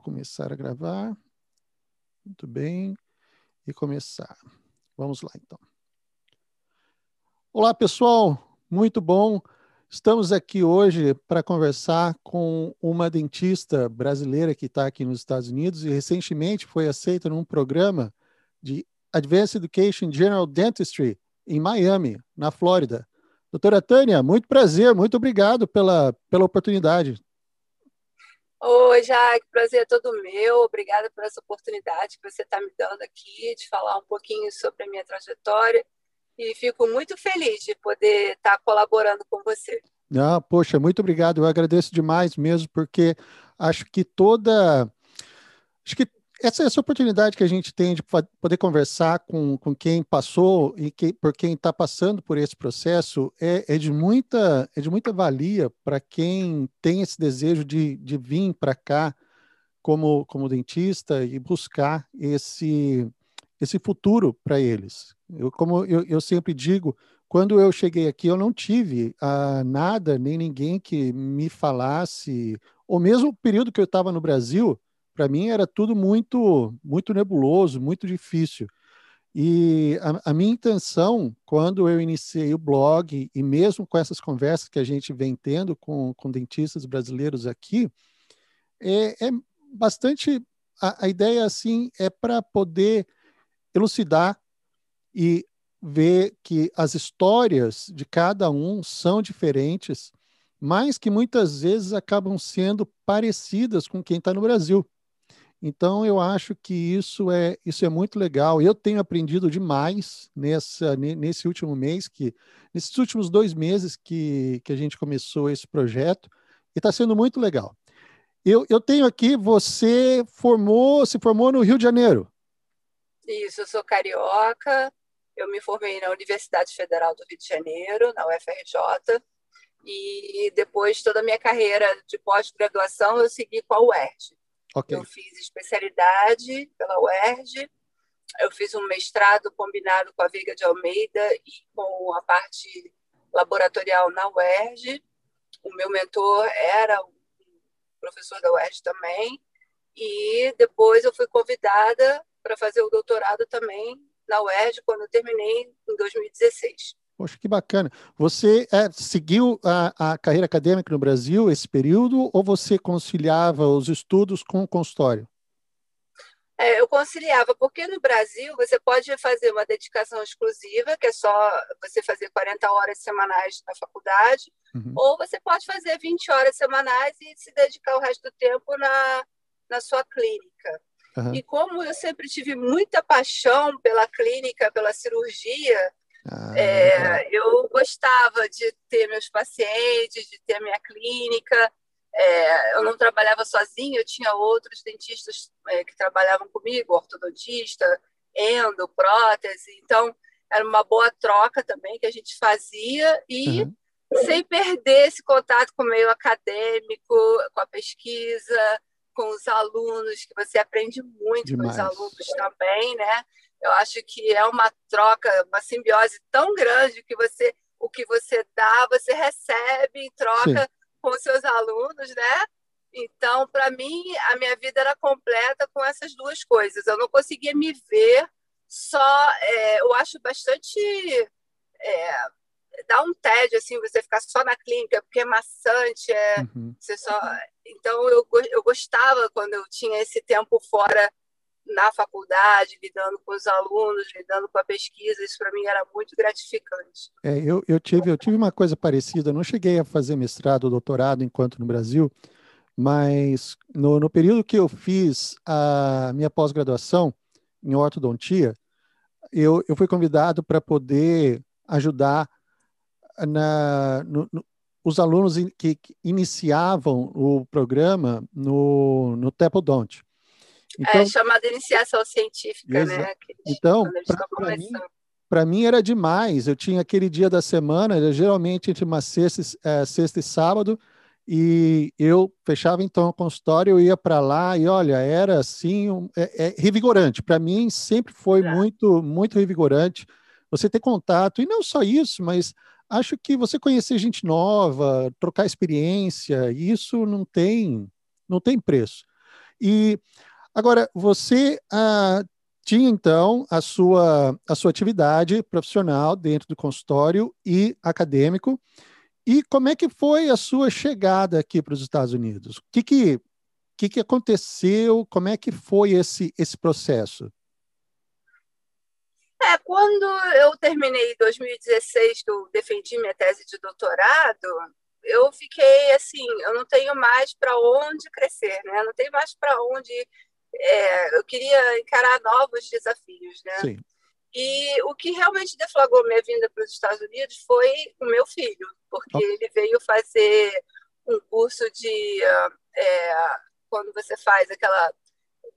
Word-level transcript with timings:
Vou 0.00 0.04
começar 0.04 0.50
a 0.50 0.56
gravar. 0.56 1.14
Muito 2.24 2.46
bem. 2.46 2.96
E 3.66 3.72
começar. 3.74 4.34
Vamos 4.96 5.20
lá, 5.20 5.30
então. 5.36 5.58
Olá, 7.52 7.74
pessoal. 7.74 8.56
Muito 8.70 8.98
bom. 8.98 9.42
Estamos 9.90 10.32
aqui 10.32 10.64
hoje 10.64 11.12
para 11.28 11.42
conversar 11.42 12.16
com 12.22 12.74
uma 12.80 13.10
dentista 13.10 13.90
brasileira 13.90 14.54
que 14.54 14.66
está 14.66 14.86
aqui 14.86 15.04
nos 15.04 15.18
Estados 15.18 15.50
Unidos 15.50 15.84
e 15.84 15.90
recentemente 15.90 16.64
foi 16.64 16.88
aceita 16.88 17.28
num 17.28 17.44
programa 17.44 18.10
de 18.62 18.86
Advanced 19.12 19.56
Education 19.56 20.10
General 20.10 20.46
Dentistry 20.46 21.18
em 21.46 21.60
Miami, 21.60 22.18
na 22.34 22.50
Flórida. 22.50 23.06
Doutora 23.52 23.82
Tânia, 23.82 24.22
muito 24.22 24.48
prazer, 24.48 24.94
muito 24.94 25.18
obrigado 25.18 25.68
pela, 25.68 26.14
pela 26.30 26.46
oportunidade. 26.46 27.22
Oi, 28.62 29.02
Jaque, 29.02 29.46
prazer 29.50 29.82
é 29.82 29.84
todo 29.86 30.12
meu. 30.22 30.58
Obrigada 30.58 31.10
por 31.10 31.24
essa 31.24 31.40
oportunidade 31.40 32.18
que 32.18 32.30
você 32.30 32.42
está 32.42 32.60
me 32.60 32.70
dando 32.78 33.00
aqui 33.02 33.54
de 33.56 33.66
falar 33.68 33.96
um 33.96 34.04
pouquinho 34.04 34.52
sobre 34.52 34.84
a 34.84 34.90
minha 34.90 35.04
trajetória 35.04 35.82
e 36.36 36.54
fico 36.54 36.86
muito 36.86 37.16
feliz 37.16 37.64
de 37.64 37.74
poder 37.76 38.32
estar 38.32 38.58
tá 38.58 38.62
colaborando 38.62 39.24
com 39.30 39.42
você. 39.42 39.80
Ah, 40.14 40.42
poxa, 40.42 40.78
muito 40.78 40.98
obrigado. 40.98 41.40
Eu 41.40 41.46
agradeço 41.46 41.94
demais 41.94 42.36
mesmo, 42.36 42.68
porque 42.68 43.16
acho 43.58 43.86
que 43.86 44.04
toda. 44.04 44.82
Acho 45.86 45.96
que 45.96 46.06
essa, 46.42 46.62
essa 46.62 46.80
oportunidade 46.80 47.36
que 47.36 47.44
a 47.44 47.48
gente 47.48 47.72
tem 47.72 47.94
de 47.94 48.02
poder 48.02 48.56
conversar 48.56 49.18
com, 49.20 49.56
com 49.58 49.74
quem 49.74 50.02
passou 50.02 50.74
e 50.76 50.90
que, 50.90 51.12
por 51.12 51.32
quem 51.32 51.52
está 51.52 51.72
passando 51.72 52.22
por 52.22 52.38
esse 52.38 52.56
processo 52.56 53.32
é, 53.40 53.64
é, 53.68 53.78
de, 53.78 53.92
muita, 53.92 54.68
é 54.74 54.80
de 54.80 54.90
muita 54.90 55.12
valia 55.12 55.70
para 55.84 56.00
quem 56.00 56.68
tem 56.80 57.02
esse 57.02 57.18
desejo 57.18 57.64
de, 57.64 57.96
de 57.98 58.16
vir 58.16 58.54
para 58.54 58.74
cá 58.74 59.14
como, 59.82 60.24
como 60.26 60.48
dentista 60.48 61.24
e 61.24 61.38
buscar 61.38 62.06
esse, 62.18 63.10
esse 63.60 63.78
futuro 63.78 64.34
para 64.42 64.58
eles. 64.58 65.14
Eu, 65.28 65.50
como 65.50 65.84
eu, 65.84 66.04
eu 66.04 66.20
sempre 66.20 66.54
digo, 66.54 66.96
quando 67.28 67.60
eu 67.60 67.70
cheguei 67.70 68.08
aqui, 68.08 68.26
eu 68.26 68.36
não 68.36 68.52
tive 68.52 69.14
ah, 69.20 69.62
nada, 69.64 70.18
nem 70.18 70.36
ninguém 70.36 70.80
que 70.80 71.12
me 71.12 71.48
falasse, 71.48 72.58
ou 72.88 72.98
mesmo 72.98 73.28
o 73.28 73.36
período 73.36 73.70
que 73.70 73.80
eu 73.80 73.84
estava 73.84 74.10
no 74.10 74.20
Brasil, 74.20 74.78
para 75.20 75.28
mim 75.28 75.50
era 75.50 75.66
tudo 75.66 75.94
muito, 75.94 76.74
muito 76.82 77.12
nebuloso, 77.12 77.78
muito 77.78 78.06
difícil. 78.06 78.66
E 79.34 79.98
a, 80.00 80.30
a, 80.30 80.32
minha 80.32 80.50
intenção, 80.50 81.36
quando 81.44 81.86
eu 81.90 82.00
iniciei 82.00 82.54
o 82.54 82.58
blog, 82.58 83.30
e 83.34 83.42
mesmo 83.42 83.86
com 83.86 83.98
essas 83.98 84.18
conversas 84.18 84.70
que 84.70 84.78
a 84.78 84.84
gente 84.84 85.12
vem 85.12 85.36
tendo 85.36 85.76
com, 85.76 86.14
com 86.14 86.30
dentistas 86.30 86.86
brasileiros 86.86 87.46
aqui, 87.46 87.90
é, 88.80 89.26
é 89.26 89.30
bastante. 89.74 90.42
A, 90.80 91.04
a 91.04 91.08
ideia, 91.10 91.44
assim, 91.44 91.90
é 91.98 92.08
para 92.08 92.40
poder 92.40 93.06
elucidar 93.74 94.40
e 95.14 95.46
ver 95.82 96.34
que 96.42 96.72
as 96.74 96.94
histórias 96.94 97.92
de 97.94 98.06
cada 98.06 98.50
um 98.50 98.82
são 98.82 99.20
diferentes, 99.20 100.12
mas 100.58 100.96
que 100.96 101.10
muitas 101.10 101.60
vezes 101.60 101.92
acabam 101.92 102.38
sendo 102.38 102.86
parecidas 103.04 103.86
com 103.86 104.02
quem 104.02 104.16
está 104.16 104.32
no 104.32 104.40
Brasil. 104.40 104.82
Então, 105.62 106.06
eu 106.06 106.18
acho 106.18 106.54
que 106.54 106.72
isso 106.72 107.30
é, 107.30 107.58
isso 107.66 107.84
é 107.84 107.88
muito 107.88 108.18
legal. 108.18 108.62
Eu 108.62 108.74
tenho 108.74 108.98
aprendido 108.98 109.50
demais 109.50 110.30
nessa, 110.34 110.96
nesse 110.96 111.46
último 111.46 111.76
mês, 111.76 112.08
que, 112.08 112.34
nesses 112.72 112.96
últimos 112.96 113.28
dois 113.28 113.52
meses 113.52 113.94
que, 113.94 114.60
que 114.64 114.72
a 114.72 114.76
gente 114.76 114.96
começou 114.96 115.50
esse 115.50 115.66
projeto, 115.66 116.30
e 116.74 116.78
está 116.78 116.90
sendo 116.90 117.14
muito 117.14 117.38
legal. 117.38 117.76
Eu, 118.42 118.64
eu 118.70 118.80
tenho 118.80 119.04
aqui, 119.04 119.36
você 119.36 120.24
formou, 120.32 121.04
se 121.04 121.18
formou 121.18 121.52
no 121.52 121.60
Rio 121.60 121.76
de 121.76 121.84
Janeiro. 121.84 122.30
Isso, 123.26 123.60
eu 123.60 123.66
sou 123.66 123.84
carioca, 123.84 124.90
eu 125.36 125.50
me 125.50 125.60
formei 125.60 126.00
na 126.00 126.10
Universidade 126.10 126.74
Federal 126.74 127.14
do 127.14 127.22
Rio 127.28 127.38
de 127.38 127.46
Janeiro, 127.46 128.14
na 128.14 128.26
UFRJ, 128.26 129.22
e 129.84 130.50
depois 130.54 131.02
toda 131.02 131.20
a 131.20 131.22
minha 131.22 131.38
carreira 131.38 131.86
de 132.06 132.18
pós-graduação 132.18 133.18
eu 133.18 133.28
segui 133.28 133.62
com 133.62 133.74
a 133.74 133.82
UERJ. 133.82 134.39
Okay. 134.74 134.96
Eu 134.96 135.04
fiz 135.04 135.38
especialidade 135.38 136.70
pela 136.78 137.00
UERJ, 137.00 137.68
eu 138.38 138.50
fiz 138.52 138.74
um 138.74 138.86
mestrado 138.86 139.50
combinado 139.52 140.12
com 140.12 140.22
a 140.22 140.28
Veiga 140.28 140.54
de 140.54 140.64
Almeida 140.64 141.34
e 141.34 141.52
com 141.74 142.14
a 142.14 142.22
parte 142.22 142.92
laboratorial 143.32 144.10
na 144.12 144.28
UERJ. 144.28 145.02
O 145.62 145.74
meu 145.74 145.90
mentor 145.90 146.46
era 146.46 147.02
um 147.02 147.12
professor 148.00 148.40
da 148.40 148.52
UERJ 148.52 148.82
também. 148.82 149.42
E 149.96 150.54
depois 150.56 151.04
eu 151.04 151.14
fui 151.14 151.26
convidada 151.26 152.24
para 152.42 152.56
fazer 152.56 152.80
o 152.82 152.88
doutorado 152.88 153.44
também 153.46 154.00
na 154.28 154.40
UERJ 154.40 154.80
quando 154.86 155.02
eu 155.02 155.08
terminei 155.08 155.62
em 155.88 155.96
2016. 155.96 156.94
Poxa, 157.20 157.36
que 157.38 157.46
bacana. 157.46 157.92
Você 158.16 158.66
é, 158.72 158.90
seguiu 158.90 159.60
a, 159.62 160.12
a, 160.12 160.16
carreira 160.16 160.46
acadêmica 160.46 160.90
no 160.90 160.98
Brasil 160.98 161.50
esse 161.50 161.68
período 161.68 162.30
ou 162.32 162.42
você 162.42 162.78
conciliava 162.78 163.66
os 163.66 163.90
estudos 163.90 164.42
com 164.42 164.62
o 164.62 164.66
consultório? 164.66 165.28
É, 166.56 166.80
eu 166.80 166.88
conciliava, 166.88 167.54
porque 167.54 167.86
no 167.86 168.00
Brasil 168.00 168.56
você 168.56 168.80
pode 168.80 169.14
fazer 169.18 169.52
uma 169.52 169.66
dedicação 169.66 170.22
exclusiva, 170.22 170.96
que 170.96 171.08
é 171.08 171.12
só 171.12 171.62
você 171.82 172.02
fazer 172.02 172.30
40 172.30 172.72
horas 172.72 172.98
semanais 173.00 173.62
na 173.66 173.74
faculdade, 173.74 174.50
uhum. 174.74 174.94
ou 174.96 175.18
você 175.18 175.38
pode 175.40 175.66
fazer 175.66 175.98
20 175.98 176.32
horas 176.32 176.56
semanais 176.56 177.14
e 177.20 177.34
se 177.36 177.52
dedicar 177.52 177.98
o 177.98 178.00
resto 178.00 178.22
do 178.22 178.32
tempo 178.38 178.78
na, 178.78 179.24
na 179.68 179.80
sua 179.82 180.02
clínica. 180.04 180.80
Uhum. 181.18 181.34
E 181.34 181.42
como 181.42 181.82
eu 181.82 181.92
sempre 181.92 182.28
tive 182.28 182.54
muita 182.54 183.02
paixão 183.02 183.78
pela 183.82 184.08
clínica, 184.08 184.72
pela 184.72 184.94
cirurgia, 184.94 185.92
ah, 186.28 186.52
é, 186.56 187.28
eu 187.30 187.68
gostava 187.68 188.48
de 188.48 188.72
ter 188.88 189.06
meus 189.08 189.28
pacientes, 189.28 190.28
de 190.28 190.40
ter 190.46 190.60
minha 190.60 190.78
clínica. 190.80 191.72
É, 192.12 192.76
eu 192.76 192.82
não 192.82 192.96
trabalhava 192.96 193.44
sozinha, 193.44 194.00
eu 194.00 194.04
tinha 194.04 194.34
outros 194.34 194.82
dentistas 194.82 195.50
é, 195.68 195.84
que 195.84 195.96
trabalhavam 195.96 196.48
comigo, 196.48 196.94
ortodontista, 196.94 197.86
endo, 198.36 198.88
prótese. 198.88 199.70
Então, 199.82 200.14
era 200.52 200.66
uma 200.66 200.82
boa 200.82 201.10
troca 201.20 201.62
também 201.62 201.98
que 201.98 202.06
a 202.06 202.10
gente 202.10 202.36
fazia 202.36 203.22
e 203.28 203.62
uhum. 203.62 203.74
sem 204.24 204.42
perder 204.42 205.06
esse 205.06 205.22
contato 205.22 205.72
com 205.76 205.84
o 205.84 205.88
meio 205.88 206.10
acadêmico, 206.10 207.14
com 207.54 207.60
a 207.60 207.66
pesquisa, 207.66 208.80
com 209.14 209.28
os 209.28 209.46
alunos, 209.46 210.24
que 210.24 210.34
você 210.34 210.58
aprende 210.58 211.02
muito 211.02 211.46
Demais. 211.46 211.68
com 211.68 211.74
os 211.74 211.78
alunos 211.78 212.26
também, 212.36 212.96
né? 212.96 213.24
Eu 213.62 213.72
acho 213.72 214.02
que 214.06 214.32
é 214.32 214.44
uma 214.46 214.70
troca, 214.88 215.30
uma 215.48 215.60
simbiose 215.60 216.20
tão 216.30 216.54
grande 216.54 217.02
que 217.02 217.14
você, 217.14 217.54
o 217.78 217.88
que 217.88 218.04
você 218.06 218.44
dá, 218.56 218.86
você 218.90 219.12
recebe 219.12 220.00
em 220.00 220.10
troca 220.16 220.62
Sim. 220.62 220.68
com 221.02 221.10
os 221.10 221.22
seus 221.22 221.44
alunos, 221.44 222.14
né? 222.14 222.44
Então, 222.92 223.46
para 223.48 223.70
mim, 223.70 224.02
a 224.30 224.36
minha 224.36 224.56
vida 224.56 224.80
era 224.80 224.96
completa 224.96 225.68
com 225.72 225.84
essas 225.84 226.14
duas 226.16 226.42
coisas. 226.42 226.86
Eu 226.86 226.98
não 226.98 227.08
conseguia 227.08 227.54
me 227.54 227.72
ver 227.88 228.28
só. 228.66 229.30
É, 229.40 229.80
eu 229.80 229.92
acho 229.94 230.18
bastante. 230.20 230.78
É, 231.80 232.28
dá 232.88 233.02
um 233.02 233.12
tédio 233.14 233.58
assim 233.58 233.78
você 233.80 234.02
ficar 234.02 234.20
só 234.20 234.44
na 234.44 234.56
clínica 234.56 235.02
porque 235.02 235.20
é 235.20 235.24
maçante 235.24 236.12
é 236.12 236.36
uhum. 236.54 236.74
você 236.78 236.96
só 236.96 237.18
então 237.66 238.08
eu, 238.08 238.26
eu 238.50 238.62
gostava 238.62 239.28
quando 239.30 239.54
eu 239.54 239.64
tinha 239.68 240.00
esse 240.00 240.22
tempo 240.22 240.60
fora 240.60 241.10
na 241.74 241.92
faculdade, 241.92 242.78
lidando 242.82 243.18
com 243.24 243.34
os 243.34 243.46
alunos, 243.46 244.06
lidando 244.14 244.48
com 244.48 244.58
a 244.58 244.64
pesquisa, 244.64 245.22
isso 245.24 245.38
para 245.38 245.52
mim 245.52 245.64
era 245.66 245.84
muito 245.94 246.14
gratificante. 246.16 247.10
É, 247.22 247.38
eu, 247.38 247.62
eu, 247.66 247.78
tive, 247.80 248.10
eu 248.10 248.16
tive 248.16 248.36
uma 248.36 248.52
coisa 248.52 248.76
parecida, 248.76 249.32
não 249.32 249.42
cheguei 249.42 249.78
a 249.78 249.84
fazer 249.84 250.16
mestrado 250.16 250.64
ou 250.64 250.70
doutorado 250.70 251.22
enquanto 251.22 251.58
no 251.58 251.66
Brasil, 251.66 252.10
mas 252.76 253.56
no, 253.74 254.00
no 254.00 254.08
período 254.08 254.44
que 254.44 254.58
eu 254.58 254.68
fiz 254.68 255.36
a 255.44 256.12
minha 256.14 256.30
pós-graduação 256.30 257.12
em 257.62 257.74
ortodontia, 257.74 258.54
eu, 259.32 259.62
eu 259.68 259.76
fui 259.76 259.86
convidado 259.86 260.42
para 260.42 260.60
poder 260.60 261.42
ajudar 261.68 262.28
na, 263.18 264.02
no, 264.04 264.28
no, 264.32 264.44
os 264.82 264.98
alunos 264.98 265.36
que, 265.58 265.74
que, 265.74 265.94
iniciavam 266.02 267.12
o 267.14 267.46
programa 267.46 268.24
no, 268.32 269.14
no 269.16 269.30
Tepodonte. 269.30 270.02
É 270.78 270.82
então, 270.82 271.00
é 271.00 271.06
chamada 271.06 271.46
iniciação 271.46 272.04
científica, 272.04 272.84
né? 272.84 273.12
então, 273.46 273.84
para 274.36 274.56
mim, 274.56 274.68
para 275.28 275.46
mim 275.46 275.64
era 275.64 275.82
demais. 275.82 276.46
Eu 276.46 276.56
tinha 276.56 276.80
aquele 276.80 277.08
dia 277.10 277.28
da 277.28 277.42
semana, 277.42 278.12
geralmente 278.12 278.70
entre 278.70 278.84
uma 278.84 279.00
sexta, 279.00 279.42
é, 279.64 279.84
sexta 279.84 280.20
e 280.20 280.22
sábado, 280.22 280.78
e 281.26 281.92
eu 281.98 282.32
fechava 282.44 282.82
então 282.82 283.08
o 283.08 283.12
consultório, 283.12 283.72
eu 283.72 283.80
ia 283.80 283.96
para 283.96 284.18
lá 284.20 284.58
e 284.58 284.66
olha, 284.66 284.96
era 284.96 285.38
assim, 285.38 285.90
um, 285.90 286.08
é, 286.16 286.46
é, 286.46 286.54
revigorante. 286.58 287.22
Para 287.22 287.38
mim 287.38 287.70
sempre 287.70 288.12
foi 288.12 288.40
é. 288.40 288.54
muito, 288.54 289.02
muito 289.02 289.38
revigorante. 289.38 290.06
Você 290.50 290.68
ter 290.68 290.80
contato, 290.80 291.40
e 291.40 291.46
não 291.46 291.62
só 291.62 291.82
isso, 291.82 292.24
mas 292.24 292.52
acho 292.88 293.16
que 293.16 293.36
você 293.36 293.58
conhecer 293.58 293.98
gente 293.98 294.24
nova, 294.24 295.12
trocar 295.20 295.46
experiência, 295.46 296.50
isso 296.50 297.06
não 297.06 297.24
tem, 297.24 297.88
não 298.28 298.40
tem 298.40 298.58
preço. 298.58 299.04
E 299.60 299.96
agora, 300.54 300.88
você 300.94 301.58
ah, 301.72 302.22
tinha 302.64 302.88
então 302.88 303.46
a 303.50 303.60
sua, 303.60 304.38
a 304.48 304.54
sua 304.54 304.70
atividade 304.70 305.42
profissional 305.42 306.14
dentro 306.14 306.48
do 306.48 306.56
consultório 306.56 307.34
e 307.44 307.76
acadêmico. 307.82 308.60
E 309.26 309.42
como 309.44 309.68
é 309.68 309.76
que 309.76 309.88
foi 309.88 310.30
a 310.30 310.36
sua 310.36 310.70
chegada 310.70 311.38
aqui 311.38 311.62
para 311.62 311.74
os 311.74 311.82
Estados 311.82 312.12
Unidos? 312.12 312.58
O 312.58 312.62
que, 312.72 312.82
que, 312.82 313.20
que, 313.76 313.88
que 313.88 314.00
aconteceu? 314.00 315.06
Como 315.06 315.28
é 315.28 315.36
que 315.36 315.52
foi 315.52 315.92
esse, 315.92 316.32
esse 316.38 316.56
processo? 316.56 317.32
É, 319.42 319.56
quando 319.58 320.04
eu 320.36 320.56
terminei 320.58 321.12
em 321.12 321.16
2016, 321.18 322.22
que 322.22 322.30
eu 322.30 322.48
defendi 322.52 322.98
minha 322.98 323.14
tese 323.14 323.44
de 323.46 323.58
doutorado, 323.58 324.46
eu 325.02 325.32
fiquei 325.32 325.92
assim, 325.92 326.24
eu 326.42 326.54
não 326.54 326.64
tenho 326.66 326.94
mais 326.94 327.34
para 327.34 327.56
onde 327.58 328.10
crescer, 328.10 328.60
né? 328.64 328.82
Não 328.82 328.92
tenho 328.92 329.10
mais 329.12 329.34
para 329.34 329.56
onde. 329.62 329.92
É, 330.54 331.16
eu 331.16 331.24
queria 331.24 331.78
encarar 331.78 332.20
novos 332.20 332.68
desafios, 332.68 333.42
né? 333.44 333.60
Sim. 333.60 333.78
E 334.34 334.82
o 334.84 334.94
que 334.94 335.10
realmente 335.10 335.56
deflagrou 335.56 336.06
minha 336.06 336.22
vinda 336.22 336.48
para 336.50 336.64
os 336.64 336.70
Estados 336.70 337.00
Unidos 337.00 337.42
foi 337.46 337.72
o 338.00 338.06
meu 338.06 338.26
filho, 338.26 338.68
porque 338.88 339.16
oh. 339.16 339.20
ele 339.20 339.50
veio 339.52 339.80
fazer 339.80 340.62
um 341.06 341.18
curso 341.28 341.68
de 341.72 342.22
é, 342.76 343.14
quando 343.68 343.92
você 343.92 344.16
faz 344.16 344.50
aquela 344.50 344.92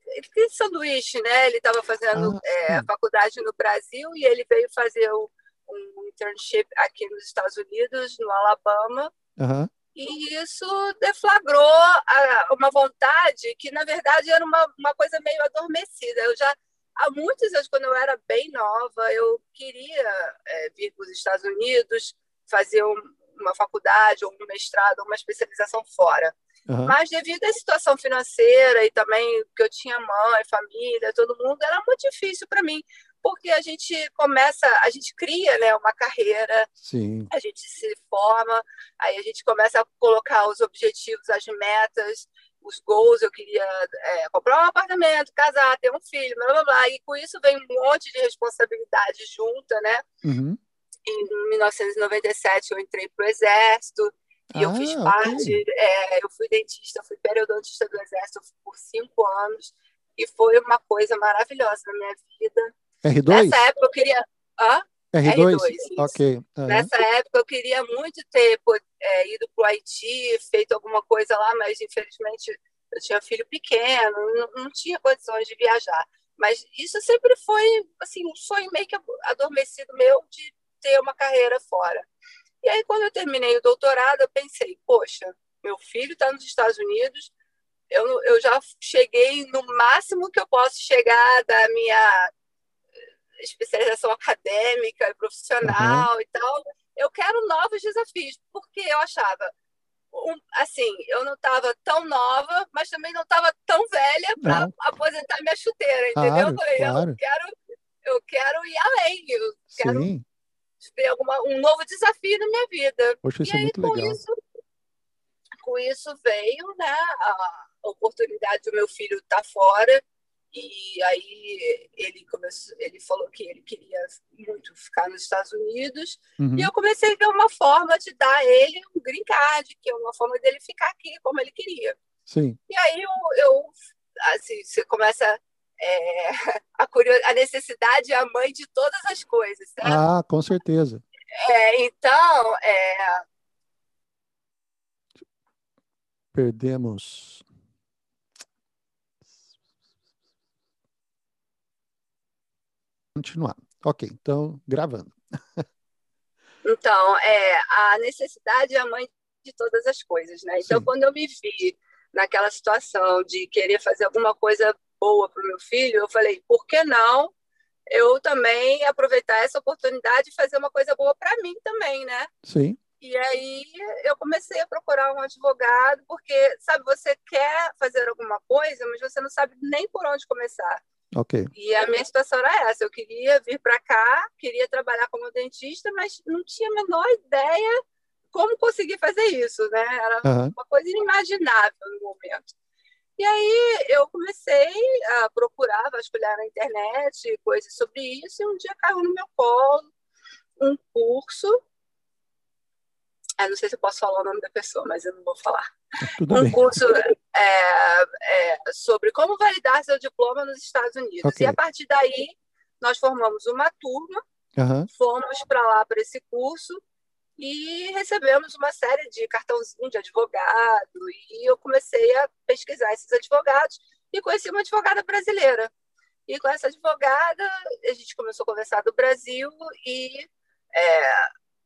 ele 0.08 0.28
tem 0.34 0.50
sanduíche, 0.50 1.22
né? 1.22 1.48
Ele 1.48 1.58
estava 1.58 1.82
fazendo 1.82 2.36
ah, 2.36 2.40
é, 2.44 2.84
faculdade 2.84 3.42
no 3.42 3.54
Brasil 3.54 4.10
e 4.16 4.26
ele 4.26 4.46
veio 4.50 4.68
fazer 4.74 5.12
um, 5.14 5.28
um 5.70 6.08
internship 6.08 6.68
aqui 6.78 7.08
nos 7.10 7.26
Estados 7.26 7.58
Unidos, 7.58 8.16
no 8.20 8.30
Alabama. 8.30 9.14
Uhum. 9.38 9.68
E 9.96 10.36
isso 10.36 10.66
deflagrou 11.00 11.62
a, 11.62 12.48
uma 12.52 12.70
vontade 12.72 13.56
que, 13.60 13.72
na 13.72 13.84
verdade, 13.84 14.32
era 14.32 14.44
uma, 14.44 14.74
uma 14.78 14.94
coisa 14.96 15.20
meio 15.24 15.42
adormecida. 15.44 16.22
Eu 16.22 16.36
já, 16.36 16.56
há 16.96 17.12
muitos 17.12 17.54
anos, 17.54 17.68
quando 17.68 17.84
eu 17.84 17.94
era 17.94 18.20
bem 18.28 18.50
nova, 18.52 19.14
eu 19.14 19.40
queria 19.54 20.36
é, 20.48 20.70
vir 20.72 20.92
para 20.92 21.04
os 21.04 21.10
Estados 21.10 21.44
Unidos, 21.46 22.16
fazer 22.50 22.84
um, 22.84 22.96
uma 23.40 23.54
faculdade, 23.56 24.26
ou 24.26 24.32
um 24.32 24.46
mestrado, 24.48 25.00
ou 25.00 25.06
uma 25.06 25.16
especialização 25.16 25.84
fora. 25.96 26.36
Uhum. 26.68 26.86
Mas 26.86 27.10
devido 27.10 27.44
à 27.44 27.52
situação 27.52 27.98
financeira 27.98 28.86
e 28.86 28.92
também 28.92 29.44
que 29.56 29.64
eu 29.64 29.70
tinha 29.70 30.00
mãe, 30.00 30.44
família, 30.50 31.14
todo 31.14 31.38
mundo, 31.38 31.62
era 31.62 31.82
muito 31.86 32.10
difícil 32.10 32.48
para 32.48 32.64
mim, 32.64 32.82
porque 33.24 33.50
a 33.50 33.62
gente 33.62 33.96
começa, 34.16 34.68
a 34.84 34.90
gente 34.90 35.16
cria 35.16 35.58
né, 35.58 35.74
uma 35.78 35.94
carreira, 35.94 36.70
Sim. 36.74 37.26
a 37.32 37.40
gente 37.40 37.62
se 37.62 37.96
forma, 38.10 38.64
aí 39.00 39.18
a 39.18 39.22
gente 39.22 39.46
começa 39.46 39.80
a 39.80 39.86
colocar 39.98 40.50
os 40.50 40.60
objetivos, 40.60 41.30
as 41.30 41.46
metas, 41.46 42.28
os 42.62 42.82
goals, 42.86 43.22
eu 43.22 43.32
queria 43.32 43.64
é, 43.64 44.30
comprar 44.30 44.64
um 44.64 44.68
apartamento, 44.68 45.32
casar, 45.34 45.78
ter 45.80 45.90
um 45.92 46.02
filho, 46.02 46.36
blá, 46.36 46.48
blá, 46.48 46.64
blá, 46.66 46.90
e 46.90 47.00
com 47.06 47.16
isso 47.16 47.40
vem 47.42 47.56
um 47.56 47.66
monte 47.70 48.12
de 48.12 48.20
responsabilidade 48.20 49.26
junta, 49.34 49.80
né? 49.82 50.02
Uhum. 50.26 50.58
Em 51.08 51.50
1997 51.50 52.72
eu 52.72 52.80
entrei 52.80 53.10
para 53.16 53.26
o 53.26 53.30
Exército, 53.30 54.14
e 54.56 54.60
ah, 54.60 54.64
eu 54.64 54.76
fiz 54.76 54.94
parte, 54.96 55.62
okay. 55.62 55.64
é, 55.78 56.24
eu 56.24 56.30
fui 56.30 56.48
dentista, 56.50 57.02
fui 57.04 57.18
periodontista 57.24 57.88
do 57.88 58.02
Exército 58.02 58.42
por 58.64 58.78
cinco 58.78 59.26
anos, 59.26 59.74
e 60.18 60.28
foi 60.28 60.60
uma 60.60 60.78
coisa 60.80 61.18
maravilhosa 61.18 61.82
na 61.88 61.94
minha 61.94 62.16
vida. 62.40 62.76
R2? 63.04 63.28
Nessa 63.28 63.68
época 63.68 63.86
eu 63.86 63.92
queria. 63.92 64.26
Hã? 64.60 64.82
R2? 65.14 65.56
R2 65.56 65.76
ok. 66.00 66.36
Uhum. 66.36 66.66
Nessa 66.68 66.98
época 66.98 67.40
eu 67.40 67.46
queria 67.46 67.84
muito 67.84 68.22
ter 68.32 68.60
é, 69.02 69.34
ido 69.36 69.48
para 69.56 69.64
o 69.64 69.66
Haiti, 69.66 70.40
feito 70.50 70.72
alguma 70.72 71.02
coisa 71.04 71.38
lá, 71.38 71.54
mas 71.56 71.80
infelizmente 71.80 72.60
eu 72.92 73.02
tinha 73.02 73.22
filho 73.22 73.46
pequeno, 73.48 74.18
não, 74.34 74.64
não 74.64 74.72
tinha 74.72 75.00
condições 75.00 75.48
de 75.48 75.56
viajar. 75.56 76.06
Mas 76.38 76.66
isso 76.78 77.00
sempre 77.02 77.36
foi 77.38 77.64
assim 78.00 78.26
um 78.26 78.36
sonho 78.36 78.70
meio 78.72 78.88
que 78.88 78.98
adormecido 79.26 79.94
meu 79.94 80.24
de 80.30 80.54
ter 80.82 81.00
uma 81.00 81.14
carreira 81.14 81.60
fora. 81.60 82.02
E 82.64 82.70
aí, 82.70 82.84
quando 82.86 83.04
eu 83.04 83.12
terminei 83.12 83.58
o 83.58 83.62
doutorado, 83.62 84.22
eu 84.22 84.30
pensei, 84.30 84.80
poxa, 84.86 85.36
meu 85.64 85.78
filho 85.78 86.14
está 86.14 86.32
nos 86.32 86.44
Estados 86.44 86.78
Unidos, 86.78 87.32
eu, 87.90 88.24
eu 88.24 88.42
já 88.42 88.60
cheguei 88.82 89.46
no 89.48 89.64
máximo 89.78 90.32
que 90.32 90.40
eu 90.40 90.48
posso 90.48 90.82
chegar 90.82 91.44
da 91.46 91.70
minha 91.70 92.32
especialização 93.44 94.12
acadêmica, 94.12 95.14
profissional 95.16 96.16
uhum. 96.16 96.22
e 96.22 96.28
tal. 96.32 96.64
Eu 96.98 97.12
quero 97.12 97.48
novos 97.48 97.82
desafios, 97.82 98.40
porque 98.52 98.82
eu 98.82 99.00
achava, 99.00 99.52
um, 100.14 100.36
assim, 100.56 100.96
eu 101.10 101.26
não 101.26 101.34
estava 101.34 101.76
tão 101.84 102.06
nova, 102.06 102.68
mas 102.72 102.90
também 102.90 103.12
não 103.14 103.24
estava 103.24 103.54
tão 103.66 103.84
velha 103.88 104.36
para 104.42 104.70
aposentar 104.82 105.38
minha 105.42 105.56
chuteira, 105.56 106.10
entendeu? 106.10 106.32
Claro, 106.32 106.50
eu 106.50 106.58
falei, 106.58 106.78
claro. 106.78 107.10
eu 107.12 107.16
quero, 107.16 107.58
eu 108.06 108.22
quero 108.28 108.66
ir 108.66 108.78
além, 108.78 109.26
eu 109.28 109.54
quero 109.76 110.02
Sim 110.02 110.24
ter 110.92 111.08
alguma, 111.08 111.40
um 111.44 111.60
novo 111.62 111.86
desafio 111.86 112.38
na 112.40 112.48
minha 112.48 112.68
vida. 112.70 113.18
Poxa, 113.22 113.44
e 113.44 113.50
é 113.50 113.56
aí, 113.56 113.62
muito 113.64 113.82
com 113.82 113.92
legal. 113.92 114.12
Isso, 114.12 114.44
com 115.62 115.80
isso 115.80 116.16
veio 116.24 116.76
né, 116.78 116.98
a 117.22 117.64
oportunidade 117.84 118.64
do 118.64 118.72
meu 118.74 118.88
filho 118.88 119.18
estar 119.18 119.38
tá 119.38 119.44
fora. 119.44 120.04
E 120.56 121.04
aí 121.04 121.90
ele 121.96 122.26
começou, 122.26 122.76
ele 122.80 123.00
falou 123.00 123.28
que 123.30 123.44
ele 123.44 123.62
queria 123.62 124.00
muito 124.38 124.76
ficar 124.76 125.10
nos 125.10 125.24
Estados 125.24 125.52
Unidos. 125.52 126.20
Uhum. 126.40 126.58
E 126.58 126.62
eu 126.62 126.72
comecei 126.72 127.14
a 127.14 127.16
ver 127.16 127.28
uma 127.28 127.50
forma 127.50 127.98
de 127.98 128.14
dar 128.14 128.36
a 128.36 128.46
ele 128.46 128.80
um 128.96 129.02
green 129.02 129.24
card, 129.24 129.76
que 129.82 129.90
é 129.90 129.96
uma 129.96 130.14
forma 130.14 130.38
dele 130.40 130.60
ficar 130.62 130.90
aqui 130.90 131.12
como 131.24 131.40
ele 131.42 131.52
queria. 131.52 131.98
Sim. 132.24 132.58
E 132.70 132.78
aí 132.78 133.02
eu, 133.02 133.10
eu 133.46 133.64
assim, 134.36 134.64
você 134.64 134.86
começa 134.86 135.26
é, 135.82 136.30
a, 136.78 136.88
curios... 136.88 137.20
a 137.26 137.34
necessidade 137.34 138.12
é 138.12 138.16
a 138.16 138.26
mãe 138.26 138.52
de 138.52 138.68
todas 138.68 139.02
as 139.10 139.24
coisas. 139.24 139.70
Certo? 139.70 139.88
Ah, 139.88 140.24
com 140.28 140.42
certeza. 140.42 141.04
É, 141.50 141.86
então, 141.86 142.58
é... 142.62 143.24
perdemos. 146.32 147.43
Continuar. 153.16 153.56
Ok, 153.86 154.10
então, 154.12 154.60
gravando. 154.68 155.12
Então, 156.66 157.18
é, 157.20 157.60
a 157.70 157.98
necessidade 158.00 158.74
é 158.74 158.80
a 158.80 158.86
mãe 158.86 159.08
de 159.44 159.54
todas 159.54 159.86
as 159.86 160.02
coisas, 160.02 160.42
né? 160.44 160.60
Então, 160.60 160.80
Sim. 160.80 160.86
quando 160.86 161.04
eu 161.04 161.12
me 161.12 161.28
vi 161.28 161.78
naquela 162.14 162.50
situação 162.50 163.22
de 163.24 163.48
querer 163.48 163.82
fazer 163.82 164.06
alguma 164.06 164.34
coisa 164.34 164.74
boa 165.00 165.28
para 165.30 165.44
o 165.44 165.48
meu 165.48 165.60
filho, 165.60 166.00
eu 166.00 166.10
falei, 166.10 166.42
por 166.48 166.66
que 166.66 166.84
não 166.84 167.34
eu 167.92 168.20
também 168.22 168.84
aproveitar 168.86 169.44
essa 169.44 169.60
oportunidade 169.60 170.30
e 170.30 170.34
fazer 170.34 170.58
uma 170.58 170.72
coisa 170.72 170.96
boa 170.96 171.14
para 171.16 171.36
mim 171.42 171.54
também, 171.64 172.06
né? 172.06 172.28
Sim. 172.44 172.78
E 173.02 173.18
aí 173.18 173.66
eu 174.06 174.16
comecei 174.16 174.62
a 174.62 174.68
procurar 174.68 175.14
um 175.14 175.20
advogado, 175.20 176.02
porque, 176.08 176.58
sabe, 176.62 176.86
você 176.86 177.18
quer 177.28 177.72
fazer 177.78 178.08
alguma 178.08 178.40
coisa, 178.48 178.88
mas 178.88 179.02
você 179.02 179.20
não 179.20 179.30
sabe 179.30 179.58
nem 179.62 179.88
por 179.90 180.06
onde 180.06 180.26
começar. 180.26 180.82
Ok. 181.16 181.46
E 181.56 181.76
a 181.76 181.88
minha 181.88 182.04
situação 182.04 182.40
era 182.40 182.70
essa: 182.70 182.84
eu 182.84 182.90
queria 182.90 183.40
vir 183.42 183.60
para 183.60 183.80
cá, 183.80 184.30
queria 184.38 184.68
trabalhar 184.68 185.08
como 185.10 185.32
dentista, 185.32 185.92
mas 185.94 186.22
não 186.26 186.44
tinha 186.44 186.70
a 186.70 186.74
menor 186.74 187.06
ideia 187.12 187.84
como 188.32 188.58
conseguir 188.58 188.98
fazer 188.98 189.26
isso, 189.26 189.68
né? 189.70 189.82
Era 189.82 190.22
uhum. 190.26 190.48
uma 190.48 190.66
coisa 190.66 190.90
inimaginável 190.90 191.78
no 191.82 192.00
momento. 192.02 192.56
E 193.18 193.24
aí 193.24 193.86
eu 193.90 194.08
comecei 194.08 194.74
a 195.20 195.30
procurar, 195.30 195.90
vasculhar 195.92 196.36
na 196.36 196.48
internet 196.48 197.40
coisas 197.44 197.74
sobre 197.76 198.02
isso, 198.02 198.42
e 198.42 198.46
um 198.48 198.58
dia 198.58 198.74
caiu 198.80 199.04
no 199.04 199.14
meu 199.14 199.26
colo 199.36 199.94
um 200.62 200.76
curso. 200.92 201.48
Eu 203.40 203.50
não 203.50 203.56
sei 203.56 203.70
se 203.70 203.76
eu 203.76 203.80
posso 203.80 204.00
falar 204.00 204.22
o 204.22 204.24
nome 204.24 204.42
da 204.42 204.50
pessoa, 204.50 204.86
mas 204.88 205.06
eu 205.06 205.14
não 205.14 205.24
vou 205.24 205.36
falar. 205.36 205.72
Tudo 206.18 206.36
um 206.36 206.44
bem. 206.44 206.52
curso 206.52 206.86
é, 207.36 208.02
é, 208.02 208.58
sobre 208.72 209.12
como 209.12 209.38
validar 209.38 209.84
seu 209.84 210.00
diploma 210.00 210.46
nos 210.46 210.64
Estados 210.64 210.96
Unidos. 210.96 211.32
Okay. 211.34 211.46
E 211.46 211.50
a 211.50 211.54
partir 211.54 211.86
daí, 211.86 212.36
nós 212.82 212.98
formamos 212.98 213.46
uma 213.48 213.70
turma, 213.80 214.22
uhum. 214.58 214.86
fomos 214.98 215.44
para 215.48 215.62
lá 215.62 215.86
para 215.86 216.02
esse 216.02 216.22
curso 216.30 216.74
e 217.38 217.92
recebemos 217.94 218.54
uma 218.56 218.72
série 218.72 219.10
de 219.10 219.28
cartãozinho 219.28 219.90
de 219.90 219.98
advogado 219.98 221.10
e 221.32 221.50
eu 221.50 221.58
comecei 221.58 222.16
a 222.18 222.30
pesquisar 222.46 222.92
esses 222.94 223.12
advogados 223.12 223.80
e 224.12 224.22
conheci 224.22 224.50
uma 224.50 224.60
advogada 224.60 225.04
brasileira. 225.04 225.72
E 226.28 226.40
com 226.40 226.48
essa 226.48 226.68
advogada, 226.68 227.44
a 227.84 227.94
gente 227.94 228.16
começou 228.16 228.44
a 228.44 228.48
conversar 228.48 228.82
do 228.82 228.94
Brasil 228.94 229.50
e 229.86 230.26
é, 230.74 231.12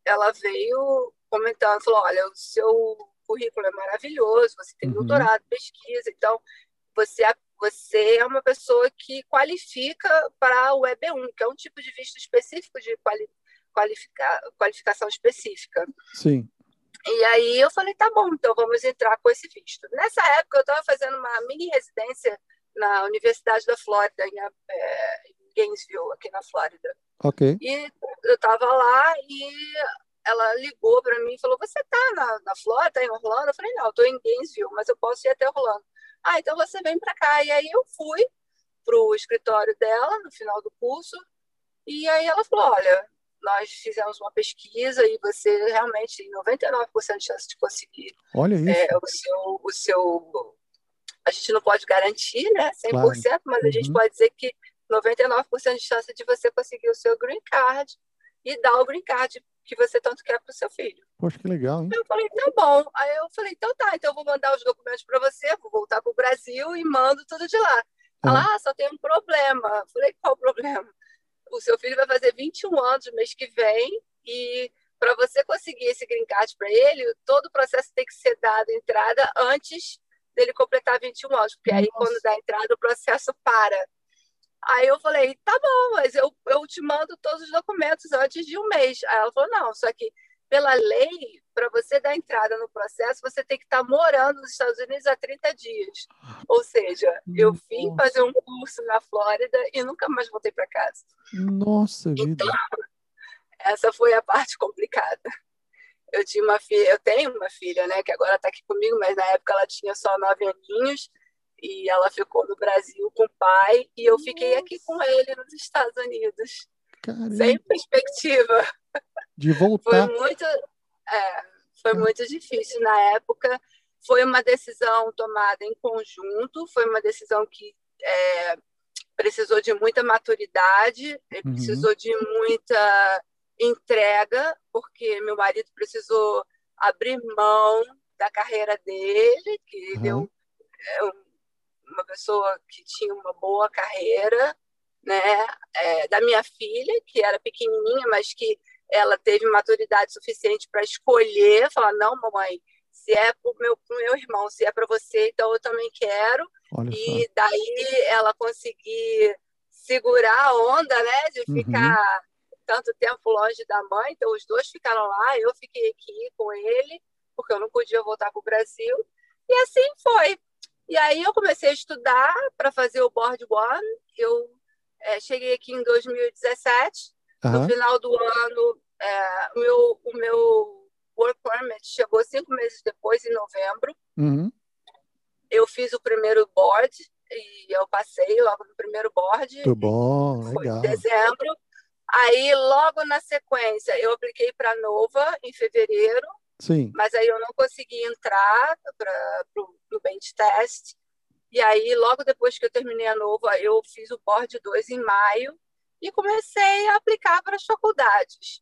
ela 0.06 0.32
veio 0.32 1.14
comentando, 1.30 1.84
falou, 1.84 2.02
olha, 2.02 2.28
o 2.28 2.36
seu 2.36 2.98
currículo 3.28 3.68
é 3.68 3.72
maravilhoso, 3.72 4.56
você 4.58 4.74
tem 4.80 4.90
uhum. 4.90 4.96
doutorado, 4.96 5.44
pesquisa, 5.50 6.10
então 6.10 6.42
você, 6.96 7.24
você 7.60 8.18
é 8.18 8.26
uma 8.26 8.42
pessoa 8.42 8.90
que 8.98 9.22
qualifica 9.24 10.10
para 10.40 10.74
o 10.74 10.82
EB1, 10.82 11.30
que 11.36 11.44
é 11.44 11.48
um 11.48 11.56
tipo 11.56 11.82
de 11.82 11.92
visto 11.92 12.18
específico 12.18 12.80
de 12.80 12.98
qualificação 12.98 13.38
qualifica, 13.78 14.42
qualificação 14.58 15.08
específica. 15.08 15.86
Sim. 16.14 16.50
E 17.06 17.24
aí 17.26 17.60
eu 17.60 17.70
falei, 17.72 17.94
tá 17.94 18.10
bom, 18.14 18.34
então 18.34 18.54
vamos 18.56 18.84
entrar 18.84 19.16
com 19.18 19.30
esse 19.30 19.48
visto. 19.48 19.88
Nessa 19.92 20.22
época 20.40 20.58
eu 20.58 20.62
estava 20.62 20.84
fazendo 20.84 21.18
uma 21.18 21.42
mini 21.48 21.68
residência 21.68 22.40
na 22.76 23.06
Universidade 23.06 23.66
da 23.66 23.78
Flórida, 23.78 24.26
em, 24.26 24.40
é, 24.40 25.30
em 25.30 25.54
Gainesville, 25.56 26.12
aqui 26.14 26.30
na 26.32 26.42
Flórida. 26.44 26.96
Ok. 27.24 27.58
E 27.62 27.92
eu 28.24 28.36
estava 28.36 28.66
lá 28.66 29.14
e 29.30 29.74
ela 30.28 30.56
ligou 30.56 31.02
para 31.02 31.20
mim 31.24 31.34
e 31.34 31.40
falou: 31.40 31.58
Você 31.58 31.80
está 31.80 32.12
na, 32.16 32.40
na 32.46 32.56
Flórida, 32.56 33.04
em 33.04 33.10
Orlando? 33.10 33.48
Eu 33.48 33.56
falei: 33.56 33.74
Não, 33.74 33.86
eu 33.86 33.90
estou 33.90 34.06
em 34.06 34.20
Gainesville, 34.20 34.70
mas 34.74 34.90
eu 34.90 34.98
posso 34.98 35.26
ir 35.26 35.32
até 35.32 35.48
Orlando. 35.48 35.84
Ah, 36.24 36.40
então 36.40 36.56
você 36.56 36.82
vem 36.82 37.00
para 37.00 37.16
cá. 37.16 37.44
E 37.44 37.52
aí 37.52 37.70
eu 37.72 37.84
fui 37.96 38.26
para 38.86 38.98
o 38.98 39.16
escritório 39.16 39.76
dela 39.80 40.20
no 40.20 40.32
final 40.32 40.62
do 40.62 40.72
curso. 40.80 41.16
E 41.86 42.08
aí 42.10 42.26
ela 42.26 42.44
falou: 42.44 42.74
Olha, 42.74 43.10
nós 43.42 43.70
fizemos 43.70 44.20
uma 44.20 44.32
pesquisa 44.32 45.06
e 45.06 45.18
você 45.22 45.50
realmente 45.68 46.18
tem 46.18 46.32
99% 46.32 47.18
de 47.18 47.26
chance 47.26 47.48
de 47.48 47.58
conseguir 47.58 48.14
Olha 48.36 48.56
isso. 48.56 48.70
É, 48.70 48.88
o, 49.02 49.08
seu, 49.08 49.60
o 49.64 49.72
seu. 49.72 50.58
A 51.26 51.32
gente 51.32 51.54
não 51.54 51.62
pode 51.62 51.86
garantir, 51.86 52.50
né? 52.52 52.72
100%, 52.86 52.92
claro. 52.92 53.42
mas 53.46 53.64
a 53.64 53.72
gente 53.72 53.88
uhum. 53.88 53.94
pode 53.94 54.12
dizer 54.12 54.32
que 54.38 54.54
99% 54.92 55.76
de 55.76 55.82
chance 55.82 56.14
de 56.14 56.26
você 56.26 56.52
conseguir 56.52 56.90
o 56.90 56.96
seu 56.96 57.18
green 57.18 57.42
card 57.46 57.94
e 58.44 58.60
dar 58.62 58.80
o 58.80 58.86
green 58.86 59.04
card 59.04 59.44
que 59.68 59.76
você 59.76 60.00
tanto 60.00 60.24
quer 60.24 60.40
para 60.40 60.52
o 60.52 60.56
seu 60.56 60.70
filho. 60.70 61.06
Poxa, 61.18 61.38
que 61.38 61.48
legal, 61.48 61.84
hein? 61.84 61.90
Eu 61.94 62.06
falei, 62.06 62.28
tá 62.30 62.52
bom. 62.56 62.90
Aí 62.96 63.16
eu 63.18 63.30
falei, 63.30 63.52
então 63.52 63.74
tá, 63.76 63.92
então 63.94 64.12
eu 64.12 64.16
vou 64.16 64.24
mandar 64.24 64.56
os 64.56 64.64
documentos 64.64 65.04
para 65.04 65.20
você, 65.20 65.56
vou 65.58 65.70
voltar 65.70 66.02
para 66.02 66.12
o 66.12 66.16
Brasil 66.16 66.76
e 66.76 66.84
mando 66.84 67.24
tudo 67.28 67.48
de 67.48 67.58
lá. 67.58 67.84
Ela, 68.26 68.42
ah, 68.42 68.60
só 68.60 68.74
tem 68.74 68.88
um 68.88 68.98
problema. 68.98 69.68
Eu 69.80 69.88
falei, 69.88 70.16
qual 70.22 70.34
o 70.34 70.38
problema? 70.38 70.90
O 71.52 71.62
seu 71.62 71.78
filho 71.78 71.96
vai 71.96 72.08
fazer 72.08 72.34
21 72.34 72.78
anos 72.84 73.06
no 73.06 73.14
mês 73.14 73.34
que 73.34 73.48
vem 73.48 74.02
e 74.26 74.72
para 75.00 75.16
você 75.16 75.44
conseguir 75.46 75.86
esse 75.86 76.06
green 76.06 76.26
card 76.26 76.56
para 76.58 76.70
ele, 76.70 77.16
todo 77.24 77.46
o 77.46 77.52
processo 77.52 77.92
tem 77.94 78.06
que 78.06 78.14
ser 78.14 78.38
dado 78.42 78.70
entrada 78.72 79.30
antes 79.38 80.00
dele 80.36 80.54
completar 80.54 81.00
21 81.00 81.36
anos, 81.36 81.56
porque 81.56 81.72
Nossa. 81.72 81.84
aí 81.84 81.90
quando 81.92 82.22
dá 82.22 82.36
entrada 82.36 82.74
o 82.74 82.78
processo 82.78 83.34
para. 83.44 83.86
Aí 84.64 84.88
eu 84.88 85.00
falei, 85.00 85.38
tá 85.44 85.58
bom, 85.62 85.92
mas 85.94 86.16
eu, 86.16 86.36
eu 86.48 86.68
te 86.68 86.82
mando 86.82 87.16
todos 87.22 87.44
os 87.44 87.52
documentos 87.52 88.12
antes 88.12 88.46
de 88.46 88.58
um 88.58 88.68
mês. 88.68 89.00
Aí 89.06 89.18
ela 89.18 89.32
falou, 89.32 89.50
não, 89.50 89.74
só 89.74 89.92
que 89.94 90.12
pela 90.50 90.74
lei, 90.74 91.42
para 91.54 91.70
você 91.70 92.00
dar 92.00 92.16
entrada 92.16 92.58
no 92.58 92.70
processo, 92.70 93.22
você 93.22 93.44
tem 93.44 93.58
que 93.58 93.66
estar 93.66 93.84
tá 93.84 93.90
morando 93.90 94.42
nos 94.42 94.52
Estados 94.52 94.78
Unidos 94.80 95.06
há 95.06 95.16
30 95.16 95.54
dias. 95.56 96.08
Ou 96.48 96.64
seja, 96.64 97.22
eu 97.36 97.54
vim 97.54 97.96
fazer 97.96 98.22
um 98.22 98.34
curso 98.34 98.82
na 98.86 99.02
Flórida 99.02 99.58
e 99.74 99.84
nunca 99.84 100.08
mais 100.10 100.30
voltei 100.30 100.52
para 100.52 100.68
casa. 100.68 101.04
Nossa 101.34 102.10
vida. 102.10 102.24
Então, 102.32 102.48
essa 103.60 103.92
foi 103.92 104.14
a 104.14 104.22
parte 104.22 104.58
complicada. 104.58 105.30
Eu 106.14 106.24
tinha 106.24 106.44
uma 106.44 106.58
filha, 106.60 106.90
eu 106.90 107.00
tenho 107.00 107.36
uma 107.36 107.50
filha, 107.50 107.86
né, 107.86 108.02
que 108.02 108.14
agora 108.14 108.36
está 108.36 108.48
aqui 108.48 108.64
comigo, 108.66 108.98
mas 108.98 109.16
na 109.16 109.26
época 109.26 109.54
ela 109.54 109.68
tinha 109.68 109.94
só 109.94 110.18
nove 110.18 110.46
aninhos 110.46 111.12
e 111.62 111.90
ela 111.90 112.10
ficou 112.12 112.48
no 112.48 112.56
Brasil 112.56 113.12
com 113.16 113.24
o 113.24 113.30
pai 113.38 113.90
e 113.96 114.06
eu 114.06 114.18
fiquei 114.20 114.56
aqui 114.56 114.80
com 114.86 115.02
ele 115.02 115.36
nos 115.36 115.54
Estados 115.54 115.96
Unidos. 115.98 116.68
Caramba. 117.02 117.36
Sem 117.36 117.58
perspectiva. 117.60 118.68
De 119.38 119.52
voltar. 119.54 120.08
Foi 120.08 120.20
muito, 120.20 120.44
é, 120.44 121.46
foi 121.82 121.94
muito 121.94 122.26
difícil 122.28 122.80
na 122.82 123.00
época. 123.16 123.60
Foi 124.06 124.24
uma 124.24 124.42
decisão 124.42 125.12
tomada 125.14 125.66
em 125.66 125.74
conjunto, 125.82 126.68
foi 126.74 126.86
uma 126.86 127.02
decisão 127.02 127.46
que 127.50 127.76
é, 128.02 128.58
precisou 129.16 129.62
de 129.62 129.74
muita 129.74 130.04
maturidade, 130.04 131.20
uhum. 131.34 131.54
precisou 131.54 131.96
de 131.96 132.16
muita 132.16 133.24
entrega, 133.60 134.56
porque 134.72 135.20
meu 135.22 135.36
marido 135.36 135.70
precisou 135.74 136.46
abrir 136.78 137.18
mão 137.36 137.82
da 138.18 138.30
carreira 138.30 138.80
dele, 138.86 139.60
que 139.66 139.94
uhum. 139.96 140.02
deu 140.02 140.32
é, 140.80 141.27
uma 141.92 142.06
pessoa 142.06 142.60
que 142.70 142.84
tinha 142.84 143.14
uma 143.14 143.34
boa 143.34 143.70
carreira, 143.70 144.56
né? 145.04 145.48
É, 145.76 146.08
da 146.08 146.22
minha 146.22 146.44
filha, 146.44 146.94
que 147.06 147.24
era 147.24 147.40
pequenininha, 147.40 148.08
mas 148.10 148.34
que 148.34 148.60
ela 148.90 149.18
teve 149.18 149.46
maturidade 149.50 150.14
suficiente 150.14 150.68
para 150.72 150.82
escolher, 150.82 151.72
falar 151.72 151.94
não, 151.94 152.16
mamãe, 152.16 152.62
se 152.92 153.12
é 153.12 153.34
para 153.34 153.52
o 153.52 153.56
meu, 153.60 153.78
meu 153.90 154.18
irmão, 154.18 154.50
se 154.50 154.66
é 154.66 154.72
para 154.72 154.86
você, 154.88 155.30
então 155.30 155.54
eu 155.54 155.60
também 155.60 155.90
quero. 155.94 156.50
Olha 156.74 156.90
e 156.90 157.24
só. 157.24 157.32
daí 157.36 158.06
ela 158.08 158.34
conseguir 158.34 159.38
segurar 159.70 160.48
a 160.48 160.56
onda, 160.56 161.04
né, 161.04 161.30
de 161.34 161.40
uhum. 161.48 161.56
ficar 161.56 162.22
uhum. 162.52 162.58
tanto 162.66 162.94
tempo 163.00 163.32
longe 163.32 163.64
da 163.66 163.82
mãe. 163.90 164.12
Então 164.12 164.32
os 164.34 164.46
dois 164.46 164.68
ficaram 164.70 165.08
lá, 165.08 165.40
eu 165.40 165.54
fiquei 165.56 165.90
aqui 165.90 166.32
com 166.36 166.52
ele, 166.52 167.02
porque 167.36 167.54
eu 167.54 167.60
não 167.60 167.70
podia 167.70 168.02
voltar 168.04 168.32
para 168.32 168.40
o 168.40 168.44
Brasil. 168.44 168.98
E 169.48 169.54
assim 169.62 169.88
foi. 170.02 170.38
E 170.88 170.98
aí 170.98 171.22
eu 171.22 171.34
comecei 171.34 171.70
a 171.70 171.74
estudar 171.74 172.34
para 172.56 172.72
fazer 172.72 173.02
o 173.02 173.10
Board 173.10 173.46
One. 173.50 173.88
Eu 174.18 174.50
é, 175.02 175.20
cheguei 175.20 175.54
aqui 175.54 175.74
em 175.74 175.84
2017. 175.84 177.14
Uhum. 177.44 177.52
No 177.52 177.70
final 177.70 178.00
do 178.00 178.14
ano, 178.16 178.82
é, 179.00 179.50
o, 179.56 179.60
meu, 179.60 180.00
o 180.04 180.18
meu 180.18 180.90
work 181.18 181.40
permit 181.44 181.86
chegou 181.86 182.24
cinco 182.24 182.54
meses 182.54 182.82
depois, 182.84 183.24
em 183.26 183.34
novembro. 183.34 183.96
Uhum. 184.18 184.52
Eu 185.50 185.68
fiz 185.68 185.94
o 185.94 186.02
primeiro 186.02 186.50
board 186.54 186.92
e 187.30 187.76
eu 187.76 187.88
passei 187.88 188.42
logo 188.42 188.64
no 188.66 188.76
primeiro 188.76 189.12
board. 189.14 189.54
Muito 189.56 189.76
bom, 189.76 190.44
legal. 190.54 190.54
Foi 190.54 190.68
em 190.68 190.82
dezembro. 190.82 191.58
Aí, 192.08 192.56
logo 192.56 193.06
na 193.06 193.20
sequência, 193.20 194.00
eu 194.02 194.14
apliquei 194.14 194.54
para 194.54 194.80
Nova 194.82 195.38
em 195.44 195.52
fevereiro. 195.52 196.28
Sim. 196.60 196.92
Mas 196.96 197.14
aí 197.14 197.28
eu 197.28 197.40
não 197.40 197.50
consegui 197.56 198.04
entrar 198.06 198.78
para 198.98 199.52
o 199.94 200.00
bench 200.02 200.34
test. 200.36 200.96
E 201.52 201.62
aí, 201.62 201.96
logo 201.96 202.24
depois 202.24 202.58
que 202.58 202.66
eu 202.66 202.72
terminei 202.72 203.08
a 203.08 203.16
Nova, 203.16 203.58
eu 203.60 203.82
fiz 203.86 204.12
o 204.12 204.20
board 204.26 204.60
2 204.64 204.90
em 204.90 205.00
maio 205.02 205.58
e 206.02 206.12
comecei 206.12 206.90
a 206.90 206.98
aplicar 206.98 207.42
para 207.42 207.56
as 207.56 207.64
faculdades. 207.64 208.62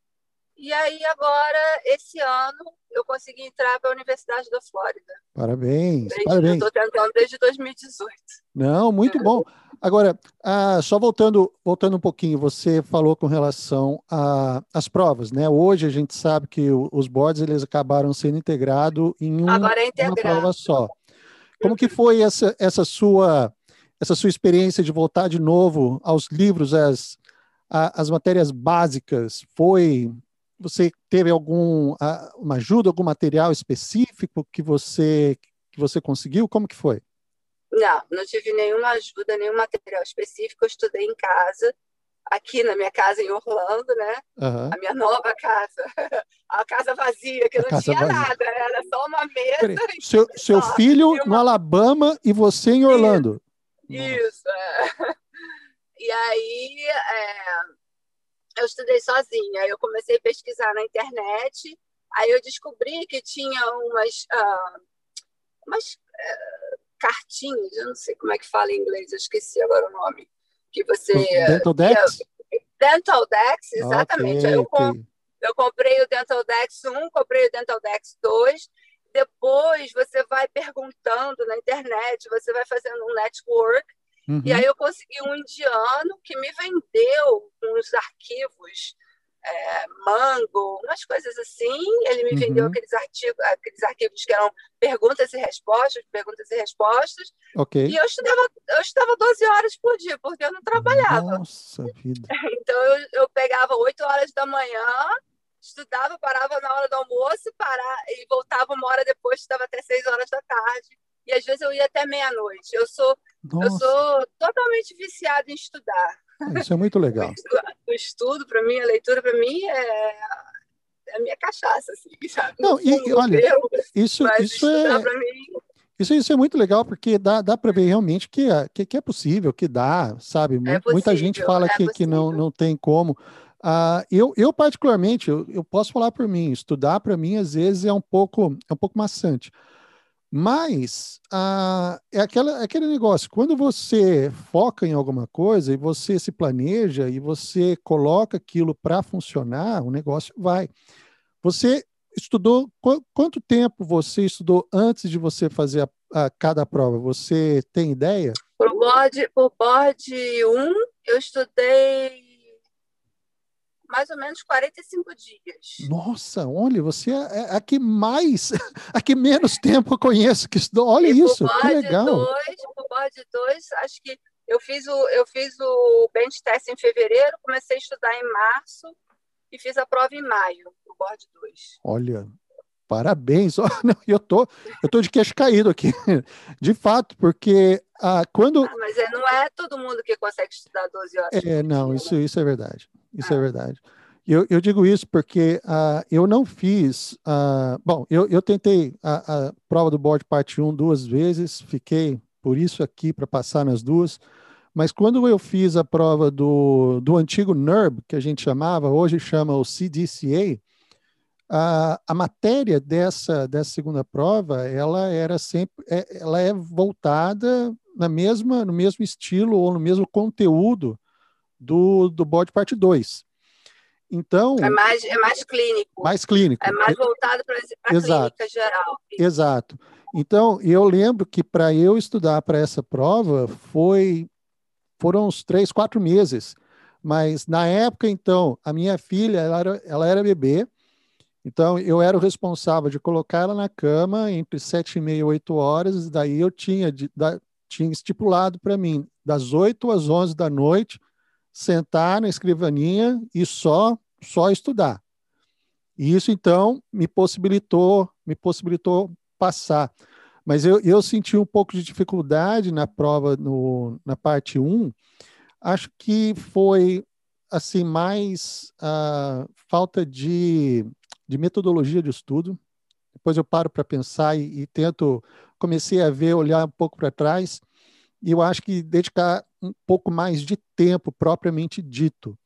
E 0.58 0.72
aí, 0.72 1.04
agora, 1.08 1.82
esse 1.86 2.20
ano, 2.20 2.74
eu 2.92 3.04
consegui 3.04 3.42
entrar 3.42 3.78
para 3.80 3.90
a 3.90 3.94
Universidade 3.94 4.50
da 4.50 4.62
Flórida. 4.62 5.14
Parabéns, 5.34 6.08
desde, 6.08 6.24
parabéns. 6.24 6.54
Estou 6.54 6.72
tentando 6.72 7.12
desde 7.14 7.38
2018. 7.38 8.14
Não, 8.54 8.92
muito 8.92 9.22
bom. 9.22 9.44
Agora, 9.82 10.18
ah, 10.44 10.82
só 10.82 11.00
voltando, 11.00 11.52
voltando 11.64 11.98
um 11.98 12.00
pouquinho, 12.00 12.38
você 12.38 12.82
falou 12.82 13.16
com 13.16 13.28
relação 13.28 14.02
às 14.74 14.88
provas, 14.88 15.32
né? 15.32 15.48
Hoje 15.48 15.86
a 15.86 15.90
gente 15.90 16.16
sabe 16.16 16.48
que 16.48 16.70
os 16.72 17.08
boards 17.08 17.42
eles 17.42 17.64
acabaram 17.64 18.14
sendo 18.14 18.38
integrados 18.38 19.14
em 19.20 19.42
um, 19.42 19.50
é 19.98 20.08
uma 20.08 20.16
prova 20.16 20.54
só. 20.54 20.88
Como 21.62 21.76
que 21.76 21.88
foi 21.88 22.22
essa, 22.22 22.56
essa 22.60 22.86
sua 22.86 23.54
essa 24.00 24.14
sua 24.14 24.30
experiência 24.30 24.84
de 24.84 24.92
voltar 24.92 25.30
de 25.30 25.40
novo 25.40 26.02
aos 26.04 26.28
livros, 26.30 26.74
às, 26.74 27.18
às 27.70 28.10
matérias 28.10 28.52
básicas? 28.52 29.46
Foi 29.56 30.12
você 30.60 30.92
teve 31.10 31.30
algum 31.30 31.96
uma 32.38 32.56
ajuda, 32.56 32.90
algum 32.90 33.04
material 33.04 33.52
específico 33.52 34.46
que 34.52 34.62
você 34.62 35.38
que 35.72 35.80
você 35.80 36.00
conseguiu? 36.00 36.48
Como 36.48 36.68
que 36.68 36.76
foi? 36.76 37.02
Não, 37.72 38.04
não 38.12 38.26
tive 38.26 38.54
nenhuma 38.54 38.90
ajuda, 38.92 39.38
nenhum 39.38 39.56
material 39.56 40.04
específico. 40.04 40.64
Eu 40.64 40.68
estudei 40.68 41.06
em 41.06 41.16
casa, 41.16 41.76
aqui 42.26 42.64
na 42.64 42.76
minha 42.76 42.92
casa 42.92 43.22
em 43.22 43.30
Orlando, 43.30 43.94
né? 43.96 44.18
Uhum. 44.38 44.70
A 44.74 44.78
minha 44.78 44.94
nova 44.94 45.34
casa, 45.36 45.84
a 46.50 46.66
casa 46.66 46.96
vazia, 46.96 47.50
que 47.50 47.58
a 47.58 47.62
não 47.62 47.82
tinha 47.82 48.00
vazia. 48.00 48.14
nada, 48.14 48.46
era 48.46 48.82
só 48.90 49.06
uma 49.06 49.26
mesa. 49.26 49.76
Seu, 50.02 50.28
seu 50.36 50.62
filho 50.62 51.10
uma... 51.10 51.26
no 51.26 51.36
Alabama 51.36 52.18
e 52.24 52.34
você 52.34 52.72
em 52.72 52.86
Orlando. 52.86 53.42
Isso. 53.90 54.28
Isso 54.28 54.50
é. 54.50 55.16
E 55.98 56.12
aí, 56.12 56.86
é, 56.88 58.60
eu 58.60 58.66
estudei 58.66 59.00
sozinha. 59.00 59.66
Eu 59.66 59.78
comecei 59.78 60.18
a 60.18 60.22
pesquisar 60.22 60.74
na 60.74 60.84
internet. 60.84 61.80
Aí 62.18 62.30
eu 62.30 62.42
descobri 62.42 63.08
que 63.08 63.22
tinha 63.22 63.66
umas, 63.72 64.28
uh, 64.34 64.82
umas 65.66 65.94
uh, 65.94 66.78
cartinhas, 67.08 67.74
eu 67.78 67.86
não 67.86 67.96
sei 67.96 68.16
como 68.16 68.34
é 68.34 68.38
que 68.38 68.48
fala 68.48 68.72
em 68.72 68.78
inglês, 68.78 69.12
eu 69.12 69.18
esqueci 69.18 69.62
agora 69.62 69.88
o 69.88 69.92
nome. 69.92 70.28
Que 70.72 70.84
você. 70.84 71.14
Dental 71.14 71.74
Dex? 71.74 72.18
Dental 72.80 73.28
Dex, 73.28 73.74
exatamente. 73.74 74.46
Okay, 74.46 74.56
eu, 74.56 74.62
okay. 74.62 75.06
eu 75.42 75.56
comprei 75.56 76.02
o 76.02 76.08
Dental 76.08 76.44
Dex 76.44 76.84
1, 76.86 77.10
comprei 77.12 77.48
o 77.48 77.52
Dental 77.52 77.80
Dex 77.80 78.18
2. 78.22 78.70
Depois 79.14 79.92
você 79.94 80.24
vai 80.26 80.48
perguntando 80.50 81.46
na 81.48 81.58
internet, 81.58 82.28
você 82.30 82.52
vai 82.52 82.66
fazendo 82.66 83.06
um 83.06 83.14
network 83.14 83.86
Uhum. 84.28 84.42
E 84.44 84.52
aí 84.52 84.64
eu 84.64 84.76
consegui 84.76 85.22
um 85.22 85.36
indiano 85.36 86.20
que 86.24 86.38
me 86.40 86.52
vendeu 86.54 87.52
uns 87.64 87.94
arquivos, 87.94 88.96
é, 89.46 89.86
Mango, 90.06 90.82
umas 90.84 91.06
coisas 91.06 91.38
assim. 91.38 91.80
Ele 92.08 92.24
me 92.24 92.32
uhum. 92.32 92.40
vendeu 92.40 92.66
aqueles, 92.66 92.92
artigos, 92.94 93.40
aqueles 93.46 93.84
arquivos 93.84 94.24
que 94.24 94.34
eram 94.34 94.52
perguntas 94.80 95.32
e 95.34 95.38
respostas, 95.38 96.04
perguntas 96.12 96.50
e 96.50 96.56
respostas. 96.56 97.32
Okay. 97.56 97.86
E 97.88 97.96
eu 97.96 98.06
estudava, 98.06 98.50
eu 98.70 98.82
estudava 98.82 99.16
12 99.18 99.46
horas 99.46 99.78
por 99.78 99.98
dia, 99.98 100.18
porque 100.20 100.44
eu 100.44 100.52
não 100.52 100.62
trabalhava. 100.62 101.38
Nossa 101.38 101.84
vida. 101.84 102.28
Então 102.66 102.84
eu, 102.84 103.08
eu 103.14 103.30
pegava 103.30 103.76
8 103.76 104.04
horas 104.04 104.32
da 104.32 104.44
manhã, 104.44 104.88
estudava, 105.62 106.18
parava 106.18 106.60
na 106.60 106.74
hora 106.74 106.88
do 106.88 106.96
almoço 106.96 107.54
parar, 107.56 108.04
e 108.08 108.26
voltava 108.28 108.74
uma 108.74 108.88
hora 108.88 109.06
depois, 109.06 109.40
estava 109.40 109.66
até 109.66 109.82
seis 109.84 110.06
horas 110.08 110.28
da 110.32 110.42
tarde. 110.42 110.98
E 111.28 111.34
às 111.34 111.44
vezes 111.44 111.62
eu 111.62 111.72
ia 111.72 111.86
até 111.86 112.06
meia-noite. 112.06 112.70
Eu 112.74 112.88
sou, 112.88 113.16
eu 113.62 113.72
sou 113.72 114.28
totalmente 114.40 114.96
viciada 114.96 115.52
em 115.52 115.56
estudar. 115.56 116.25
Ah, 116.42 116.60
isso 116.60 116.74
é 116.74 116.76
muito 116.76 117.00
legal. 117.00 117.32
o 117.88 117.94
estudo, 117.94 118.46
para 118.46 118.64
mim, 118.64 118.80
a 118.80 118.86
leitura, 118.86 119.22
para 119.22 119.34
mim, 119.34 119.64
é, 119.64 120.10
é 121.10 121.18
a 121.18 121.20
minha 121.20 121.38
cachaça, 121.38 121.92
assim, 121.92 122.10
sabe? 122.28 122.56
Não, 122.60 122.80
e, 122.82 123.14
olha, 123.14 123.40
isso, 123.94 124.24
isso 124.40 124.70
é... 124.70 125.02
Isso, 125.98 126.14
isso 126.14 126.34
é 126.34 126.36
muito 126.36 126.58
legal, 126.58 126.84
porque 126.84 127.18
dá, 127.18 127.42
dá 127.42 127.58
para 127.58 127.72
ver 127.72 127.86
realmente 127.86 128.28
que, 128.28 128.50
é, 128.50 128.68
que, 128.74 128.86
que, 128.86 128.98
é 128.98 129.02
possível, 129.02 129.54
que 129.54 129.66
dá, 129.66 130.14
sabe? 130.20 130.56
É 130.56 130.60
possível, 130.60 130.92
Muita 130.92 131.16
gente 131.16 131.42
fala 131.42 131.68
é 131.68 131.70
que, 131.70 131.88
que 131.88 132.06
não, 132.06 132.34
não 132.34 132.52
tem 132.52 132.76
como. 132.76 133.18
Uh, 133.64 134.04
eu, 134.12 134.34
eu, 134.36 134.52
particularmente, 134.52 135.30
eu, 135.30 135.46
eu, 135.50 135.64
posso 135.64 135.94
falar 135.94 136.12
por 136.12 136.28
mim, 136.28 136.52
estudar 136.52 137.00
para 137.00 137.16
mim, 137.16 137.38
às 137.38 137.54
vezes, 137.54 137.86
é 137.86 137.94
um 137.94 138.02
pouco, 138.02 138.58
é 138.70 138.74
um 138.74 138.78
pouco 138.78 138.98
maçante. 138.98 139.52
Mas 140.38 141.22
uh, 141.32 141.98
é, 142.12 142.20
aquela, 142.20 142.60
é 142.60 142.66
aquele 142.66 142.88
negócio, 142.88 143.30
quando 143.30 143.56
você 143.56 144.30
foca 144.52 144.86
em 144.86 144.92
alguma 144.92 145.26
coisa 145.28 145.72
e 145.72 145.78
você 145.78 146.20
se 146.20 146.30
planeja 146.30 147.08
e 147.08 147.22
você 147.22 147.78
coloca 147.82 148.36
aquilo 148.36 148.76
para 148.76 149.02
funcionar, 149.02 149.82
o 149.82 149.90
negócio 149.90 150.34
vai. 150.38 150.68
Você 151.42 151.86
estudou, 152.18 152.70
qu 152.82 153.02
quanto 153.14 153.40
tempo 153.40 153.86
você 153.86 154.26
estudou 154.26 154.68
antes 154.74 155.10
de 155.10 155.18
você 155.18 155.50
fazer 155.50 155.84
a, 156.14 156.26
a 156.26 156.30
cada 156.30 156.66
prova? 156.66 157.00
Você 157.00 157.64
tem 157.72 157.94
ideia? 157.94 158.34
Por 158.58 158.76
board 159.58 160.06
1, 160.06 160.74
eu 161.08 161.18
estudei 161.18 162.25
mais 163.90 164.10
ou 164.10 164.18
menos 164.18 164.42
45 164.44 165.16
dias. 165.16 165.90
Nossa, 165.90 166.48
olha, 166.48 166.82
você 166.82 167.12
é, 167.12 167.16
é 167.16 167.56
a 167.56 167.62
que 167.62 167.80
mais, 167.80 168.52
a 168.94 169.02
que 169.02 169.16
menos 169.16 169.58
tempo 169.58 169.94
eu 169.94 170.00
conheço 170.00 170.50
que 170.50 170.58
estudou. 170.58 170.88
Olha 170.88 171.08
e 171.08 171.20
isso, 171.20 171.46
que 171.62 171.68
legal. 171.68 172.06
Dois, 172.06 172.56
por 172.76 172.88
board 172.90 173.26
2, 173.32 173.72
acho 173.84 174.02
que 174.04 174.18
eu 174.48 174.60
fiz 174.60 174.86
o 174.88 175.10
eu 175.10 175.26
fiz 175.28 175.56
o 175.60 176.10
bench 176.14 176.42
test 176.44 176.68
em 176.68 176.78
fevereiro, 176.78 177.38
comecei 177.42 177.76
a 177.76 177.80
estudar 177.80 178.14
em 178.14 178.32
março 178.32 178.96
e 179.52 179.60
fiz 179.60 179.78
a 179.78 179.86
prova 179.86 180.14
em 180.14 180.22
maio, 180.22 180.74
o 180.86 180.96
board 180.98 181.26
2. 181.34 181.80
Olha, 181.84 182.28
parabéns. 182.88 183.58
eu 184.08 184.20
tô, 184.20 184.48
eu 184.84 184.90
tô 184.90 185.02
de 185.02 185.10
queixo 185.10 185.34
caído 185.36 185.70
aqui. 185.70 185.92
De 186.62 186.74
fato, 186.74 187.16
porque 187.18 187.84
ah, 188.02 188.24
quando. 188.32 188.64
Ah, 188.64 188.74
mas 188.78 188.98
é, 188.98 189.10
não 189.10 189.28
é 189.28 189.50
todo 189.56 189.78
mundo 189.78 190.02
que 190.04 190.16
consegue 190.18 190.54
estudar 190.54 190.88
12 190.92 191.20
horas. 191.20 191.46
É, 191.46 191.64
não, 191.64 191.88
dia, 191.90 191.96
isso, 191.96 192.16
né? 192.16 192.22
isso 192.22 192.40
é 192.40 192.44
verdade. 192.44 192.90
Isso 193.14 193.34
é 193.34 193.36
ah. 193.36 193.40
é 193.40 193.42
verdade. 193.42 193.82
Eu, 194.28 194.46
eu 194.50 194.60
digo 194.60 194.86
isso 194.86 195.08
porque 195.08 195.62
uh, 195.64 196.04
eu 196.10 196.26
não 196.26 196.46
fiz. 196.46 197.14
Uh, 197.26 197.80
bom, 197.86 198.06
eu, 198.10 198.28
eu 198.28 198.42
tentei 198.42 198.96
a, 199.04 199.48
a 199.48 199.54
prova 199.70 199.92
do 199.92 200.00
board 200.00 200.26
parte 200.26 200.60
1 200.60 200.74
duas 200.74 201.06
vezes, 201.06 201.62
fiquei 201.62 202.20
por 202.42 202.58
isso 202.58 202.82
aqui 202.82 203.14
para 203.14 203.28
passar 203.28 203.64
nas 203.64 203.84
duas. 203.84 204.20
Mas 204.74 204.92
quando 204.92 205.28
eu 205.28 205.40
fiz 205.40 205.76
a 205.78 205.86
prova 205.86 206.30
do, 206.30 207.00
do 207.02 207.16
antigo 207.16 207.54
NERB, 207.54 208.02
que 208.08 208.16
a 208.16 208.20
gente 208.20 208.42
chamava, 208.42 208.90
hoje 208.90 209.20
chama 209.20 209.56
o 209.56 209.64
CDCA, 209.64 210.60
a, 211.48 212.02
a 212.08 212.14
matéria 212.14 212.80
dessa, 212.80 213.48
dessa 213.48 213.70
segunda 213.70 214.04
prova, 214.04 214.68
ela 214.68 215.08
era 215.08 215.38
sempre, 215.38 215.86
é, 215.88 216.20
ela 216.20 216.42
é 216.42 216.52
voltada 216.52 217.74
na 217.96 218.10
mesma, 218.10 218.66
no 218.66 218.74
mesmo 218.74 219.04
estilo 219.04 219.58
ou 219.58 219.74
no 219.74 219.80
mesmo 219.80 220.06
conteúdo 220.08 221.00
do, 221.60 222.10
do 222.10 222.26
bode 222.26 222.52
parte 222.52 222.76
2. 222.76 223.24
Então. 224.12 224.58
É 224.60 224.70
mais, 224.70 225.04
é 225.04 225.18
mais 225.18 225.44
clínico. 225.44 226.04
Mais 226.04 226.26
clínico. 226.26 226.66
É 226.66 226.72
mais 226.72 226.96
voltado 226.96 227.44
para 227.46 227.58
a 227.58 228.02
clínica 228.02 228.48
geral. 228.50 229.00
Exato. 229.12 229.80
Então, 230.14 230.62
eu 230.62 230.84
lembro 230.84 231.26
que 231.26 231.44
para 231.44 231.74
eu 231.74 231.98
estudar 231.98 232.42
para 232.42 232.58
essa 232.58 232.82
prova 232.82 233.48
foi 233.48 234.30
foram 235.00 235.28
uns 235.28 235.44
três, 235.44 235.72
quatro 235.72 236.00
meses. 236.00 236.56
Mas 237.04 237.46
na 237.46 237.68
época, 237.68 238.10
então, 238.10 238.58
a 238.64 238.74
minha 238.74 238.98
filha, 238.98 239.40
ela 239.40 239.60
era, 239.60 239.82
ela 239.86 240.08
era 240.08 240.24
bebê, 240.24 240.68
então 241.44 241.78
eu 241.78 242.02
era 242.02 242.18
o 242.18 242.20
responsável 242.20 242.90
de 242.90 243.00
colocar 243.00 243.42
ela 243.42 243.54
na 243.54 243.70
cama 243.70 244.32
entre 244.32 244.60
sete 244.60 244.98
e 244.98 245.02
meia 245.02 245.20
e 245.20 245.24
oito 245.24 245.54
horas, 245.54 246.10
daí 246.10 246.40
eu 246.40 246.50
tinha, 246.50 246.92
de, 246.92 247.12
da, 247.16 247.40
tinha 247.76 247.92
estipulado 247.92 248.60
para 248.60 248.78
mim, 248.78 249.08
das 249.24 249.54
oito 249.54 249.92
às 249.92 250.10
onze 250.10 250.36
da 250.36 250.50
noite, 250.50 251.00
sentar 251.52 252.22
na 252.22 252.30
escrivaninha 252.30 253.22
e 253.34 253.46
só, 253.46 253.98
só 254.22 254.50
estudar. 254.50 255.02
E 255.98 256.14
isso, 256.14 256.32
então, 256.32 256.82
me 256.92 257.08
possibilitou, 257.08 258.10
me 258.26 258.36
possibilitou 258.36 259.12
passar. 259.38 259.92
Mas 260.46 260.66
eu, 260.66 260.80
eu 260.82 261.02
senti 261.02 261.38
um 261.38 261.46
pouco 261.46 261.74
de 261.74 261.84
dificuldade 261.84 262.72
na 262.72 262.86
prova, 262.86 263.36
no, 263.36 264.00
na 264.06 264.16
parte 264.16 264.60
1. 264.60 264.92
Acho 265.62 265.90
que 265.98 266.34
foi 266.36 267.04
assim 267.52 267.84
mais 267.84 268.72
uh, 268.82 269.50
falta 269.70 270.06
de, 270.06 270.86
de 271.28 271.38
metodologia 271.38 272.02
de 272.02 272.10
estudo. 272.10 272.60
Depois 273.26 273.38
eu 273.38 273.44
paro 273.44 273.72
para 273.72 273.84
pensar 273.84 274.38
e, 274.38 274.62
e, 274.62 274.68
tento, 274.68 275.24
comecei 275.58 276.00
a 276.00 276.12
ver, 276.12 276.36
olhar 276.36 276.64
um 276.64 276.70
pouco 276.70 276.96
para 276.96 277.10
trás, 277.10 277.60
e 278.22 278.30
eu 278.30 278.40
acho 278.40 278.62
que 278.62 278.84
dedicar 278.84 279.44
um 279.60 279.74
pouco 279.88 280.12
mais 280.12 280.42
de 280.42 280.56
tempo 280.76 281.12
propriamente 281.12 281.82
dito 281.82 282.38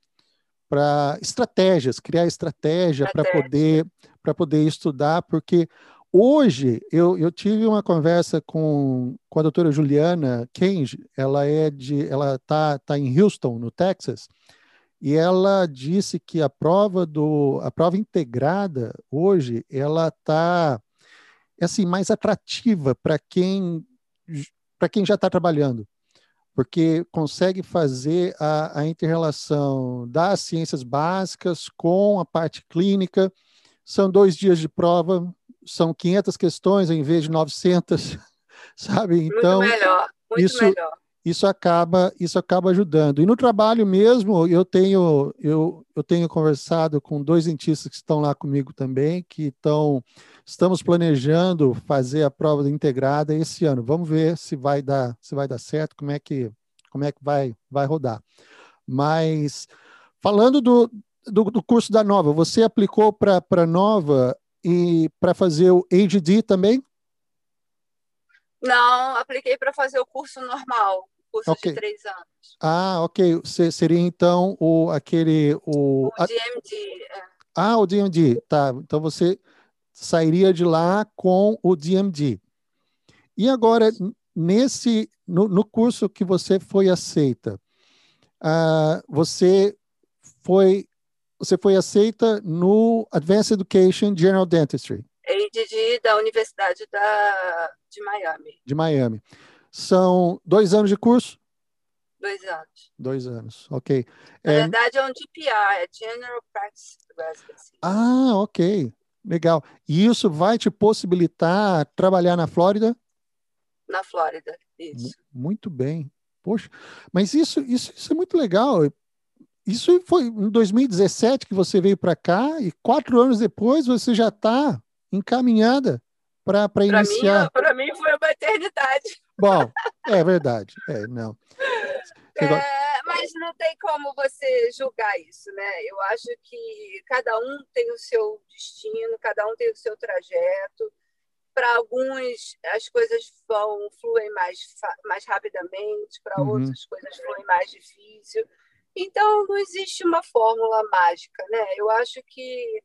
para 0.70 1.20
estratégias, 1.22 2.00
criar 2.00 2.26
estratégia 2.26 3.10
para 3.12 3.26
poder 3.30 3.86
para 4.24 4.34
poder 4.34 4.66
estudar, 4.66 5.22
porque 5.24 5.68
Hoje, 6.12 6.82
eu, 6.92 7.20
eu 7.20 7.32
tive 7.32 7.68
uma 7.68 7.84
conversa 7.84 8.42
com, 8.42 9.16
com 9.30 9.40
a 9.40 9.44
doutora 9.44 9.72
Juliana 9.72 10.50
Kenge, 10.52 11.06
ela 11.16 11.46
é 11.46 11.70
de, 11.70 12.08
ela 12.08 12.34
está 12.34 12.80
tá 12.80 12.98
em 12.98 13.22
Houston, 13.22 13.60
no 13.60 13.70
Texas, 13.70 14.28
e 15.02 15.16
ela 15.16 15.66
disse 15.66 16.20
que 16.20 16.42
a 16.42 16.50
prova 16.50 17.06
do, 17.06 17.60
a 17.64 17.72
prova 17.72 17.98
integrada 17.98 18.94
hoje, 19.10 19.66
ela 19.70 20.10
está 20.10 20.82
é 21.60 21.66
assim 21.66 21.86
mais 21.86 22.10
atrativa 22.10 22.96
para 22.96 23.18
quem 23.20 23.86
para 24.78 24.88
quem 24.88 25.06
já 25.06 25.16
está 25.16 25.30
trabalhando, 25.30 25.86
porque 26.56 27.06
consegue 27.12 27.62
fazer 27.62 28.34
a, 28.40 28.80
a 28.80 28.88
interrelação 28.88 30.08
das 30.08 30.40
ciências 30.40 30.84
básicas 30.84 31.68
com 31.76 32.20
a 32.20 32.26
parte 32.26 32.64
clínica. 32.70 33.32
São 33.84 34.10
dois 34.10 34.38
dias 34.38 34.58
de 34.58 34.70
prova, 34.70 35.34
são 35.66 35.94
500 35.94 36.38
questões 36.38 36.90
em 36.90 37.04
vez 37.04 37.24
de 37.24 37.32
900, 37.32 38.18
sabe? 38.76 39.22
Então, 39.22 39.60
muito 39.60 39.72
melhor, 39.72 40.10
muito 40.30 40.46
isso, 40.46 40.64
melhor. 40.64 40.94
Isso 41.30 41.46
acaba, 41.46 42.12
isso 42.20 42.40
acaba 42.40 42.72
ajudando. 42.72 43.22
E 43.22 43.26
no 43.26 43.36
trabalho 43.36 43.86
mesmo, 43.86 44.48
eu 44.48 44.66
tenho, 44.66 45.34
eu, 45.40 45.86
eu 45.96 46.04
tenho 46.04 46.28
conversado 46.28 47.00
com 47.00 47.24
dois 47.24 47.46
dentistas 47.46 47.88
que 47.88 47.96
estão 47.96 48.20
lá 48.20 48.34
comigo 48.34 48.74
também, 48.74 49.24
que 49.30 49.48
estão, 49.48 50.04
estamos 50.46 50.82
planejando 50.82 51.76
fazer 51.86 52.24
a 52.24 52.32
prova 52.32 52.68
integrada 52.70 53.36
esse 53.36 53.64
ano. 53.66 53.84
Vamos 53.84 54.10
ver 54.10 54.38
se 54.38 54.56
vai 54.56 54.82
dar, 54.82 55.16
se 55.22 55.36
vai 55.36 55.48
dar 55.48 55.60
certo, 55.60 55.96
como 55.96 56.10
é 56.10 56.20
que, 56.20 56.52
como 56.90 57.04
é 57.04 57.12
que 57.12 57.24
vai, 57.24 57.56
vai 57.70 57.86
rodar. 57.86 58.24
Mas 58.88 59.68
falando 60.20 60.60
do, 60.62 60.90
do, 61.28 61.44
do 61.46 61.62
curso 61.62 61.92
da 61.92 62.04
Nova, 62.04 62.34
você 62.34 62.64
aplicou 62.64 63.14
para 63.14 63.44
a 63.52 63.68
Nova 63.68 64.36
e 64.64 65.10
para 65.20 65.34
fazer 65.36 65.70
o 65.70 65.86
AGD 65.92 66.42
também? 66.42 66.84
Não, 68.62 69.16
apliquei 69.16 69.58
para 69.58 69.74
fazer 69.74 70.00
o 70.00 70.06
curso 70.06 70.42
normal, 70.42 71.08
curso 71.32 71.52
okay. 71.52 71.72
de 71.72 71.78
três 71.78 72.06
anos. 72.06 72.58
Ah, 72.62 73.02
ok. 73.02 73.42
Seria 73.72 74.00
então 74.00 74.58
o 74.60 74.90
aquele 74.90 75.56
o, 75.66 76.08
o 76.08 76.26
DMD. 76.26 76.76
É. 77.16 77.22
Ah, 77.56 77.78
o 77.78 77.86
DMD, 77.86 78.42
tá. 78.48 78.74
Então 78.76 79.00
você 79.00 79.40
sairia 79.94 80.54
de 80.54 80.64
lá 80.64 81.06
com 81.16 81.58
o 81.62 81.76
DMD. 81.76 82.40
E 83.38 83.50
agora 83.50 83.90
nesse 84.36 85.10
no, 85.28 85.48
no, 85.48 85.66
curso 85.66 86.10
que 86.10 86.24
você 86.24 86.60
foi 86.60 86.90
aceita, 86.90 87.60
uh, 88.42 89.04
você 89.08 89.76
foi 90.44 90.86
você 91.38 91.58
foi 91.58 91.76
aceita 91.76 92.42
no 92.42 93.08
Advanced 93.12 93.54
Education 93.54 94.14
General 94.16 94.46
Dentistry. 94.46 95.06
ADD 95.26 96.02
da 96.04 96.18
Universidade 96.18 96.86
da, 96.92 97.72
de 97.90 98.04
Miami. 98.04 98.62
De 98.66 98.76
Miami. 98.76 99.22
São 99.72 100.42
dois 100.46 100.74
anos 100.74 100.90
de 100.90 100.98
curso? 100.98 101.40
Dois 102.20 102.44
anos. 102.44 102.92
Dois 102.98 103.28
anos, 103.28 103.68
ok. 103.72 104.06
Na 104.44 104.52
é... 104.52 104.56
verdade 104.62 104.98
é 104.98 105.06
um 105.06 105.08
GPR, 105.08 105.84
é 105.84 105.88
General 105.92 106.44
Practice 106.52 106.98
Residency. 107.18 107.72
Ah, 107.82 108.32
ok. 108.36 108.94
Legal. 109.24 109.64
E 109.88 110.06
isso 110.06 110.30
vai 110.30 110.58
te 110.58 110.70
possibilitar 110.70 111.86
trabalhar 111.96 112.36
na 112.36 112.48
Flórida? 112.48 112.96
Na 113.88 114.04
Flórida, 114.04 114.58
isso. 114.78 115.16
Muito 115.32 115.70
bem. 115.70 116.12
Poxa, 116.42 116.70
mas 117.12 117.34
isso, 117.34 117.62
isso, 117.62 117.94
isso 117.96 118.14
é 118.14 118.16
muito 118.16 118.38
legal 118.38 118.84
isso 119.70 120.02
foi 120.06 120.24
em 120.24 120.50
2017 120.50 121.46
que 121.46 121.54
você 121.54 121.80
veio 121.80 121.96
para 121.96 122.16
cá 122.16 122.60
e 122.60 122.72
quatro 122.82 123.22
anos 123.22 123.38
depois 123.38 123.86
você 123.86 124.16
já 124.16 124.30
está 124.30 124.82
encaminhada 125.12 126.02
para 126.44 126.86
iniciar. 126.86 127.52
Para 127.52 127.74
mim, 127.76 127.88
foi 127.96 128.12
uma 128.16 128.32
eternidade. 128.32 129.22
Bom, 129.40 129.72
é 130.08 130.24
verdade. 130.24 130.74
É, 130.90 131.08
não. 131.08 131.38
É, 132.38 133.02
mas 133.06 133.32
não 133.36 133.54
tem 133.54 133.76
como 133.82 134.14
você 134.16 134.72
julgar 134.72 135.20
isso, 135.20 135.52
né? 135.54 135.84
Eu 135.86 136.02
acho 136.04 136.28
que 136.44 137.04
cada 137.06 137.38
um 137.38 137.66
tem 137.74 137.92
o 137.92 137.98
seu 137.98 138.42
destino, 138.50 139.18
cada 139.20 139.46
um 139.48 139.56
tem 139.56 139.72
o 139.72 139.76
seu 139.76 139.98
trajeto. 139.98 140.92
Para 141.54 141.76
alguns, 141.76 142.58
as 142.68 142.88
coisas 142.90 143.34
vão 143.48 143.90
fluem 144.00 144.30
mais, 144.32 144.58
mais 145.06 145.26
rapidamente, 145.26 146.22
para 146.24 146.42
uhum. 146.42 146.50
outros, 146.50 146.72
as 146.72 146.86
coisas 146.86 147.18
fluem 147.18 147.46
mais 147.46 147.70
difícil. 147.70 148.48
Então, 148.96 149.46
não 149.48 149.58
existe 149.58 150.06
uma 150.06 150.24
fórmula 150.24 150.82
mágica, 150.90 151.46
né? 151.50 151.66
Eu 151.78 151.90
acho 151.90 152.22
que 152.26 152.82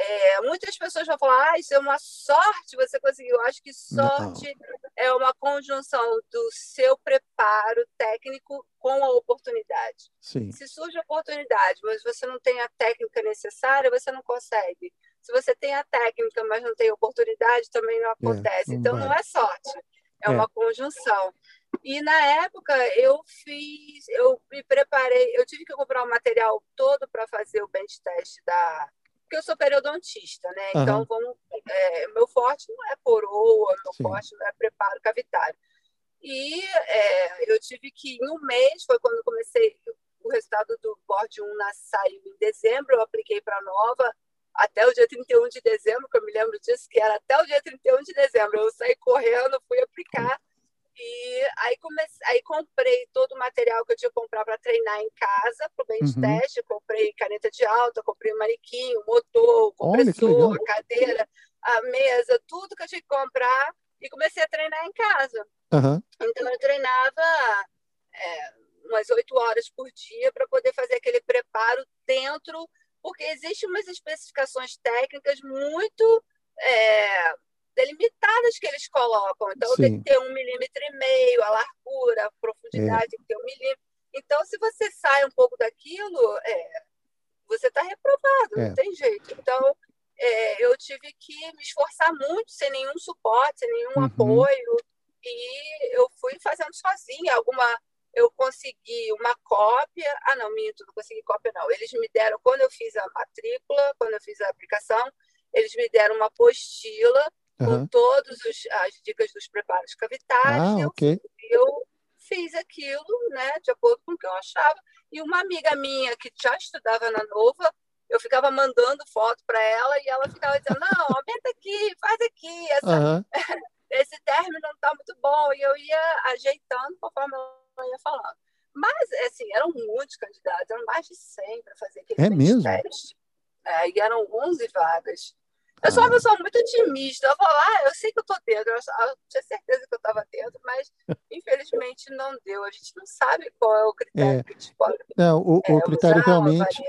é, 0.00 0.40
muitas 0.42 0.76
pessoas 0.78 1.06
vão 1.06 1.18
falar, 1.18 1.52
ah, 1.52 1.58
isso 1.58 1.74
é 1.74 1.78
uma 1.78 1.98
sorte, 1.98 2.76
você 2.76 3.00
conseguiu. 3.00 3.34
Eu 3.34 3.42
acho 3.42 3.60
que 3.60 3.72
sorte 3.72 4.46
Não. 4.46 4.80
é 4.96 5.12
uma 5.12 5.34
conjunção 5.34 6.20
do 6.30 6.48
seu 6.52 6.96
preparo 6.98 7.84
técnico 7.96 8.64
com 8.78 9.04
a 9.04 9.10
oportunidade. 9.10 10.10
Sim. 10.20 10.52
Se 10.52 10.68
surge 10.68 10.96
a 10.96 11.02
oportunidade, 11.02 11.80
mas 11.82 12.02
você 12.04 12.26
não 12.26 12.38
tem 12.38 12.60
a 12.60 12.68
técnica 12.78 13.22
necessária, 13.22 13.90
você 13.90 14.12
não 14.12 14.22
consegue. 14.22 14.92
Se 15.20 15.32
você 15.32 15.54
tem 15.56 15.74
a 15.74 15.82
técnica, 15.82 16.44
mas 16.44 16.62
não 16.62 16.74
tem 16.76 16.92
oportunidade, 16.92 17.68
também 17.70 18.00
não 18.00 18.10
é, 18.10 18.12
acontece. 18.12 18.70
É, 18.70 18.74
não 18.74 18.80
então, 18.80 18.96
vai. 18.96 19.08
não 19.08 19.14
é 19.14 19.22
sorte, 19.24 19.78
é, 19.78 19.82
é 20.26 20.30
uma 20.30 20.48
conjunção. 20.48 21.34
E 21.82 22.00
na 22.00 22.44
época 22.44 22.74
eu 22.96 23.20
fiz, 23.26 24.08
eu 24.10 24.40
me 24.50 24.62
preparei, 24.62 25.34
eu 25.36 25.44
tive 25.44 25.64
que 25.64 25.74
comprar 25.74 26.04
o 26.04 26.08
material 26.08 26.62
todo 26.76 27.08
para 27.08 27.26
fazer 27.26 27.62
o 27.62 27.68
bench 27.68 28.00
test 28.00 28.38
da, 28.44 28.88
porque 29.28 29.36
eu 29.36 29.42
sou 29.42 29.56
periodontista, 29.56 30.50
né? 30.52 30.72
Uhum. 30.74 30.82
Então, 30.82 31.04
vamos, 31.04 31.36
é, 31.70 32.08
meu 32.08 32.26
forte 32.26 32.66
não 32.72 32.92
é 32.92 32.96
coroa, 33.04 33.76
meu 33.84 33.92
Sim. 33.92 34.02
forte 34.02 34.34
não 34.34 34.46
é 34.46 34.52
preparo 34.52 34.98
cavitário. 35.02 35.58
E 36.22 36.64
é, 36.64 37.52
eu 37.52 37.60
tive 37.60 37.90
que, 37.90 38.16
em 38.16 38.30
um 38.30 38.40
mês, 38.40 38.84
foi 38.84 38.98
quando 38.98 39.22
comecei, 39.22 39.78
o 40.24 40.30
resultado 40.30 40.76
do 40.82 40.98
board 41.06 41.42
1 41.42 41.56
na, 41.56 41.72
saiu 41.74 42.22
em 42.24 42.38
dezembro, 42.38 42.96
eu 42.96 43.02
apliquei 43.02 43.40
para 43.42 43.60
nova 43.60 44.12
até 44.54 44.86
o 44.86 44.92
dia 44.94 45.06
31 45.06 45.48
de 45.50 45.60
dezembro, 45.60 46.08
que 46.08 46.16
eu 46.16 46.24
me 46.24 46.32
lembro 46.32 46.58
disso, 46.60 46.88
que 46.90 46.98
era 46.98 47.14
até 47.14 47.40
o 47.40 47.46
dia 47.46 47.62
31 47.62 48.02
de 48.02 48.12
dezembro. 48.14 48.58
Eu 48.58 48.72
saí 48.72 48.96
correndo, 48.96 49.62
fui 49.68 49.78
aplicar. 49.78 50.40
E 51.00 51.48
aí, 51.58 51.78
comecei, 51.78 52.26
aí 52.26 52.42
comprei 52.42 53.06
todo 53.12 53.32
o 53.32 53.38
material 53.38 53.84
que 53.84 53.92
eu 53.92 53.96
tinha 53.96 54.08
que 54.08 54.14
comprar 54.14 54.44
para 54.44 54.58
treinar 54.58 54.98
em 55.00 55.10
casa, 55.10 55.70
para 55.76 55.84
o 55.84 55.86
bench 55.86 56.16
uhum. 56.16 56.40
test. 56.40 56.60
Comprei 56.64 57.12
caneta 57.12 57.48
de 57.50 57.64
alta, 57.64 58.02
comprei 58.02 58.34
manequim, 58.34 58.94
motor, 59.06 59.72
compressor, 59.76 60.56
a 60.56 60.64
cadeira, 60.64 61.28
a 61.62 61.82
mesa, 61.82 62.42
tudo 62.48 62.74
que 62.74 62.82
eu 62.82 62.88
tinha 62.88 63.00
que 63.00 63.06
comprar. 63.06 63.74
E 64.00 64.08
comecei 64.08 64.42
a 64.42 64.48
treinar 64.48 64.84
em 64.86 64.92
casa. 64.92 65.46
Uhum. 65.72 66.02
Então, 66.20 66.52
eu 66.52 66.58
treinava 66.58 67.22
é, 68.14 68.52
umas 68.84 69.08
oito 69.10 69.36
horas 69.36 69.70
por 69.70 69.88
dia 69.92 70.32
para 70.32 70.48
poder 70.48 70.72
fazer 70.72 70.94
aquele 70.94 71.20
preparo 71.20 71.84
dentro, 72.06 72.68
porque 73.00 73.22
existem 73.24 73.68
umas 73.68 73.86
especificações 73.86 74.76
técnicas 74.78 75.38
muito. 75.42 76.24
É, 76.60 77.34
delimitadas 77.78 78.58
que 78.58 78.66
eles 78.66 78.88
colocam. 78.88 79.52
Então, 79.52 79.70
Sim. 79.76 79.82
tem 79.82 79.98
que 79.98 80.10
ter 80.10 80.18
um 80.18 80.32
milímetro 80.34 80.82
e 80.82 80.96
meio, 80.96 81.42
a 81.44 81.50
largura, 81.50 82.26
a 82.26 82.32
profundidade 82.40 83.04
é. 83.04 83.08
tem 83.08 83.20
que 83.20 83.26
ter 83.26 83.36
um 83.36 83.44
milímetro. 83.44 83.84
Então, 84.14 84.44
se 84.44 84.58
você 84.58 84.90
sai 84.90 85.24
um 85.24 85.30
pouco 85.30 85.56
daquilo, 85.56 86.38
é, 86.44 86.82
você 87.46 87.68
está 87.68 87.82
reprovado, 87.82 88.58
é. 88.58 88.68
não 88.68 88.74
tem 88.74 88.92
jeito. 88.94 89.32
Então, 89.38 89.76
é, 90.18 90.64
eu 90.64 90.76
tive 90.76 91.12
que 91.20 91.34
me 91.52 91.62
esforçar 91.62 92.12
muito, 92.12 92.50
sem 92.50 92.68
nenhum 92.70 92.98
suporte, 92.98 93.60
sem 93.60 93.70
nenhum 93.70 93.98
uhum. 93.98 94.04
apoio, 94.04 94.76
e 95.22 95.96
eu 95.96 96.08
fui 96.20 96.36
fazendo 96.42 96.74
sozinha. 96.74 97.36
Alguma, 97.36 97.78
eu 98.12 98.28
consegui 98.32 99.12
uma 99.20 99.36
cópia. 99.44 100.18
Ah, 100.24 100.34
não, 100.34 100.52
minto, 100.52 100.84
não 100.84 100.94
consegui 100.94 101.22
cópia, 101.22 101.52
não. 101.54 101.70
Eles 101.70 101.92
me 101.92 102.08
deram, 102.12 102.40
quando 102.42 102.62
eu 102.62 102.70
fiz 102.70 102.96
a 102.96 103.06
matrícula, 103.14 103.94
quando 103.98 104.14
eu 104.14 104.20
fiz 104.20 104.40
a 104.40 104.48
aplicação, 104.48 105.12
eles 105.54 105.72
me 105.76 105.88
deram 105.90 106.16
uma 106.16 106.26
apostila 106.26 107.30
com 107.66 107.86
todas 107.86 108.38
as 108.70 108.94
dicas 109.04 109.32
dos 109.32 109.48
preparos 109.48 109.94
cavitários. 109.94 110.82
Ah, 110.82 110.86
ok. 110.86 111.20
Eu, 111.50 111.60
eu 111.60 111.86
fiz 112.18 112.54
aquilo, 112.54 113.28
né, 113.30 113.58
de 113.62 113.70
acordo 113.70 114.00
com 114.04 114.12
o 114.12 114.18
que 114.18 114.26
eu 114.26 114.32
achava. 114.34 114.78
E 115.10 115.22
uma 115.22 115.40
amiga 115.40 115.74
minha 115.76 116.16
que 116.16 116.30
já 116.40 116.54
estudava 116.56 117.10
na 117.10 117.24
Nova, 117.24 117.72
eu 118.08 118.20
ficava 118.20 118.50
mandando 118.50 119.02
foto 119.12 119.42
para 119.46 119.60
ela 119.60 119.98
e 119.98 120.08
ela 120.08 120.28
ficava 120.28 120.58
dizendo: 120.58 120.80
não, 120.80 121.16
aumenta 121.16 121.50
aqui, 121.50 121.94
faz 122.00 122.20
aqui, 122.20 122.70
essa, 122.72 123.00
uhum. 123.00 123.24
esse 123.90 124.20
término 124.24 124.58
não 124.62 124.70
está 124.72 124.94
muito 124.94 125.16
bom. 125.20 125.52
E 125.54 125.60
eu 125.60 125.76
ia 125.76 126.22
ajeitando 126.26 126.96
conforme 127.00 127.34
ela 127.34 127.88
ia 127.88 127.98
falando. 128.02 128.36
Mas, 128.74 129.12
assim, 129.26 129.44
eram 129.54 129.72
muitos 129.72 130.16
candidatos, 130.16 130.70
eram 130.70 130.84
mais 130.84 131.06
de 131.06 131.16
100 131.16 131.62
para 131.62 131.76
fazer 131.76 132.00
aquele 132.00 132.26
é 132.26 132.30
mesmo? 132.30 132.62
teste. 132.62 133.16
É, 133.64 133.88
e 133.90 133.98
eram 133.98 134.26
11 134.30 134.68
vagas. 134.72 135.34
Eu 135.84 135.92
sou 135.92 136.02
uma 136.02 136.10
pessoa 136.10 136.36
muito 136.38 136.58
otimista. 136.58 137.26
Eu 137.26 137.34
vou 137.38 137.48
lá, 137.48 137.86
eu 137.86 137.94
sei 137.94 138.12
que 138.12 138.18
eu 138.18 138.22
estou 138.22 138.36
dentro, 138.46 138.72
eu 138.72 139.16
tinha 139.28 139.42
certeza 139.42 139.80
que 139.88 139.94
eu 139.94 139.96
estava 139.96 140.24
dentro, 140.32 140.60
mas 140.64 140.90
infelizmente 141.30 142.10
não 142.10 142.36
deu. 142.44 142.64
A 142.64 142.70
gente 142.70 142.92
não 142.96 143.06
sabe 143.06 143.50
qual 143.58 143.76
é 143.76 143.84
o 143.84 143.94
critério 143.94 144.40
é, 144.40 144.42
que 144.42 144.50
a 144.50 144.58
gente 144.58 144.74
pode. 144.76 144.98
Não, 145.16 145.40
o, 145.40 145.60
é, 145.64 145.72
o 145.72 145.80
critério 145.82 146.22
usar, 146.22 146.26
realmente. 146.26 146.82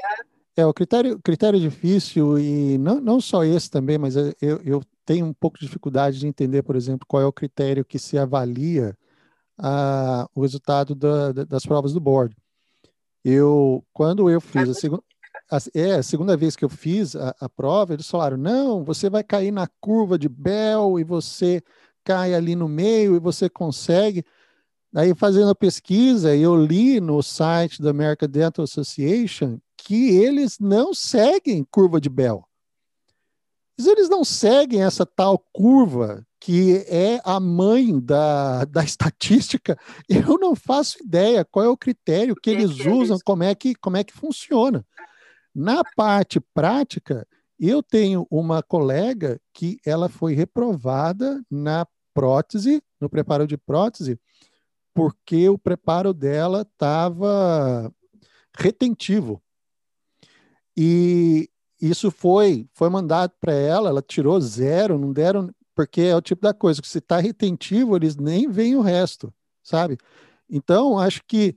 É, 0.55 0.65
o 0.65 0.73
critério, 0.73 1.19
critério 1.21 1.59
difícil, 1.59 2.37
e 2.37 2.77
não, 2.77 2.99
não 2.99 3.21
só 3.21 3.45
esse 3.45 3.69
também, 3.69 3.97
mas 3.97 4.15
eu, 4.15 4.33
eu 4.41 4.81
tenho 5.05 5.25
um 5.25 5.33
pouco 5.33 5.57
de 5.57 5.65
dificuldade 5.65 6.19
de 6.19 6.27
entender, 6.27 6.63
por 6.63 6.75
exemplo, 6.75 7.07
qual 7.07 7.23
é 7.23 7.25
o 7.25 7.33
critério 7.33 7.85
que 7.85 7.97
se 7.97 8.17
avalia 8.17 8.95
a, 9.57 10.27
o 10.33 10.41
resultado 10.41 10.95
da, 10.95 11.31
das 11.31 11.63
provas 11.63 11.93
do 11.93 11.99
board. 11.99 12.35
Eu, 13.23 13.83
quando 13.93 14.29
eu 14.29 14.39
fiz 14.39 14.69
a 14.69 14.73
segunda 14.73 15.03
é, 15.73 15.93
a 15.95 16.03
segunda 16.03 16.37
vez 16.37 16.55
que 16.55 16.63
eu 16.63 16.69
fiz 16.69 17.15
a, 17.15 17.35
a, 17.39 17.49
prova, 17.49 17.93
eles 17.93 18.09
falaram: 18.09 18.37
não, 18.37 18.83
você 18.83 19.09
vai 19.09 19.23
cair 19.23 19.51
na 19.51 19.67
curva 19.79 20.17
de 20.17 20.29
Bell 20.29 20.99
e 20.99 21.03
você 21.03 21.61
cai 22.03 22.33
ali 22.33 22.55
no 22.55 22.67
meio 22.67 23.15
e 23.15 23.19
você 23.19 23.49
consegue. 23.49 24.23
Aí, 24.95 25.13
fazendo 25.15 25.49
a 25.49 25.55
pesquisa, 25.55 26.35
eu 26.35 26.55
li 26.55 26.99
no 26.99 27.21
site 27.21 27.81
da 27.81 27.91
American 27.91 28.29
Dental 28.29 28.63
Association 28.63 29.59
que 29.77 30.09
eles 30.17 30.59
não 30.59 30.93
seguem 30.93 31.63
curva 31.63 32.01
de 32.01 32.09
Bell. 32.09 32.43
Eles 33.77 34.09
não 34.09 34.25
seguem 34.25 34.83
essa 34.83 35.05
tal 35.05 35.39
curva 35.53 36.25
que 36.39 36.85
é 36.87 37.19
a 37.23 37.39
mãe 37.39 37.99
da, 37.99 38.65
da 38.65 38.83
estatística. 38.83 39.77
Eu 40.07 40.37
não 40.37 40.55
faço 40.55 41.03
ideia 41.03 41.45
qual 41.45 41.65
é 41.65 41.69
o 41.69 41.77
critério 41.77 42.35
que 42.35 42.49
eles 42.49 42.85
usam, 42.85 43.19
como 43.23 43.43
é 43.43 43.53
que, 43.53 43.75
como 43.75 43.97
é 43.97 44.03
que 44.03 44.13
funciona. 44.13 44.85
Na 45.61 45.83
parte 45.83 46.39
prática, 46.39 47.27
eu 47.59 47.83
tenho 47.83 48.25
uma 48.31 48.63
colega 48.63 49.41
que 49.53 49.77
ela 49.85 50.07
foi 50.07 50.33
reprovada 50.33 51.43
na 51.51 51.85
prótese, 52.13 52.81
no 52.97 53.09
preparo 53.09 53.45
de 53.45 53.57
prótese, 53.57 54.17
porque 54.93 55.49
o 55.49 55.57
preparo 55.57 56.13
dela 56.13 56.61
estava 56.61 57.93
retentivo. 58.57 59.43
E 60.77 61.49
isso 61.81 62.09
foi 62.09 62.65
foi 62.73 62.89
mandado 62.89 63.33
para 63.37 63.51
ela, 63.51 63.89
ela 63.89 64.01
tirou 64.01 64.39
zero, 64.39 64.97
não 64.97 65.11
deram, 65.11 65.53
porque 65.75 66.03
é 66.03 66.15
o 66.15 66.21
tipo 66.21 66.41
da 66.41 66.53
coisa 66.53 66.81
que 66.81 66.87
se 66.87 66.99
está 66.99 67.19
retentivo, 67.19 67.97
eles 67.97 68.15
nem 68.15 68.49
veem 68.49 68.77
o 68.77 68.81
resto, 68.81 69.33
sabe? 69.61 69.97
Então, 70.49 70.97
acho 70.97 71.21
que 71.27 71.53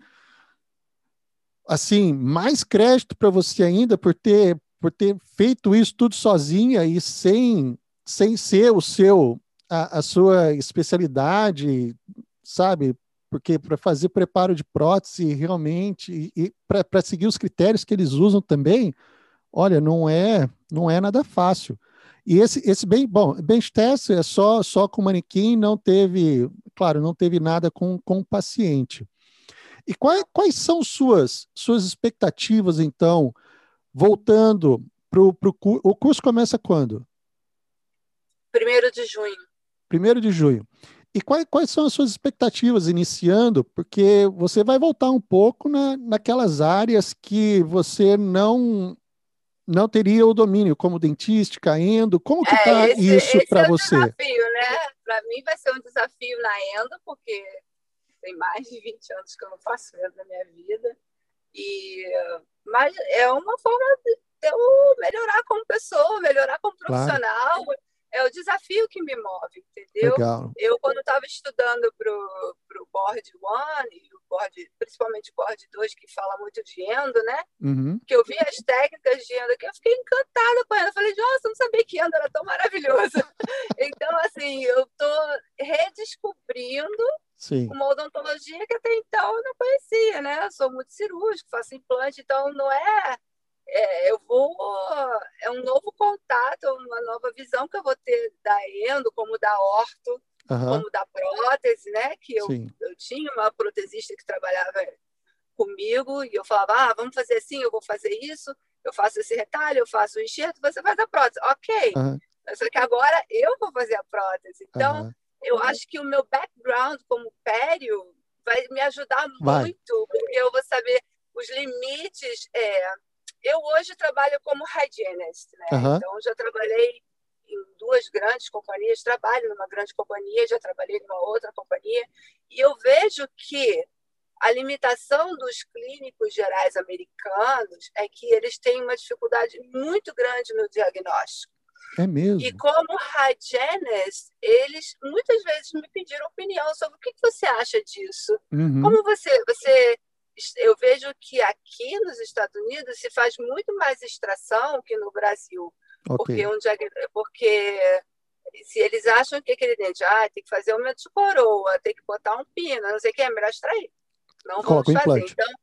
assim, 1.67 2.13
mais 2.13 2.65
crédito 2.65 3.17
para 3.17 3.31
você 3.31 3.63
ainda 3.63 3.97
por 3.97 4.15
ter 4.15 4.59
por 4.81 4.91
ter 4.91 5.17
feito 5.37 5.77
isso 5.77 5.95
tudo 5.95 6.15
sozinha 6.15 6.85
e 6.85 7.01
sem 7.01 7.79
sem 8.05 8.37
ser 8.37 8.73
o 8.73 8.81
seu 8.81 9.41
a, 9.71 9.99
a 9.99 10.03
sua 10.03 10.53
especialidade, 10.55 11.97
sabe? 12.43 12.95
Porque 13.31 13.59
para 13.59 13.77
fazer 13.77 14.11
preparo 14.11 14.55
de 14.55 14.65
prótese 14.65 15.33
realmente 15.33 16.31
e, 16.37 16.45
e 16.45 16.53
para 16.69 17.01
seguir 17.01 17.27
os 17.27 17.39
critérios 17.39 17.85
que 17.85 17.95
eles 17.95 18.13
usam 18.13 18.43
também, 18.43 18.93
olha, 19.53 19.81
não 19.81 20.09
é 20.09 20.49
não 20.71 20.91
é 20.91 21.01
nada 21.01 21.25
fácil. 21.25 21.79
E 22.27 22.39
esse, 22.39 22.63
esse 22.69 22.87
bem 22.87 23.07
bom, 23.07 23.35
bench 23.43 23.73
test 23.73 24.11
é 24.11 24.23
só 24.23 24.63
só 24.63 24.87
com 24.87 25.03
manequim, 25.03 25.57
não 25.57 25.77
teve, 25.77 26.51
claro, 26.75 27.01
não 27.01 27.15
teve 27.15 27.41
nada 27.41 27.71
com, 27.71 27.99
com 28.05 28.19
o 28.19 28.25
paciente. 28.25 29.07
E 29.87 29.95
quais, 29.95 30.25
quais 30.33 30.55
são 30.55 30.83
suas, 30.83 31.49
suas 31.55 31.85
expectativas, 31.85 32.79
então, 32.79 33.35
voltando 33.93 34.85
para 35.11 35.21
o 35.21 35.35
curso? 35.53 35.81
O 35.85 35.95
curso 35.95 36.23
começa 36.23 36.59
quando? 36.59 37.07
Primeiro 38.53 38.91
de 38.91 39.05
junho. 39.07 39.37
Primeiro 39.89 40.21
de 40.21 40.31
junho. 40.31 40.67
e 41.15 41.21
quais, 41.21 41.47
quais 41.51 41.71
são 41.71 41.87
as 41.87 41.93
suas 41.93 42.11
expectativas 42.11 42.89
iniciando? 42.89 43.63
Porque 43.65 44.27
você 44.35 44.65
vai 44.65 44.79
voltar 44.79 45.11
um 45.11 45.21
pouco 45.21 45.69
na, 45.69 45.97
naquelas 45.97 46.61
áreas 46.61 47.13
que 47.13 47.63
você 47.65 48.17
não 48.17 48.97
não 49.67 49.89
teria 49.89 50.27
o 50.27 50.35
domínio, 50.35 50.75
como 50.75 50.99
dentística, 50.99 51.79
endo. 51.79 52.19
Como 52.19 52.43
que 52.45 52.55
está 52.55 52.89
é, 52.89 52.93
isso 52.95 53.39
para 53.49 53.63
é 53.63 53.69
você? 53.69 53.95
desafio, 53.95 54.53
né? 54.53 54.79
Para 55.05 55.23
mim 55.23 55.43
vai 55.45 55.57
ser 55.57 55.71
um 55.73 55.81
desafio 55.81 56.39
na 56.41 56.83
endo, 56.83 57.01
porque 57.05 57.45
tem 58.23 58.35
mais 58.37 58.67
de 58.67 58.81
20 58.81 59.13
anos 59.15 59.35
que 59.35 59.45
eu 59.45 59.51
não 59.51 59.59
faço 59.59 59.97
endo 59.97 60.17
na 60.17 60.25
minha 60.25 60.45
vida. 60.47 60.97
E, 61.55 62.05
mas 62.65 62.95
é 63.11 63.31
uma 63.31 63.59
forma 63.59 63.85
de 64.05 64.19
eu 64.45 64.95
melhorar 64.99 65.43
como 65.45 65.67
pessoa, 65.67 66.21
melhorar 66.21 66.59
como 66.61 66.77
profissional. 66.79 67.65
Claro 67.65 67.83
é 68.13 68.23
o 68.25 68.31
desafio 68.31 68.87
que 68.89 69.03
me 69.03 69.17
move, 69.17 69.65
entendeu? 69.71 70.13
Legal. 70.13 70.53
Eu, 70.57 70.79
quando 70.79 70.99
estava 70.99 71.25
estudando 71.25 71.93
para 71.97 72.13
o 72.13 72.89
Board 72.93 73.23
One, 73.41 73.89
e 73.91 74.15
o 74.15 74.21
board, 74.29 74.71
principalmente 74.79 75.31
o 75.31 75.35
Board 75.35 75.69
2, 75.73 75.95
que 75.95 76.13
fala 76.13 76.37
muito 76.39 76.63
de 76.63 76.83
endo, 76.83 77.23
né? 77.25 77.43
Uhum. 77.61 77.99
Que 78.07 78.15
eu 78.15 78.23
vi 78.25 78.37
as 78.39 78.57
técnicas 78.57 79.25
de 79.25 79.35
endo, 79.35 79.57
que 79.57 79.67
eu 79.67 79.75
fiquei 79.75 79.95
encantada 79.95 80.65
com 80.69 80.75
ela. 80.75 80.89
Eu 80.89 80.93
falei, 80.93 81.15
nossa, 81.17 81.41
eu 81.45 81.49
não 81.49 81.55
sabia 81.55 81.85
que 81.87 82.01
endo 82.01 82.15
era 82.15 82.31
tão 82.31 82.45
maravilhoso. 82.45 83.13
então, 83.79 84.17
assim, 84.19 84.63
eu 84.65 84.83
estou 84.83 85.39
redescobrindo 85.59 87.05
Sim. 87.43 87.67
uma 87.73 87.89
odontologia 87.89 88.65
que 88.69 88.75
até 88.77 88.95
então 88.95 89.37
eu 89.37 89.43
não 89.43 89.55
conhecia, 89.57 90.23
né? 90.23 90.47
Eu 90.47 90.53
sou 90.53 90.71
muito 90.71 90.93
cirúrgico, 90.93 91.51
faço 91.51 91.75
implante, 91.75 92.21
então 92.21 92.53
não 92.53 92.71
é 92.71 93.17
é, 93.69 94.11
eu 94.11 94.21
vou. 94.29 94.55
É 95.41 95.51
um 95.51 95.63
novo 95.65 95.93
contato, 95.97 96.65
uma 96.65 97.01
nova 97.03 97.33
visão 97.37 97.67
que 97.67 97.77
eu 97.77 97.83
vou 97.83 97.97
ter 98.05 98.33
da 98.45 98.57
endo, 98.87 99.11
como 99.13 99.37
da 99.39 99.61
orto, 99.61 100.23
uhum. 100.51 100.69
como 100.69 100.91
da 100.91 101.05
prótese, 101.07 101.91
né? 101.91 102.17
Que 102.21 102.37
eu, 102.37 102.47
eu 102.81 102.97
tinha 102.97 103.33
uma 103.33 103.51
protesista 103.53 104.15
que 104.17 104.25
trabalhava 104.25 104.87
comigo 105.57 106.23
e 106.25 106.35
eu 106.35 106.45
falava, 106.45 106.73
ah, 106.75 106.95
vamos 106.97 107.15
fazer 107.15 107.35
assim, 107.35 107.63
eu 107.63 107.71
vou 107.71 107.83
fazer 107.83 108.13
isso, 108.23 108.55
eu 108.85 108.93
faço 108.93 109.21
esse 109.21 109.35
retalho, 109.35 109.81
eu 109.81 109.87
faço 109.87 110.19
o 110.19 110.23
enxerto, 110.23 110.61
você 110.61 110.81
faz 110.81 110.99
a 110.99 111.09
prótese. 111.09 111.41
Ok. 111.45 111.93
Uhum. 111.97 112.19
Só 112.55 112.69
que 112.69 112.79
agora 112.79 113.25
eu 113.31 113.57
vou 113.59 113.73
fazer 113.73 113.95
a 113.95 114.05
prótese. 114.05 114.67
Então, 114.69 115.05
uhum. 115.05 115.13
Eu 115.43 115.59
acho 115.59 115.87
que 115.89 115.99
o 115.99 116.05
meu 116.05 116.27
background 116.31 117.01
como 117.09 117.33
pério 117.45 118.15
vai 118.45 118.63
me 118.71 118.81
ajudar 118.83 119.27
vai. 119.41 119.65
muito, 119.65 120.07
porque 120.09 120.39
eu 120.39 120.51
vou 120.51 120.63
saber 120.65 121.01
os 121.35 121.51
limites. 121.51 122.49
É, 122.55 122.93
eu 123.43 123.59
hoje 123.59 123.95
trabalho 123.97 124.39
como 124.43 124.65
hygienist, 124.65 125.51
né? 125.55 125.67
Uhum. 125.73 125.97
Então, 125.97 126.21
já 126.23 126.35
trabalhei 126.35 127.03
em 127.49 127.77
duas 127.79 128.09
grandes 128.09 128.49
companhias, 128.49 129.03
trabalho 129.03 129.49
numa 129.49 129.67
grande 129.67 129.95
companhia, 129.95 130.47
já 130.47 130.59
trabalhei 130.59 130.99
numa 131.01 131.21
outra 131.29 131.53
companhia, 131.55 132.07
e 132.51 132.61
eu 132.61 132.75
vejo 132.77 133.27
que 133.37 133.85
a 134.41 134.51
limitação 134.51 135.37
dos 135.37 135.63
clínicos 135.65 136.35
gerais 136.35 136.77
americanos 136.77 137.91
é 137.97 138.09
que 138.09 138.27
eles 138.27 138.59
têm 138.59 138.83
uma 138.83 138.97
dificuldade 138.97 139.59
muito 139.73 140.13
grande 140.15 140.53
no 140.55 140.69
diagnóstico. 140.69 141.53
É 141.99 142.07
mesmo. 142.07 142.41
E 142.41 142.53
como 142.57 142.97
hygienist, 142.97 144.31
eles 144.41 144.97
muitas 145.03 145.43
vezes 145.43 145.73
me 145.75 145.89
pediram 145.93 146.27
opinião 146.27 146.75
sobre 146.75 146.97
o 146.97 147.01
que 147.01 147.13
você 147.23 147.45
acha 147.47 147.83
disso. 147.85 148.39
Uhum. 148.51 148.81
Como 148.83 149.03
você, 149.03 149.31
você 149.47 149.99
eu 150.57 150.75
vejo 150.77 151.13
que 151.21 151.41
aqui 151.43 151.99
nos 152.01 152.19
Estados 152.19 152.55
Unidos 152.63 152.99
se 152.99 153.11
faz 153.11 153.35
muito 153.39 153.75
mais 153.77 154.01
extração 154.03 154.81
que 154.83 154.97
no 154.97 155.11
Brasil. 155.11 155.73
Okay. 156.09 156.43
Porque, 156.43 156.47
um, 156.47 157.09
porque 157.13 158.03
se 158.65 158.81
eles 158.81 159.07
acham 159.07 159.41
que 159.43 159.53
aquele 159.53 159.77
dente, 159.77 160.03
ah, 160.03 160.29
tem 160.31 160.43
que 160.43 160.49
fazer 160.49 160.75
uma 160.75 160.95
de 160.95 161.05
coroa, 161.15 161.79
tem 161.81 161.95
que 161.95 162.03
botar 162.07 162.37
um 162.37 162.45
pino, 162.55 162.83
não 162.83 162.99
sei 162.99 163.11
o 163.11 163.15
que, 163.15 163.23
é 163.23 163.31
melhor 163.31 163.51
extrair. 163.51 163.91
Não 164.45 164.63
vamos 164.63 164.85
fazer. 164.87 164.99
Implante. 164.99 165.33
Então, 165.33 165.55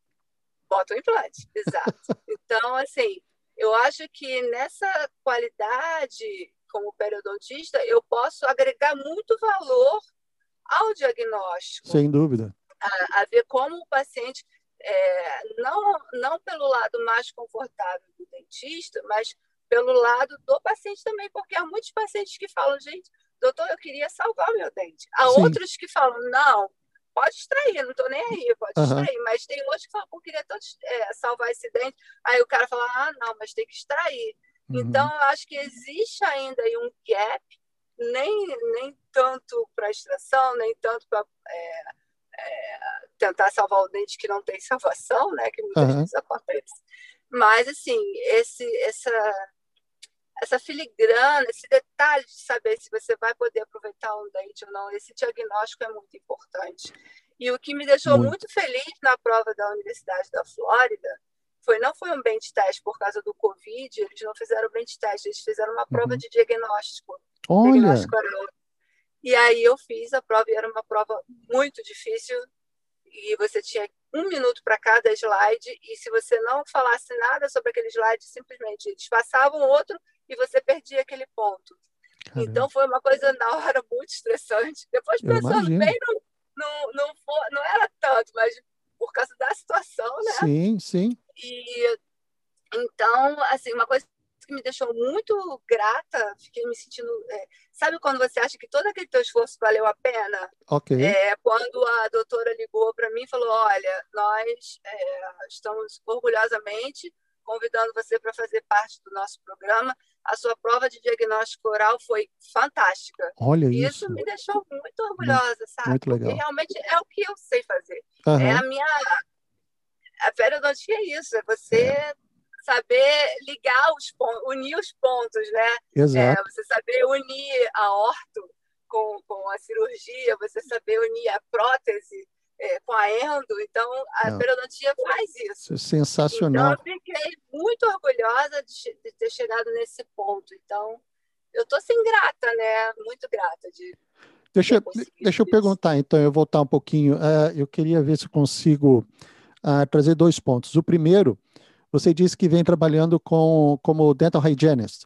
bota 0.70 0.94
o 0.94 0.98
implante, 0.98 1.50
exato. 1.56 2.00
então, 2.28 2.76
assim, 2.76 3.22
eu 3.60 3.76
acho 3.76 4.08
que 4.10 4.42
nessa 4.50 5.12
qualidade 5.24 6.26
como 6.70 6.94
periodontista, 6.94 7.84
eu 7.86 8.02
posso 8.04 8.46
agregar 8.46 8.96
muito 8.96 9.38
valor 9.40 10.02
ao 10.66 10.94
diagnóstico. 10.94 11.90
Sem 11.90 12.10
dúvida. 12.10 12.56
A, 12.80 13.22
a 13.22 13.26
ver 13.26 13.44
como 13.48 13.76
o 13.76 13.88
paciente 13.88 14.46
é, 14.82 15.42
não, 15.58 16.00
não 16.14 16.40
pelo 16.40 16.68
lado 16.68 17.04
mais 17.04 17.32
confortável 17.32 18.08
do 18.18 18.26
dentista, 18.32 19.02
mas 19.06 19.36
pelo 19.68 19.92
lado 19.92 20.36
do 20.46 20.62
paciente 20.62 21.04
também, 21.04 21.30
porque 21.32 21.56
há 21.56 21.66
muitos 21.66 21.92
pacientes 21.92 22.38
que 22.38 22.48
falam, 22.50 22.80
gente, 22.80 23.10
doutor, 23.42 23.68
eu 23.70 23.78
queria 23.78 24.10
salvar 24.10 24.50
o 24.50 24.58
meu 24.58 24.72
dente. 24.72 25.08
Há 25.14 25.28
Sim. 25.28 25.42
outros 25.42 25.76
que 25.76 25.88
falam, 25.88 26.18
não, 26.30 26.70
pode 27.14 27.36
extrair, 27.36 27.84
não 27.84 27.92
estou 27.92 28.10
nem 28.10 28.22
aí, 28.22 28.56
pode 28.58 28.74
uhum. 28.78 28.84
extrair. 28.84 29.20
Mas 29.24 29.46
tem 29.46 29.62
outros 29.64 29.86
que 29.86 29.92
falam, 29.92 30.08
eu 30.12 30.22
queria 30.22 30.44
tanto, 30.48 30.66
é, 30.84 31.14
salvar 31.14 31.50
esse 31.50 31.70
dente. 31.72 31.98
Aí 32.26 32.42
o 32.42 32.48
cara 32.48 32.68
fala, 32.68 32.84
ah, 32.84 33.12
não, 33.20 33.36
mas 33.40 33.54
tem 33.54 33.66
que 33.66 33.74
extrair. 33.74 34.36
Uhum. 34.70 34.82
Então, 34.82 35.10
eu 35.10 35.22
acho 35.24 35.48
que 35.48 35.56
existe 35.56 36.24
ainda 36.26 36.62
aí 36.62 36.78
um 36.78 36.92
gap, 37.08 37.44
nem, 37.98 38.48
nem 38.74 38.98
tanto 39.12 39.70
para 39.76 39.90
extração, 39.90 40.56
nem 40.58 40.76
tanto 40.82 41.08
para 41.10 41.26
é, 41.48 41.82
é, 42.38 42.80
tentar 43.18 43.52
salvar 43.52 43.82
o 43.82 43.90
dente 43.90 44.18
que 44.18 44.28
não 44.28 44.42
tem 44.42 44.60
salvação, 44.60 45.32
né? 45.32 45.50
Que 45.52 45.62
muitas 45.62 45.84
uhum. 45.84 45.96
vezes 46.00 46.14
acontece. 46.14 46.82
Mas, 47.30 47.68
assim, 47.68 48.00
esse, 48.28 48.66
essa, 48.84 49.12
essa 50.42 50.60
filigrana, 50.60 51.46
esse 51.50 51.68
detalhe 51.70 52.26
de 52.26 52.42
saber 52.42 52.80
se 52.80 52.90
você 52.90 53.16
vai 53.18 53.34
poder 53.36 53.62
aproveitar 53.62 54.16
um 54.16 54.30
dente 54.32 54.66
ou 54.66 54.72
não, 54.72 54.92
esse 54.92 55.14
diagnóstico 55.14 55.84
é 55.84 55.90
muito 55.90 56.16
importante. 56.16 56.94
E 57.40 57.52
o 57.52 57.60
que 57.60 57.74
me 57.74 57.86
deixou 57.86 58.18
muito, 58.18 58.30
muito 58.30 58.52
feliz 58.52 58.94
na 59.02 59.18
prova 59.18 59.54
da 59.56 59.72
Universidade 59.72 60.30
da 60.32 60.44
Flórida 60.46 61.10
foi 61.62 61.80
não 61.80 61.94
foi 61.96 62.12
um 62.12 62.22
bench 62.22 62.54
test 62.54 62.82
por 62.84 62.98
causa 62.98 63.22
do 63.22 63.34
Covid, 63.34 64.02
eles 64.02 64.22
não 64.22 64.34
fizeram 64.36 64.70
bench 64.72 64.98
test, 64.98 65.26
eles 65.26 65.40
fizeram 65.40 65.74
uma 65.74 65.86
prova 65.86 66.14
uhum. 66.14 66.18
de 66.18 66.30
diagnóstico. 66.30 67.20
Olha. 67.48 67.72
Diagnóstico 67.74 68.18
e 69.22 69.36
aí 69.36 69.64
eu 69.64 69.78
fiz 69.78 70.14
a 70.14 70.22
prova 70.22 70.46
e 70.48 70.56
era 70.56 70.70
uma 70.70 70.84
prova 70.84 71.22
muito 71.50 71.84
difícil 71.84 72.38
e 73.06 73.36
você 73.36 73.62
tinha 73.62 73.90
um 74.14 74.28
minuto 74.30 74.62
para 74.64 74.78
cada 74.78 75.12
slide 75.12 75.80
e 75.84 75.98
se 75.98 76.10
você 76.10 76.40
não 76.42 76.64
falasse 76.72 77.16
nada 77.18 77.50
sobre 77.50 77.70
aquele 77.70 77.90
slide, 77.90 78.24
simplesmente 78.24 78.88
eles 78.88 79.08
passavam 79.10 79.60
outro 79.62 80.00
e 80.30 80.36
você 80.36 80.62
perdia 80.62 81.02
aquele 81.02 81.26
ponto. 81.36 81.78
Caramba. 82.26 82.50
Então 82.50 82.70
foi 82.70 82.86
uma 82.86 83.02
coisa 83.02 83.34
na 83.34 83.58
hora 83.58 83.84
muito 83.92 84.10
estressante. 84.10 84.88
Depois 84.92 85.22
pensando 85.22 85.68
bem, 85.68 85.98
não, 86.08 86.22
não, 86.58 86.92
não, 86.94 87.16
for, 87.26 87.48
não 87.52 87.64
era 87.64 87.90
tanto, 88.00 88.32
mas 88.36 88.62
por 88.98 89.12
causa 89.12 89.36
da 89.40 89.54
situação, 89.54 90.16
né? 90.24 90.32
Sim, 90.40 90.80
sim. 90.80 91.18
E 91.38 92.00
então, 92.74 93.42
assim, 93.46 93.74
uma 93.74 93.88
coisa 93.88 94.06
que 94.46 94.54
me 94.54 94.62
deixou 94.62 94.94
muito 94.94 95.62
grata, 95.68 96.36
fiquei 96.40 96.66
me 96.66 96.76
sentindo. 96.76 97.10
É, 97.30 97.48
sabe 97.72 98.00
quando 98.00 98.18
você 98.18 98.40
acha 98.40 98.58
que 98.58 98.68
todo 98.68 98.86
aquele 98.88 99.08
teu 99.08 99.22
esforço 99.22 99.58
valeu 99.60 99.86
a 99.86 99.94
pena? 99.96 100.52
Ok. 100.70 101.02
É, 101.04 101.36
quando 101.38 101.86
a 101.86 102.10
doutora 102.10 102.54
ligou 102.56 102.94
para 102.94 103.10
mim 103.12 103.24
e 103.24 103.30
falou: 103.30 103.48
Olha, 103.48 104.06
nós 104.14 104.80
é, 104.84 105.48
estamos 105.48 106.02
orgulhosamente 106.06 107.14
convidando 107.50 107.92
você 107.96 108.20
para 108.20 108.32
fazer 108.32 108.64
parte 108.70 109.02
do 109.04 109.10
nosso 109.12 109.40
programa. 109.44 109.96
A 110.24 110.36
sua 110.36 110.56
prova 110.62 110.88
de 110.88 111.02
diagnóstico 111.02 111.68
oral 111.70 111.98
foi 112.06 112.30
fantástica. 112.54 113.34
Olha 113.40 113.66
isso. 113.66 114.06
Isso 114.06 114.14
me 114.14 114.24
deixou 114.24 114.64
muito 114.70 115.00
orgulhosa, 115.00 115.66
sabe? 115.68 115.90
Muito 115.90 116.10
legal. 116.12 116.30
Porque 116.30 116.42
realmente 116.44 116.78
é 116.78 117.00
o 117.00 117.06
que 117.06 117.22
eu 117.28 117.36
sei 117.38 117.64
fazer. 117.64 118.04
Uhum. 118.28 118.40
É 118.40 118.52
a 118.52 118.62
minha. 118.62 118.86
A 120.22 120.32
periodontia 120.34 120.96
é 120.96 121.20
isso, 121.20 121.36
é 121.36 121.42
você 121.48 121.88
é 121.88 122.14
saber 122.64 123.36
ligar 123.48 123.94
os 123.98 124.12
pontos, 124.12 124.44
unir 124.46 124.76
os 124.78 124.94
pontos, 125.02 125.52
né? 125.52 125.78
Exato. 125.96 126.40
É, 126.40 126.44
você 126.44 126.64
saber 126.66 127.06
unir 127.06 127.70
a 127.74 127.92
orto 127.94 128.54
com, 128.88 129.20
com 129.26 129.50
a 129.50 129.58
cirurgia, 129.58 130.38
você 130.40 130.62
saber 130.62 131.00
unir 131.00 131.30
a 131.30 131.42
prótese 131.50 132.28
é, 132.60 132.80
com 132.82 132.94
a 132.94 133.10
endo. 133.10 133.62
Então, 133.62 133.90
a 134.16 134.32
Não. 134.32 134.38
periodontia 134.38 134.94
faz 135.02 135.36
isso. 135.36 135.74
isso 135.74 135.96
é 135.96 136.00
sensacional. 136.00 136.74
Então, 136.74 136.94
eu 136.94 137.00
fiquei 137.00 137.38
muito 137.60 137.84
orgulhosa 137.86 138.64
de, 138.64 138.98
de 139.04 139.12
ter 139.18 139.30
chegado 139.30 139.72
nesse 139.74 140.04
ponto. 140.16 140.54
Então, 140.56 141.00
eu 141.54 141.64
estou 141.64 141.78
assim 141.78 142.02
grata, 142.04 142.56
né? 142.56 142.94
Muito 143.06 143.28
grata 143.30 143.70
de 143.72 143.96
Deixa, 144.52 144.82
deixa 145.22 145.44
eu 145.44 145.46
perguntar, 145.46 145.96
então, 145.98 146.20
eu 146.20 146.32
voltar 146.32 146.62
um 146.62 146.66
pouquinho. 146.66 147.16
Uh, 147.16 147.52
eu 147.56 147.68
queria 147.68 148.02
ver 148.02 148.18
se 148.18 148.28
consigo 148.28 149.06
uh, 149.64 149.86
trazer 149.92 150.16
dois 150.16 150.40
pontos. 150.40 150.76
O 150.76 150.82
primeiro 150.82 151.38
você 151.92 152.14
disse 152.14 152.38
que 152.38 152.48
vem 152.48 152.64
trabalhando 152.64 153.20
com, 153.20 153.80
como 153.82 154.14
dental 154.14 154.42
hygienist. 154.42 155.06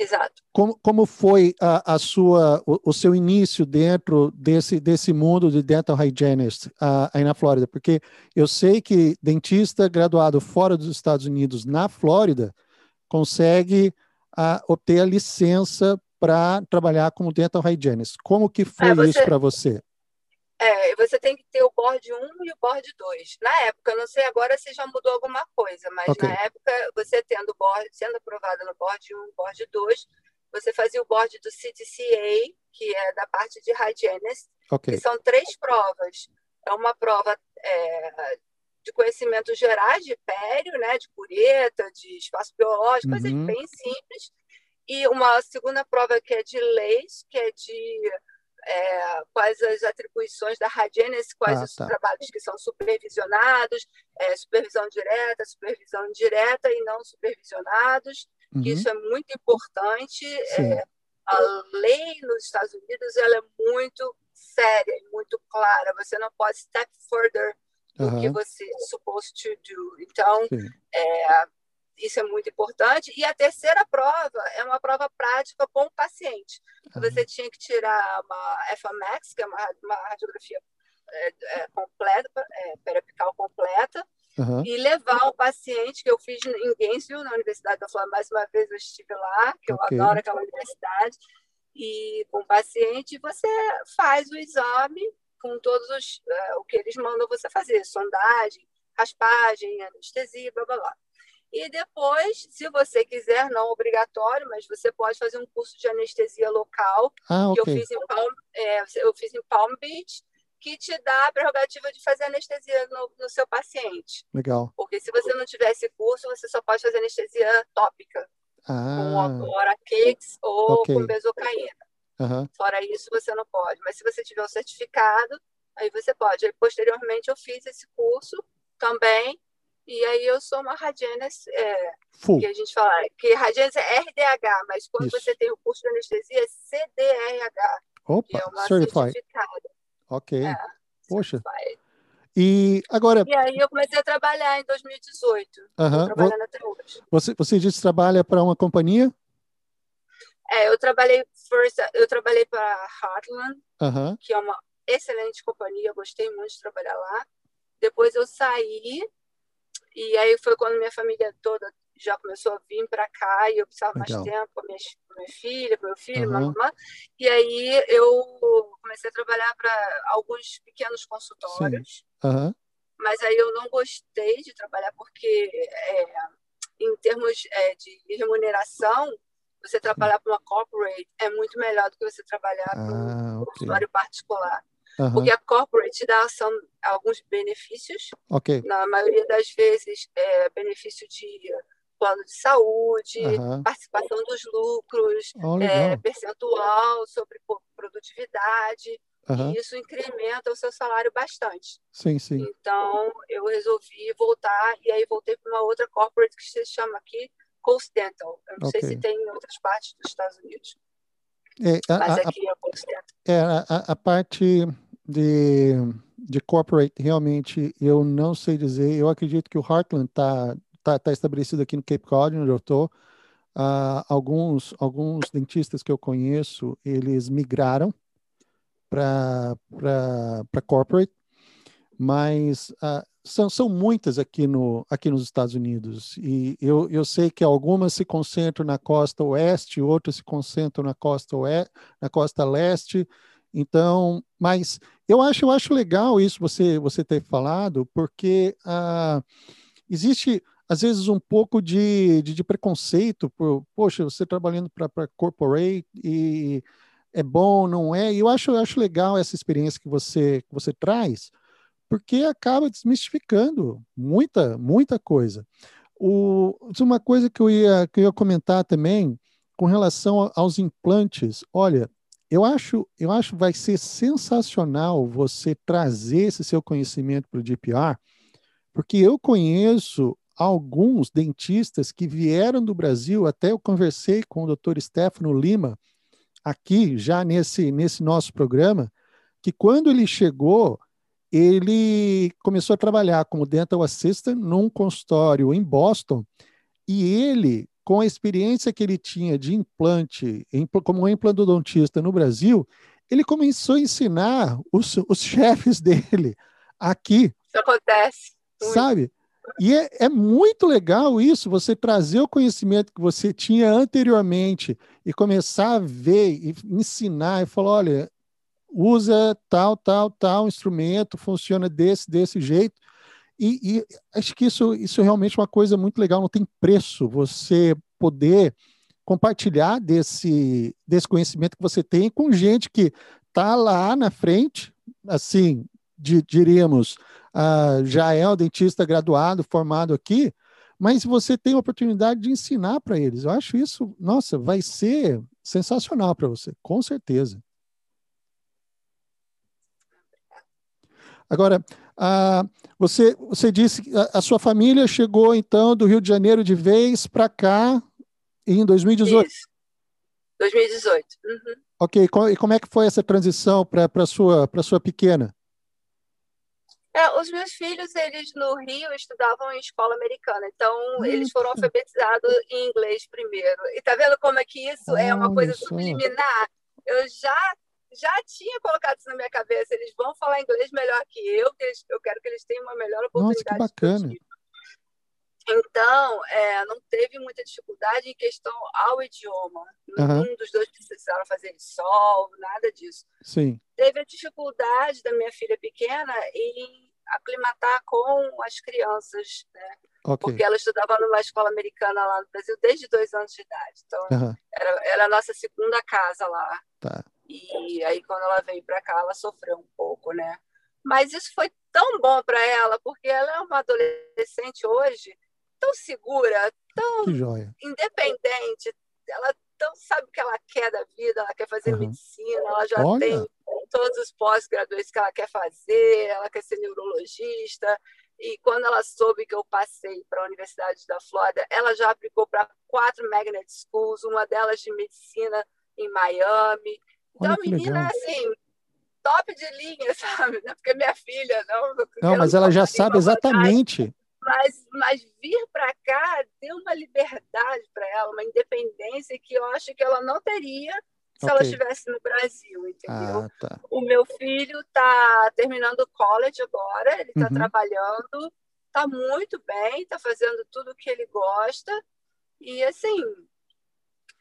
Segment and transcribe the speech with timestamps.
[0.00, 0.42] Exato.
[0.52, 5.60] Como, como foi a, a sua, o, o, seu início dentro desse, desse mundo de
[5.60, 7.66] dental hygienist uh, aí na Flórida?
[7.66, 8.00] Porque
[8.34, 12.54] eu sei que dentista graduado fora dos Estados Unidos, na Flórida,
[13.08, 13.92] consegue
[14.38, 18.16] uh, obter a licença para trabalhar como dental hygienist.
[18.22, 19.10] Como que foi é, você...
[19.10, 19.82] isso para você?
[20.60, 23.36] É, você tem que ter o board 1 e o board 2.
[23.40, 26.28] Na época, não sei agora se já mudou alguma coisa, mas okay.
[26.28, 30.08] na época, você tendo board, sendo aprovada no board 1 e board 2,
[30.52, 34.94] você fazia o board do CTCA, que é da parte de hygienist, okay.
[34.94, 36.28] que são três provas.
[36.66, 38.38] É uma prova é,
[38.82, 43.20] de conhecimentos gerais de pério, né, de pureta, de espaço biológico, uhum.
[43.20, 44.32] coisa bem simples.
[44.88, 48.12] E uma segunda prova que é de leis, que é de
[48.66, 51.86] é, quais as atribuições da Radienes, quais ah, os tá.
[51.86, 53.86] trabalhos que são supervisionados,
[54.18, 58.62] é, supervisão direta, supervisão indireta e não supervisionados, uhum.
[58.62, 60.26] isso é muito importante.
[60.58, 60.82] É,
[61.26, 63.42] a lei nos Estados Unidos ela é
[63.72, 67.56] muito séria e muito clara, você não pode step further
[67.96, 68.20] do uhum.
[68.20, 69.96] que você é supposed to do.
[70.00, 70.46] Então,
[70.94, 71.46] é,
[71.98, 73.12] isso é muito importante.
[73.16, 76.62] E a terceira prova é uma prova prática com o paciente.
[76.94, 77.02] Uhum.
[77.02, 80.60] Você tinha que tirar uma FMAX, que é uma, uma radiografia
[81.10, 84.06] é, é, completa, é, periapical completa,
[84.38, 84.62] uhum.
[84.64, 88.46] e levar o paciente, que eu fiz em Gainesville, na Universidade da Flórida, mais uma
[88.52, 89.98] vez eu estive lá, que okay.
[89.98, 91.18] eu adoro aquela universidade,
[91.74, 93.48] e com o paciente você
[93.96, 95.00] faz o exame
[95.40, 100.76] com todos os, uh, o que eles mandam você fazer, sondagem, raspagem, anestesia, blá, blá,
[100.76, 100.96] blá.
[101.52, 106.50] E depois, se você quiser, não obrigatório, mas você pode fazer um curso de anestesia
[106.50, 107.54] local, ah, okay.
[107.64, 110.22] que eu fiz, em Palm, é, eu fiz em Palm Beach,
[110.60, 114.26] que te dá a prerrogativa de fazer anestesia no, no, seu paciente.
[114.34, 114.72] Legal.
[114.76, 118.28] Porque se você não tiver esse curso, você só pode fazer anestesia tópica,
[118.66, 119.28] ah.
[119.40, 120.94] com Orakex ou okay.
[120.94, 121.88] com bezocaína.
[122.20, 122.48] Uhum.
[122.56, 123.80] Fora isso, você não pode.
[123.84, 125.40] Mas se você tiver o certificado,
[125.76, 126.44] aí você pode.
[126.44, 128.36] Aí, posteriormente, eu fiz esse curso
[128.76, 129.40] também
[129.88, 131.92] e aí eu sou uma Radianes, é,
[132.38, 135.18] que a gente fala, que Radianes é RDH, mas quando Isso.
[135.18, 137.80] você tem o curso de anestesia é CDRH.
[138.06, 139.14] Opa, que é uma certified.
[140.10, 140.44] Ok.
[140.44, 140.54] É,
[141.08, 141.42] Poxa.
[141.42, 141.80] Certified.
[142.36, 143.24] E agora.
[143.26, 145.60] E aí eu comecei a trabalhar em 2018.
[145.78, 146.04] Uhum.
[146.04, 147.02] trabalhando até hoje.
[147.10, 149.10] Você, você disse que trabalha para uma companhia?
[150.50, 154.16] É, eu trabalhei first, eu trabalhei para Heartland, uhum.
[154.20, 157.26] que é uma excelente companhia, gostei muito de trabalhar lá.
[157.80, 159.08] Depois eu saí
[159.94, 163.66] e aí foi quando minha família toda já começou a vir para cá e eu
[163.66, 164.20] precisava Legal.
[164.20, 166.32] mais tempo com minha, com minha filha, meu filho, uhum.
[166.32, 166.72] mamãe.
[167.18, 168.24] E aí eu
[168.80, 172.04] comecei a trabalhar para alguns pequenos consultórios.
[172.22, 172.54] Uhum.
[172.98, 176.04] Mas aí eu não gostei de trabalhar porque, é,
[176.80, 179.12] em termos é, de remuneração,
[179.62, 183.40] você trabalhar para uma corporate é muito melhor do que você trabalhar para um ah,
[183.40, 183.52] okay.
[183.52, 184.64] consultório particular.
[184.98, 185.12] Uhum.
[185.12, 186.50] Porque a corporate dá são
[186.82, 188.10] alguns benefícios.
[188.28, 188.62] Okay.
[188.62, 191.52] Na maioria das vezes, é benefício de
[191.98, 193.62] plano de saúde, uhum.
[193.62, 197.40] participação dos lucros, oh, é, percentual sobre
[197.76, 199.00] produtividade.
[199.28, 199.52] Uhum.
[199.52, 201.80] E isso incrementa o seu salário bastante.
[201.92, 202.40] Sim, sim.
[202.40, 207.30] Então, eu resolvi voltar, e aí voltei para uma outra corporate que se chama aqui
[207.60, 208.40] Coast Dental.
[208.48, 208.80] Eu não okay.
[208.80, 210.78] sei se tem em outras partes dos Estados Unidos.
[211.60, 213.02] É, a, Mas aqui a, é Coast Dental.
[213.26, 214.66] É, a, a parte
[215.08, 215.72] de,
[216.18, 218.94] de corporate, realmente, eu não sei dizer.
[218.94, 222.56] Eu acredito que o Heartland está tá, tá estabelecido aqui no Cape Cod, onde eu
[222.56, 222.90] estou.
[223.56, 227.92] Uh, alguns, alguns dentistas que eu conheço, eles migraram
[228.90, 229.56] para
[230.66, 231.12] corporate,
[231.98, 236.16] mas uh, são, são muitas aqui, no, aqui nos Estados Unidos.
[236.18, 240.94] E eu, eu sei que algumas se concentram na costa oeste, outras se concentram na
[240.94, 243.08] costa, oeste, na costa leste.
[243.52, 249.22] Então, mas eu acho, eu acho legal isso você, você ter falado, porque ah,
[249.88, 255.86] existe às vezes um pouco de, de, de preconceito por, poxa, você trabalhando para corporate
[256.04, 256.62] e
[257.12, 258.12] é bom, não é?
[258.12, 261.30] E eu acho, eu acho legal essa experiência que você, que você traz,
[261.88, 265.46] porque acaba desmistificando muita, muita coisa.
[265.98, 269.18] O, uma coisa que eu ia, que eu ia comentar também
[269.56, 271.90] com relação aos implantes, olha,
[272.30, 277.96] eu acho, eu acho vai ser sensacional você trazer esse seu conhecimento para o DPR,
[278.72, 284.78] porque eu conheço alguns dentistas que vieram do Brasil, até eu conversei com o Dr.
[284.80, 285.78] Stefano Lima
[286.44, 288.92] aqui já nesse nesse nosso programa,
[289.42, 290.78] que quando ele chegou,
[291.32, 296.24] ele começou a trabalhar como dental assistant num consultório em Boston,
[296.86, 300.46] e ele com a experiência que ele tinha de implante,
[300.84, 302.68] como implantodontista no Brasil,
[303.10, 306.36] ele começou a ensinar os, os chefes dele
[306.78, 307.32] aqui.
[307.46, 308.32] Isso acontece.
[308.62, 309.10] Sabe?
[309.58, 315.10] E é, é, muito legal isso, você trazer o conhecimento que você tinha anteriormente e
[315.14, 318.10] começar a ver e ensinar e falar, olha,
[318.70, 322.78] usa tal, tal, tal instrumento, funciona desse, desse jeito.
[323.38, 327.08] E, e acho que isso, isso é realmente uma coisa muito legal, não tem preço
[327.08, 328.54] você poder
[329.04, 332.92] compartilhar desse, desse conhecimento que você tem com gente que
[333.28, 334.72] está lá na frente,
[335.06, 335.64] assim,
[335.96, 336.96] de, diríamos,
[337.34, 340.32] uh, já é um dentista graduado, formado aqui,
[340.78, 343.24] mas você tem a oportunidade de ensinar para eles.
[343.24, 347.42] Eu acho isso, nossa, vai ser sensacional para você, com certeza.
[351.30, 351.64] Agora,
[351.98, 356.44] uh, você, você disse que a, a, sua família chegou então do Rio de Janeiro
[356.44, 357.82] de vez para cá
[358.46, 359.26] em 2018.
[359.26, 359.48] Isso.
[360.38, 361.06] 2018.
[361.24, 361.54] Uhum.
[361.80, 365.34] Ok, e como é que foi essa transição para a sua, sua pequena?
[366.94, 372.32] É, os meus filhos, eles no Rio estudavam em escola americana, então eles foram alfabetizados
[372.50, 373.62] em inglês primeiro.
[373.74, 376.50] E tá vendo como é que isso é uma coisa subliminar?
[376.86, 377.52] Eu já
[377.92, 379.74] já tinha colocado isso na minha cabeça.
[379.74, 382.76] Eles vão falar inglês melhor que eu, que eles, eu quero que eles tenham uma
[382.76, 383.58] melhor oportunidade.
[383.58, 384.14] Nossa, que bacana.
[385.50, 389.64] Então, é, não teve muita dificuldade em questão ao idioma.
[389.98, 390.22] Uhum.
[390.22, 393.06] Nenhum dos dois precisaram fazer sol, nada disso.
[393.22, 393.58] Sim.
[393.74, 399.76] Teve a dificuldade da minha filha pequena em aclimatar com as crianças, né?
[400.04, 400.16] Okay.
[400.18, 403.82] Porque ela estudava numa escola americana lá no Brasil desde dois anos de idade.
[403.86, 404.34] Então, uhum.
[404.54, 406.60] era, era a nossa segunda casa lá.
[406.78, 407.04] Tá.
[407.28, 410.38] E aí, quando ela veio para cá, ela sofreu um pouco, né?
[410.84, 415.16] Mas isso foi tão bom para ela, porque ela é uma adolescente hoje
[415.58, 417.04] tão segura, tão
[417.62, 418.74] independente,
[419.08, 421.80] ela tão sabe o que ela quer da vida, ela quer fazer uhum.
[421.80, 423.00] medicina, ela já Olha.
[423.00, 423.28] tem
[423.70, 427.78] todos os pós-graduados que ela quer fazer, ela quer ser neurologista.
[428.18, 432.26] E quando ela soube que eu passei para a Universidade da Flórida, ela já aplicou
[432.26, 436.80] para quatro magnet schools, uma delas de medicina em Miami.
[437.20, 438.32] Então, a menina, assim,
[439.02, 440.40] top de linha, sabe?
[440.44, 441.74] Não é porque minha filha, não.
[442.02, 443.92] Não, mas ela já sabe exatamente.
[444.20, 449.74] Mas, mas vir para cá deu uma liberdade para ela, uma independência que eu acho
[449.74, 450.72] que ela não teria
[451.18, 451.30] se okay.
[451.30, 453.20] ela estivesse no Brasil, entendeu?
[453.20, 453.60] Ah, tá.
[453.70, 457.34] O meu filho está terminando o college agora, ele está uhum.
[457.34, 458.32] trabalhando,
[458.66, 461.72] está muito bem, está fazendo tudo o que ele gosta.
[462.40, 463.02] E assim,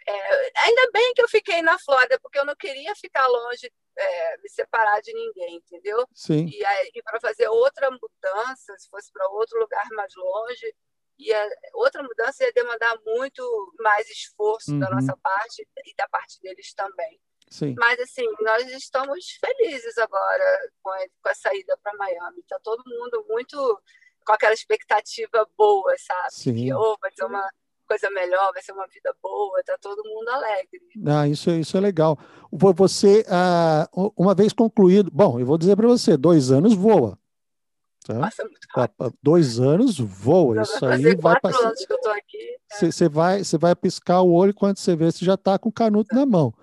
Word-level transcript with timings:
é, 0.08 0.52
ainda 0.62 0.90
bem 0.94 1.14
que 1.14 1.22
eu 1.22 1.28
fiquei 1.28 1.62
na 1.62 1.78
Flórida, 1.80 2.18
porque 2.22 2.40
eu 2.40 2.46
não 2.46 2.56
queria 2.56 2.96
ficar 2.96 3.28
longe, 3.28 3.72
é, 3.98 4.38
me 4.38 4.50
separar 4.50 5.02
de 5.02 5.14
ninguém, 5.14 5.58
entendeu? 5.58 6.08
Sim. 6.14 6.46
E, 6.48 6.64
e 6.96 7.04
para 7.04 7.20
fazer 7.20 7.50
outra 7.50 7.90
mudança, 7.92 8.74
se 8.78 8.90
fosse 8.90 9.12
para 9.12 9.28
outro 9.30 9.60
lugar 9.60 9.86
mais 9.92 10.14
longe, 10.16 10.74
ia, 11.20 11.50
outra 11.74 12.02
mudança 12.02 12.46
ia 12.46 12.54
demandar 12.54 12.98
muito 13.06 13.74
mais 13.80 14.10
esforço 14.10 14.72
uhum. 14.72 14.80
da 14.80 14.90
nossa 14.90 15.16
parte 15.18 15.68
e 15.86 15.96
da 15.96 16.08
parte 16.08 16.40
deles 16.42 16.74
também. 16.74 17.20
Sim. 17.50 17.76
Mas, 17.78 18.00
assim, 18.00 18.26
nós 18.42 18.66
estamos 18.72 19.38
felizes 19.40 19.98
agora 19.98 20.72
com 20.82 20.90
a, 20.90 21.00
com 21.22 21.30
a 21.30 21.36
saída 21.36 21.78
para 21.82 21.96
Miami. 21.98 22.40
Está 22.40 22.60
todo 22.60 22.84
mundo 22.86 23.26
muito 23.28 23.82
com 24.26 24.34
aquela 24.34 24.54
expectativa 24.54 25.48
boa, 25.58 25.96
sabe? 25.98 26.32
Sim. 26.32 26.56
Que 26.56 26.74
oh, 26.74 26.98
vai 27.02 27.12
ser 27.12 27.26
uma 27.26 27.50
coisa 27.88 28.10
melhor, 28.12 28.52
vai 28.54 28.62
ser 28.62 28.74
uma 28.74 28.86
vida 28.88 29.14
boa, 29.22 29.64
tá 29.66 29.78
todo 29.82 30.04
mundo 30.04 30.30
alegre. 30.30 30.82
Ah, 31.06 31.28
isso, 31.28 31.50
isso 31.52 31.78
é 31.78 31.80
legal. 31.80 32.18
Você, 32.52 33.26
ah, 33.30 33.90
uma 34.16 34.36
vez 34.36 34.54
concluído, 34.54 35.10
bom, 35.12 35.40
eu 35.40 35.46
vou 35.46 35.58
dizer 35.58 35.76
para 35.76 35.88
você, 35.88 36.18
dois 36.18 36.52
anos 36.52 36.74
voa. 36.74 37.18
Tá? 38.06 38.20
Passa 38.20 38.44
muito 38.44 38.68
rápido. 38.74 39.14
Dois 39.22 39.60
anos 39.60 40.00
voa, 40.00 40.62
isso 40.62 40.86
aí 40.86 41.16
vai 41.16 41.40
passar. 41.40 41.74
Você 42.80 43.06
é. 43.06 43.10
vai, 43.10 43.44
você 43.44 43.58
vai 43.58 43.76
piscar 43.76 44.22
o 44.22 44.32
olho 44.32 44.54
quando 44.54 44.78
você 44.78 44.96
vê, 44.96 45.12
você 45.12 45.26
já 45.26 45.34
está 45.34 45.58
com 45.60 45.70
o 45.70 45.74
canuto 45.74 46.16
na 46.16 46.26
mão. 46.26 46.54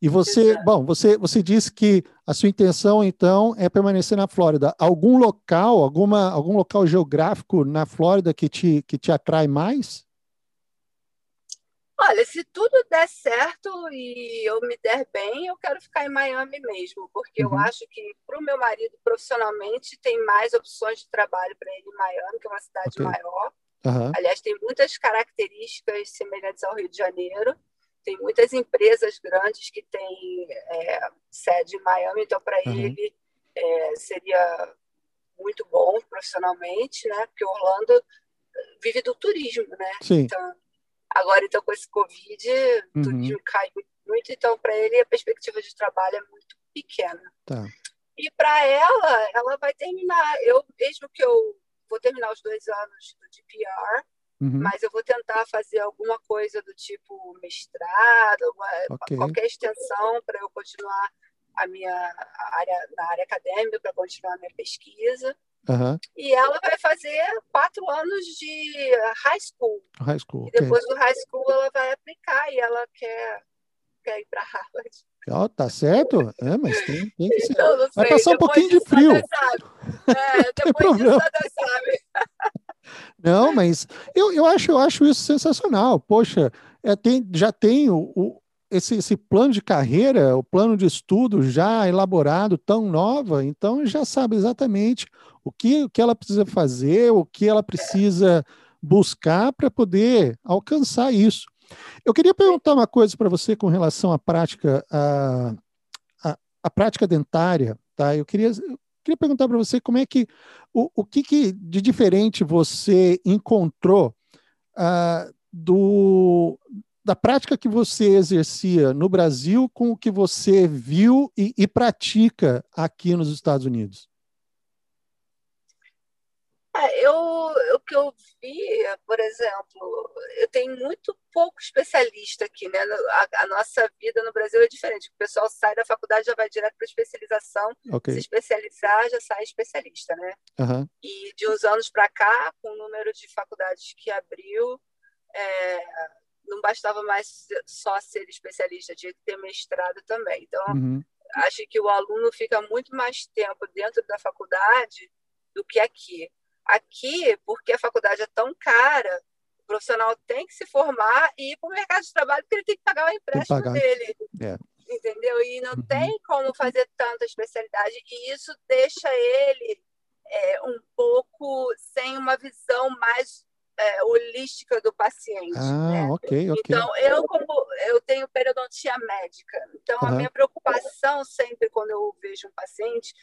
E 0.00 0.08
você, 0.08 0.50
Exato. 0.50 0.64
bom, 0.64 0.84
você, 0.84 1.16
você 1.16 1.42
disse 1.42 1.72
que 1.72 2.04
a 2.26 2.34
sua 2.34 2.48
intenção, 2.48 3.02
então, 3.02 3.54
é 3.56 3.68
permanecer 3.68 4.16
na 4.16 4.28
Flórida. 4.28 4.74
Algum 4.78 5.18
local, 5.18 5.82
alguma, 5.82 6.30
algum 6.30 6.56
local 6.56 6.86
geográfico 6.86 7.64
na 7.64 7.86
Flórida 7.86 8.34
que 8.34 8.48
te, 8.48 8.84
que 8.86 8.98
te 8.98 9.10
atrai 9.10 9.48
mais? 9.48 10.03
Olha, 12.00 12.24
se 12.24 12.42
tudo 12.44 12.84
der 12.90 13.08
certo 13.08 13.70
e 13.92 14.48
eu 14.48 14.60
me 14.62 14.76
der 14.82 15.06
bem, 15.12 15.46
eu 15.46 15.56
quero 15.56 15.80
ficar 15.80 16.04
em 16.04 16.08
Miami 16.08 16.60
mesmo, 16.60 17.08
porque 17.12 17.44
uhum. 17.44 17.52
eu 17.52 17.58
acho 17.58 17.86
que 17.88 18.16
para 18.26 18.38
o 18.38 18.42
meu 18.42 18.58
marido, 18.58 18.98
profissionalmente, 19.04 19.98
tem 20.00 20.22
mais 20.24 20.52
opções 20.54 21.00
de 21.00 21.08
trabalho 21.08 21.56
para 21.56 21.72
ele 21.72 21.88
em 21.88 21.96
Miami, 21.96 22.38
que 22.40 22.48
é 22.48 22.50
uma 22.50 22.60
cidade 22.60 22.90
okay. 22.94 23.04
maior. 23.04 23.52
Uhum. 23.86 24.12
Aliás, 24.16 24.40
tem 24.40 24.56
muitas 24.60 24.98
características 24.98 26.10
semelhantes 26.10 26.64
ao 26.64 26.74
Rio 26.74 26.88
de 26.88 26.96
Janeiro. 26.96 27.54
Tem 28.02 28.18
muitas 28.18 28.52
empresas 28.52 29.18
grandes 29.18 29.70
que 29.70 29.82
têm 29.82 30.46
é, 30.50 31.08
sede 31.30 31.76
em 31.76 31.82
Miami, 31.82 32.22
então 32.22 32.40
para 32.40 32.60
uhum. 32.66 32.72
ele 32.72 33.14
é, 33.54 33.96
seria 33.96 34.74
muito 35.38 35.64
bom 35.70 35.98
profissionalmente, 36.08 37.08
né? 37.08 37.26
Porque 37.26 37.44
Orlando 37.44 38.04
vive 38.82 39.02
do 39.02 39.14
turismo, 39.14 39.68
né? 39.76 39.90
Sim. 40.02 40.20
Então, 40.20 40.54
Agora, 41.14 41.44
então, 41.44 41.62
com 41.62 41.72
esse 41.72 41.88
Covid, 41.88 42.48
uhum. 42.96 43.02
turismo 43.02 43.40
cai 43.44 43.70
muito, 44.06 44.32
então, 44.32 44.58
para 44.58 44.76
ele, 44.76 45.00
a 45.00 45.06
perspectiva 45.06 45.62
de 45.62 45.74
trabalho 45.74 46.16
é 46.16 46.30
muito 46.30 46.56
pequena. 46.74 47.32
Tá. 47.44 47.64
E 48.18 48.30
para 48.36 48.66
ela, 48.66 49.28
ela 49.32 49.56
vai 49.56 49.72
terminar. 49.74 50.42
Eu, 50.42 50.64
mesmo 50.78 51.08
que 51.08 51.24
eu 51.24 51.56
vou 51.88 52.00
terminar 52.00 52.32
os 52.32 52.40
dois 52.42 52.66
anos 52.66 53.16
do 53.20 53.28
DPR, 53.28 54.04
uhum. 54.40 54.60
mas 54.62 54.82
eu 54.82 54.90
vou 54.90 55.02
tentar 55.02 55.46
fazer 55.46 55.78
alguma 55.78 56.18
coisa 56.20 56.60
do 56.62 56.74
tipo 56.74 57.38
mestrado, 57.40 58.54
okay. 58.90 59.16
qualquer 59.16 59.46
extensão 59.46 60.22
para 60.26 60.40
eu 60.40 60.50
continuar 60.50 61.12
a 61.56 61.66
minha 61.68 61.94
área 62.52 62.88
na 62.96 63.10
área 63.10 63.24
acadêmica, 63.24 63.80
para 63.80 63.92
continuar 63.92 64.34
a 64.34 64.38
minha 64.38 64.54
pesquisa. 64.56 65.36
Uhum. 65.68 65.98
E 66.16 66.34
ela 66.34 66.58
vai 66.62 66.78
fazer 66.78 67.24
quatro 67.50 67.88
anos 67.90 68.24
de 68.38 68.90
high 69.24 69.40
school. 69.40 69.82
High 70.00 70.18
school. 70.18 70.48
E 70.48 70.60
depois 70.60 70.84
okay. 70.84 70.94
do 70.94 71.00
high 71.00 71.14
school 71.14 71.44
ela 71.48 71.70
vai 71.72 71.92
aplicar 71.92 72.52
e 72.52 72.60
ela 72.60 72.86
quer, 72.94 73.42
quer 74.04 74.20
ir 74.20 74.26
para 74.30 74.42
Harvard. 74.42 74.90
Oh, 75.30 75.48
tá 75.48 75.70
certo? 75.70 76.34
É, 76.38 76.56
mas 76.58 76.84
tem, 76.84 77.08
tem 77.10 77.28
que 77.30 77.40
ser. 77.46 77.52
Então, 77.52 77.88
vai 77.94 78.08
passar 78.08 78.32
um 78.32 78.38
pouquinho 78.38 78.68
de 78.68 78.80
frio. 78.80 79.16
É, 79.16 79.22
depois 80.64 80.96
disso, 80.98 81.18
sabe. 81.54 82.00
Não, 83.18 83.54
mas 83.54 83.86
eu, 84.14 84.30
eu, 84.32 84.44
acho, 84.44 84.70
eu 84.70 84.78
acho 84.78 85.06
isso 85.06 85.22
sensacional. 85.22 85.98
Poxa, 85.98 86.52
é, 86.82 86.94
tem, 86.94 87.26
já 87.32 87.50
tem 87.50 87.88
o, 87.88 88.12
o 88.14 88.42
esse, 88.76 88.96
esse 88.96 89.16
plano 89.16 89.52
de 89.52 89.62
carreira, 89.62 90.36
o 90.36 90.42
plano 90.42 90.76
de 90.76 90.86
estudo 90.86 91.42
já 91.42 91.88
elaborado, 91.88 92.58
tão 92.58 92.90
nova, 92.90 93.44
então 93.44 93.86
já 93.86 94.04
sabe 94.04 94.36
exatamente 94.36 95.06
o 95.44 95.52
que, 95.52 95.84
o 95.84 95.90
que 95.90 96.00
ela 96.00 96.14
precisa 96.14 96.44
fazer, 96.44 97.12
o 97.12 97.24
que 97.24 97.48
ela 97.48 97.62
precisa 97.62 98.44
buscar 98.82 99.52
para 99.52 99.70
poder 99.70 100.38
alcançar 100.42 101.12
isso. 101.12 101.46
Eu 102.04 102.12
queria 102.12 102.34
perguntar 102.34 102.74
uma 102.74 102.86
coisa 102.86 103.16
para 103.16 103.28
você 103.28 103.56
com 103.56 103.68
relação 103.68 104.12
à 104.12 104.18
prática, 104.18 104.84
à, 104.90 105.54
à, 106.22 106.38
à, 106.62 106.70
prática 106.70 107.06
dentária, 107.06 107.78
tá? 107.96 108.14
Eu 108.16 108.24
queria, 108.24 108.48
eu 108.48 108.78
queria 109.02 109.16
perguntar 109.16 109.48
para 109.48 109.56
você 109.56 109.80
como 109.80 109.98
é 109.98 110.04
que 110.04 110.26
o, 110.72 110.90
o 110.94 111.04
que, 111.04 111.22
que 111.22 111.52
de 111.52 111.80
diferente 111.80 112.44
você 112.44 113.20
encontrou 113.24 114.14
uh, 114.76 115.32
do 115.52 116.58
da 117.04 117.14
prática 117.14 117.58
que 117.58 117.68
você 117.68 118.16
exercia 118.16 118.94
no 118.94 119.08
Brasil 119.08 119.68
com 119.68 119.90
o 119.90 119.96
que 119.96 120.10
você 120.10 120.66
viu 120.66 121.30
e, 121.36 121.52
e 121.56 121.66
pratica 121.66 122.64
aqui 122.74 123.14
nos 123.14 123.30
Estados 123.30 123.66
Unidos? 123.66 124.08
É, 126.76 127.06
eu, 127.06 127.14
o 127.14 127.80
que 127.86 127.94
eu 127.94 128.12
vi, 128.42 128.58
por 129.06 129.20
exemplo, 129.20 130.12
eu 130.38 130.48
tenho 130.48 130.76
muito 130.76 131.16
pouco 131.32 131.60
especialista 131.60 132.46
aqui, 132.46 132.68
né? 132.68 132.78
A, 132.80 133.42
a, 133.42 133.46
nossa 133.46 133.88
vida 134.00 134.24
no 134.24 134.32
Brasil 134.32 134.60
é 134.60 134.66
diferente. 134.66 135.08
O 135.08 135.16
pessoal 135.16 135.48
sai 135.48 135.72
da 135.76 135.84
faculdade 135.84 136.26
já 136.26 136.34
vai 136.34 136.48
direto 136.48 136.74
para 136.76 136.84
especialização, 136.84 137.70
okay. 137.92 138.14
se 138.14 138.20
especializar 138.20 139.08
já 139.08 139.20
sai 139.20 139.44
especialista, 139.44 140.16
né? 140.16 140.34
Uhum. 140.58 140.88
E 141.00 141.32
de 141.36 141.48
uns 141.48 141.62
anos 141.62 141.88
para 141.88 142.08
cá, 142.08 142.52
com 142.60 142.72
o 142.72 142.76
número 142.76 143.12
de 143.12 143.32
faculdades 143.32 143.94
que 143.96 144.10
abriu, 144.10 144.80
é, 145.32 145.78
não 146.46 146.60
bastava 146.60 147.02
mais 147.02 147.46
só 147.66 148.00
ser 148.00 148.28
especialista, 148.28 148.94
tinha 148.94 149.12
que 149.12 149.20
ter 149.24 149.36
mestrado 149.38 150.02
também. 150.06 150.44
Então, 150.44 150.64
uhum. 150.68 151.02
acho 151.36 151.66
que 151.68 151.80
o 151.80 151.88
aluno 151.88 152.30
fica 152.32 152.60
muito 152.62 152.94
mais 152.94 153.26
tempo 153.34 153.66
dentro 153.74 154.04
da 154.06 154.18
faculdade 154.18 155.10
do 155.54 155.64
que 155.64 155.78
aqui. 155.78 156.30
Aqui, 156.64 157.36
porque 157.44 157.72
a 157.72 157.78
faculdade 157.78 158.22
é 158.22 158.26
tão 158.34 158.54
cara, 158.58 159.22
o 159.58 159.64
profissional 159.64 160.16
tem 160.26 160.46
que 160.46 160.54
se 160.54 160.66
formar 160.66 161.32
e 161.38 161.52
ir 161.52 161.56
para 161.56 161.68
o 161.68 161.72
mercado 161.72 162.02
de 162.02 162.12
trabalho 162.12 162.42
porque 162.42 162.56
ele 162.56 162.64
tem 162.64 162.76
que 162.76 162.82
pagar 162.82 163.06
o 163.06 163.14
empréstimo 163.14 163.62
pagar. 163.62 163.72
dele. 163.72 164.16
É. 164.42 164.56
Entendeu? 164.86 165.40
E 165.42 165.60
não 165.60 165.72
uhum. 165.72 165.86
tem 165.86 166.18
como 166.26 166.54
fazer 166.54 166.88
tanta 166.96 167.24
especialidade, 167.24 167.94
e 168.06 168.32
isso 168.32 168.54
deixa 168.68 169.08
ele 169.12 169.82
é, 170.26 170.62
um 170.62 170.78
pouco 170.94 171.74
sem 171.76 172.16
uma 172.18 172.36
visão 172.36 172.90
mais 172.98 173.46
é, 173.76 174.04
holística 174.04 174.80
do 174.80 174.92
paciente. 174.92 175.56
Ah, 175.56 175.90
né? 175.90 176.08
ok, 176.10 176.50
ok. 176.50 176.62
Então, 176.66 176.96
eu, 176.96 177.24
como 177.24 177.46
eu 177.86 178.00
tenho 178.00 178.28
periodontia 178.28 178.96
médica, 178.98 179.58
então 179.82 179.98
uhum. 180.02 180.08
a 180.08 180.12
minha 180.12 180.30
preocupação 180.30 181.24
sempre 181.24 181.68
quando 181.70 181.90
eu 181.90 182.14
vejo 182.20 182.48
um 182.48 182.52
paciente, 182.52 183.14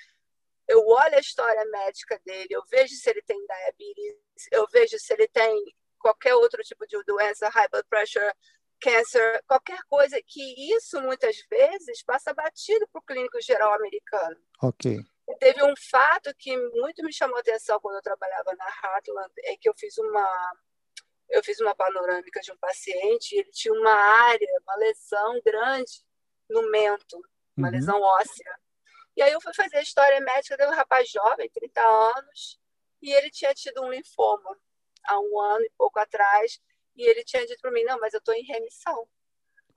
eu 0.68 0.86
olho 0.88 1.16
a 1.16 1.20
história 1.20 1.66
médica 1.66 2.20
dele, 2.26 2.48
eu 2.50 2.64
vejo 2.70 2.96
se 2.96 3.10
ele 3.10 3.22
tem 3.22 3.38
diabetes, 3.46 4.48
eu 4.52 4.68
vejo 4.72 4.98
se 5.00 5.14
ele 5.14 5.28
tem 5.28 5.76
qualquer 6.00 6.34
outro 6.36 6.62
tipo 6.64 6.86
de 6.88 7.02
doença, 7.04 7.50
high 7.50 7.68
blood 7.70 7.88
pressure, 7.90 8.34
câncer, 8.80 9.44
qualquer 9.48 9.80
coisa, 9.88 10.20
que 10.26 10.74
isso 10.76 11.00
muitas 11.02 11.36
vezes 11.50 12.04
passa 12.04 12.34
batido 12.34 12.88
para 12.92 13.00
o 13.00 13.04
clínico 13.04 13.40
geral 13.42 13.74
americano. 13.74 14.38
Ok. 14.62 15.00
Teve 15.42 15.64
um 15.64 15.74
fato 15.76 16.32
que 16.38 16.56
muito 16.56 17.04
me 17.04 17.12
chamou 17.12 17.36
a 17.36 17.40
atenção 17.40 17.80
quando 17.80 17.96
eu 17.96 18.02
trabalhava 18.04 18.54
na 18.56 18.66
Heartland, 18.66 19.34
é 19.40 19.58
que 19.58 19.68
eu 19.68 19.74
fiz 19.74 19.98
uma 19.98 20.56
eu 21.30 21.44
fiz 21.44 21.60
uma 21.60 21.74
panorâmica 21.74 22.42
de 22.42 22.52
um 22.52 22.58
paciente, 22.58 23.36
ele 23.36 23.50
tinha 23.52 23.74
uma 23.74 23.92
área, 23.92 24.48
uma 24.62 24.76
lesão 24.76 25.42
grande 25.44 26.04
no 26.48 26.70
mento, 26.70 27.20
uma 27.58 27.70
uhum. 27.70 27.74
lesão 27.74 28.00
óssea. 28.00 28.60
E 29.16 29.22
aí 29.24 29.32
eu 29.32 29.42
fui 29.42 29.54
fazer 29.56 29.78
a 29.78 29.82
história 29.82 30.20
médica 30.20 30.56
de 30.58 30.66
um 30.68 30.76
rapaz 30.76 31.10
jovem, 31.10 31.50
30 31.50 31.82
anos, 31.82 32.60
e 33.02 33.12
ele 33.12 33.32
tinha 33.32 33.52
tido 33.56 33.82
um 33.82 33.90
linfoma 33.90 34.56
há 35.06 35.20
um 35.20 35.40
ano 35.40 35.66
e 35.66 35.72
pouco 35.76 35.98
atrás, 35.98 36.60
e 36.96 37.02
ele 37.10 37.24
tinha 37.24 37.48
dito 37.48 37.62
para 37.62 37.72
mim, 37.72 37.84
não, 37.84 38.00
mas 38.00 38.14
eu 38.14 38.20
estou 38.20 38.36
em 38.36 38.44
remissão. 38.44 39.08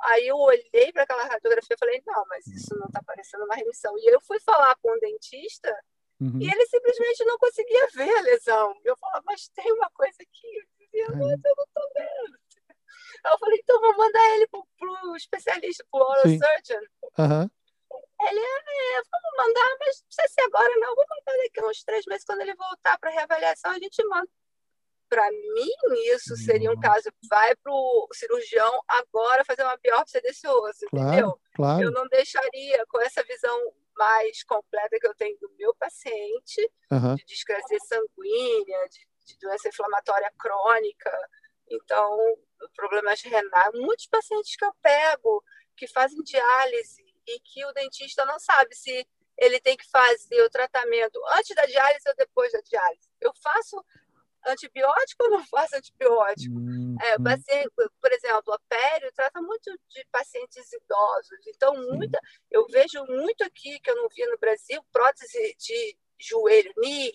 Aí 0.03 0.27
eu 0.27 0.37
olhei 0.37 0.93
para 0.93 1.03
aquela 1.03 1.25
radiografia 1.25 1.75
e 1.75 1.79
falei, 1.79 2.03
não, 2.07 2.25
mas 2.29 2.47
isso 2.47 2.77
não 2.77 2.87
está 2.87 3.03
parecendo 3.05 3.45
uma 3.45 3.55
remissão. 3.55 3.97
E 3.99 4.15
eu 4.15 4.21
fui 4.21 4.39
falar 4.41 4.75
com 4.77 4.91
o 4.91 5.01
dentista 5.01 5.75
uhum. 6.21 6.41
e 6.41 6.51
ele 6.51 6.67
simplesmente 6.67 7.25
não 7.25 7.39
conseguia 7.39 7.87
ver 7.95 8.17
a 8.17 8.21
lesão. 8.23 8.75
Eu 8.85 8.97
falava, 8.97 9.23
mas 9.27 9.49
tem 9.49 9.73
uma 9.73 9.91
coisa 9.91 10.17
aqui. 10.21 10.57
Eu 10.57 10.65
dizia, 10.79 11.07
mas 11.11 11.45
eu 11.45 11.55
não 11.57 11.65
estou 11.65 11.91
vendo. 11.95 12.39
Aí 13.25 13.33
eu 13.33 13.39
falei, 13.39 13.59
então 13.63 13.81
vou 13.81 13.97
mandar 13.97 14.35
ele 14.35 14.47
para 14.49 15.11
o 15.11 15.17
especialista, 15.17 15.85
para 15.91 16.01
o 16.01 16.11
oral 16.11 16.23
Sim. 16.25 16.39
surgeon. 16.39 16.85
Uhum. 17.19 17.51
Ele, 18.21 18.41
é, 18.41 19.03
vamos 19.11 19.37
mandar, 19.37 19.77
mas 19.81 20.03
não 20.03 20.11
sei 20.11 20.29
se 20.29 20.41
agora 20.43 20.75
não, 20.77 20.95
vou 20.95 21.05
mandar 21.09 21.43
daqui 21.43 21.65
uns 21.65 21.85
três 21.85 22.05
meses, 22.07 22.25
quando 22.25 22.41
ele 22.41 22.55
voltar 22.55 22.99
para 22.99 23.11
reavaliação, 23.11 23.73
a 23.73 23.79
gente 23.79 24.03
manda 24.07 24.29
para 25.15 25.31
mim, 25.31 25.71
isso 26.13 26.37
seria 26.37 26.73
um 26.73 26.81
caso. 26.81 27.09
Vai 27.31 27.55
para 27.55 27.73
o 27.73 28.09
cirurgião 28.13 28.83
agora 28.89 29.45
fazer 29.45 29.63
uma 29.63 29.77
biópsia 29.77 30.21
desse 30.21 30.45
osso, 30.49 30.87
claro, 30.91 31.09
entendeu? 31.09 31.41
Claro. 31.55 31.85
Eu 31.85 31.91
não 31.93 32.09
deixaria 32.09 32.85
com 32.89 33.01
essa 33.01 33.23
visão 33.23 33.57
mais 33.97 34.43
completa 34.43 34.99
que 34.99 35.07
eu 35.07 35.15
tenho 35.15 35.39
do 35.39 35.49
meu 35.57 35.73
paciente, 35.77 36.69
uhum. 36.91 37.15
de 37.15 37.25
discrasia 37.27 37.79
sanguínea, 37.87 38.89
de, 38.89 39.07
de, 39.25 39.39
doença 39.39 39.69
inflamatória 39.69 40.33
crônica, 40.37 41.13
então, 41.71 42.19
problemas 42.75 43.23
renais. 43.23 43.71
Muitos 43.73 44.09
pacientes 44.09 44.57
que 44.57 44.65
eu 44.65 44.75
pego 44.83 45.45
que 45.77 45.87
fazem 45.87 46.21
diálise 46.25 47.05
e 47.25 47.39
que 47.39 47.65
o 47.65 47.73
dentista 47.73 48.25
não 48.25 48.41
sabe 48.41 48.75
se 48.75 49.07
ele 49.39 49.61
tem 49.61 49.77
que 49.77 49.89
fazer 49.89 50.43
o 50.43 50.51
tratamento 50.51 51.21
antes 51.37 51.55
da 51.55 51.67
diálise 51.67 52.09
ou 52.09 52.17
depois 52.17 52.51
da 52.51 52.61
diálise. 52.63 53.09
Eu 53.21 53.33
faço 53.41 53.85
antibiótico 54.47 55.25
ou 55.25 55.31
não 55.31 55.45
faço 55.47 55.77
antibiótico? 55.77 56.57
Uhum. 56.57 56.97
É, 57.01 57.19
paciente, 57.19 57.71
por 57.77 58.13
exemplo, 58.13 58.53
a 58.53 58.59
Pério 58.69 59.11
trata 59.15 59.41
muito 59.41 59.71
de 59.89 60.07
pacientes 60.11 60.73
idosos. 60.73 61.47
Então, 61.49 61.75
muita, 61.93 62.19
eu 62.51 62.67
vejo 62.69 63.05
muito 63.07 63.43
aqui 63.45 63.79
que 63.81 63.91
eu 63.91 63.97
não 63.97 64.09
via 64.09 64.31
no 64.31 64.39
Brasil, 64.39 64.85
prótese 64.93 65.57
de 65.59 65.97
joelho, 66.19 66.73
knee, 66.77 67.13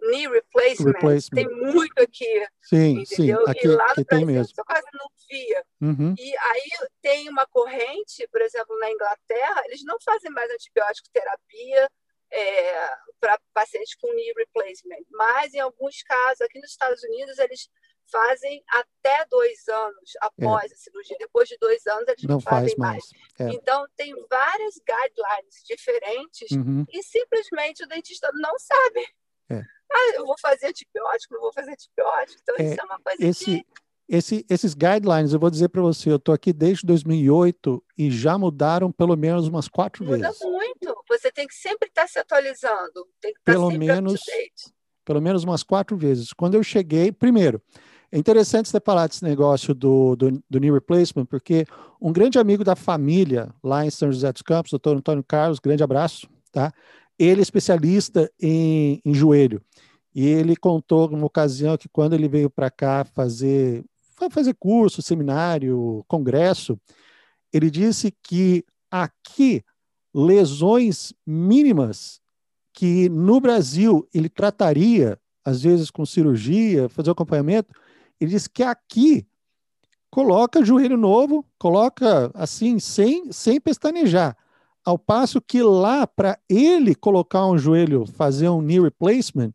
knee 0.00 0.28
replacement. 0.28 0.92
replacement. 0.92 1.34
Tem 1.34 1.48
muito 1.48 1.98
aqui. 1.98 2.46
Sim, 2.62 3.00
entendeu? 3.00 3.44
sim. 3.44 3.50
Aqui, 3.50 3.66
e 3.66 3.68
lá 3.68 3.88
no 3.88 4.04
Brasil, 4.04 4.04
tem 4.06 4.24
mesmo. 4.24 4.52
eu 4.56 4.64
quase 4.64 4.86
não 4.94 5.08
via. 5.28 5.64
Uhum. 5.80 6.14
E 6.18 6.36
aí 6.36 6.70
tem 7.02 7.28
uma 7.28 7.46
corrente, 7.46 8.26
por 8.28 8.40
exemplo, 8.40 8.78
na 8.78 8.90
Inglaterra, 8.90 9.62
eles 9.66 9.84
não 9.84 9.98
fazem 10.00 10.30
mais 10.30 10.50
antibiótico 10.50 11.08
terapia, 11.12 11.88
é, 12.32 12.88
para 13.20 13.38
pacientes 13.52 13.94
com 13.96 14.12
knee 14.12 14.32
replacement. 14.36 15.04
Mas, 15.10 15.54
em 15.54 15.60
alguns 15.60 16.02
casos, 16.02 16.40
aqui 16.40 16.60
nos 16.60 16.70
Estados 16.70 17.02
Unidos, 17.02 17.38
eles 17.38 17.68
fazem 18.10 18.62
até 18.68 19.24
dois 19.26 19.68
anos 19.68 20.12
após 20.20 20.70
é. 20.70 20.74
a 20.74 20.78
cirurgia. 20.78 21.16
Depois 21.18 21.48
de 21.48 21.56
dois 21.58 21.86
anos, 21.86 22.08
eles 22.08 22.22
não, 22.24 22.36
não 22.36 22.40
fazem 22.40 22.76
faz 22.76 22.78
mais. 22.78 23.04
mais. 23.38 23.50
É. 23.50 23.54
Então, 23.54 23.86
tem 23.96 24.14
várias 24.28 24.74
guidelines 24.76 25.62
diferentes 25.66 26.50
uhum. 26.52 26.84
e 26.90 27.02
simplesmente 27.02 27.84
o 27.84 27.88
dentista 27.88 28.30
não 28.34 28.58
sabe. 28.58 29.06
É. 29.50 29.62
Ah, 29.90 30.12
eu 30.14 30.26
vou 30.26 30.36
fazer 30.38 30.66
antibiótico, 30.66 31.34
não 31.34 31.40
vou 31.40 31.52
fazer 31.52 31.70
antibiótico. 31.70 32.40
Então, 32.42 32.56
é, 32.58 32.62
isso 32.62 32.80
é 32.80 32.84
uma 32.84 33.00
coisa 33.00 33.26
esse, 33.26 33.44
que 33.44 33.66
esse, 34.08 34.46
esses 34.48 34.72
guidelines, 34.72 35.32
eu 35.32 35.38
vou 35.38 35.50
dizer 35.50 35.68
para 35.68 35.82
você, 35.82 36.10
eu 36.10 36.16
estou 36.16 36.34
aqui 36.34 36.52
desde 36.52 36.86
2008 36.86 37.84
e 37.96 38.10
já 38.10 38.38
mudaram 38.38 38.90
pelo 38.90 39.14
menos 39.16 39.46
umas 39.46 39.68
quatro 39.68 40.04
Muda 40.04 40.16
vezes. 40.16 40.40
Muda 40.40 40.50
muito. 40.50 41.04
Você 41.10 41.30
tem 41.30 41.46
que 41.46 41.54
sempre 41.54 41.88
estar 41.88 42.02
tá 42.02 42.08
se 42.08 42.18
atualizando. 42.18 43.06
Tem 43.20 43.32
que 43.34 43.40
estar 43.40 43.52
tá 43.52 43.58
pelo 43.58 43.70
sempre 43.70 43.86
menos, 43.86 44.20
Pelo 45.04 45.20
menos 45.20 45.44
umas 45.44 45.62
quatro 45.62 45.96
vezes. 45.96 46.32
Quando 46.32 46.54
eu 46.54 46.62
cheguei, 46.62 47.12
primeiro, 47.12 47.60
é 48.10 48.16
interessante 48.16 48.70
você 48.70 48.80
falar 48.80 49.06
desse 49.06 49.22
negócio 49.22 49.74
do, 49.74 50.16
do, 50.16 50.42
do 50.48 50.58
knee 50.58 50.72
replacement, 50.72 51.26
porque 51.26 51.66
um 52.00 52.10
grande 52.10 52.38
amigo 52.38 52.64
da 52.64 52.74
família 52.74 53.54
lá 53.62 53.84
em 53.84 53.90
São 53.90 54.10
José 54.10 54.32
dos 54.32 54.42
Campos, 54.42 54.70
doutor 54.70 54.96
Antônio 54.96 55.22
Carlos, 55.22 55.58
grande 55.58 55.82
abraço, 55.82 56.26
tá? 56.50 56.72
Ele 57.18 57.40
é 57.40 57.42
especialista 57.42 58.30
em, 58.40 59.02
em 59.04 59.12
joelho. 59.12 59.60
E 60.14 60.26
ele 60.26 60.56
contou 60.56 61.08
numa 61.10 61.26
ocasião 61.26 61.76
que 61.76 61.88
quando 61.88 62.14
ele 62.14 62.26
veio 62.26 62.48
para 62.48 62.70
cá 62.70 63.04
fazer 63.04 63.84
foi 64.18 64.30
fazer 64.30 64.54
curso, 64.54 65.00
seminário, 65.00 66.04
congresso, 66.08 66.78
ele 67.52 67.70
disse 67.70 68.12
que 68.22 68.64
aqui 68.90 69.64
lesões 70.12 71.12
mínimas 71.26 72.20
que 72.72 73.08
no 73.08 73.40
Brasil 73.40 74.08
ele 74.12 74.28
trataria, 74.28 75.18
às 75.44 75.62
vezes 75.62 75.90
com 75.90 76.04
cirurgia, 76.04 76.88
fazer 76.88 77.10
acompanhamento, 77.10 77.72
ele 78.20 78.30
disse 78.30 78.50
que 78.50 78.62
aqui 78.62 79.26
coloca 80.10 80.64
joelho 80.64 80.96
novo, 80.96 81.44
coloca 81.58 82.30
assim, 82.34 82.78
sem, 82.78 83.30
sem 83.32 83.60
pestanejar. 83.60 84.36
Ao 84.84 84.98
passo 84.98 85.40
que 85.40 85.62
lá, 85.62 86.06
para 86.06 86.38
ele 86.48 86.94
colocar 86.94 87.46
um 87.46 87.58
joelho, 87.58 88.06
fazer 88.06 88.48
um 88.48 88.62
knee 88.62 88.80
replacement, 88.80 89.52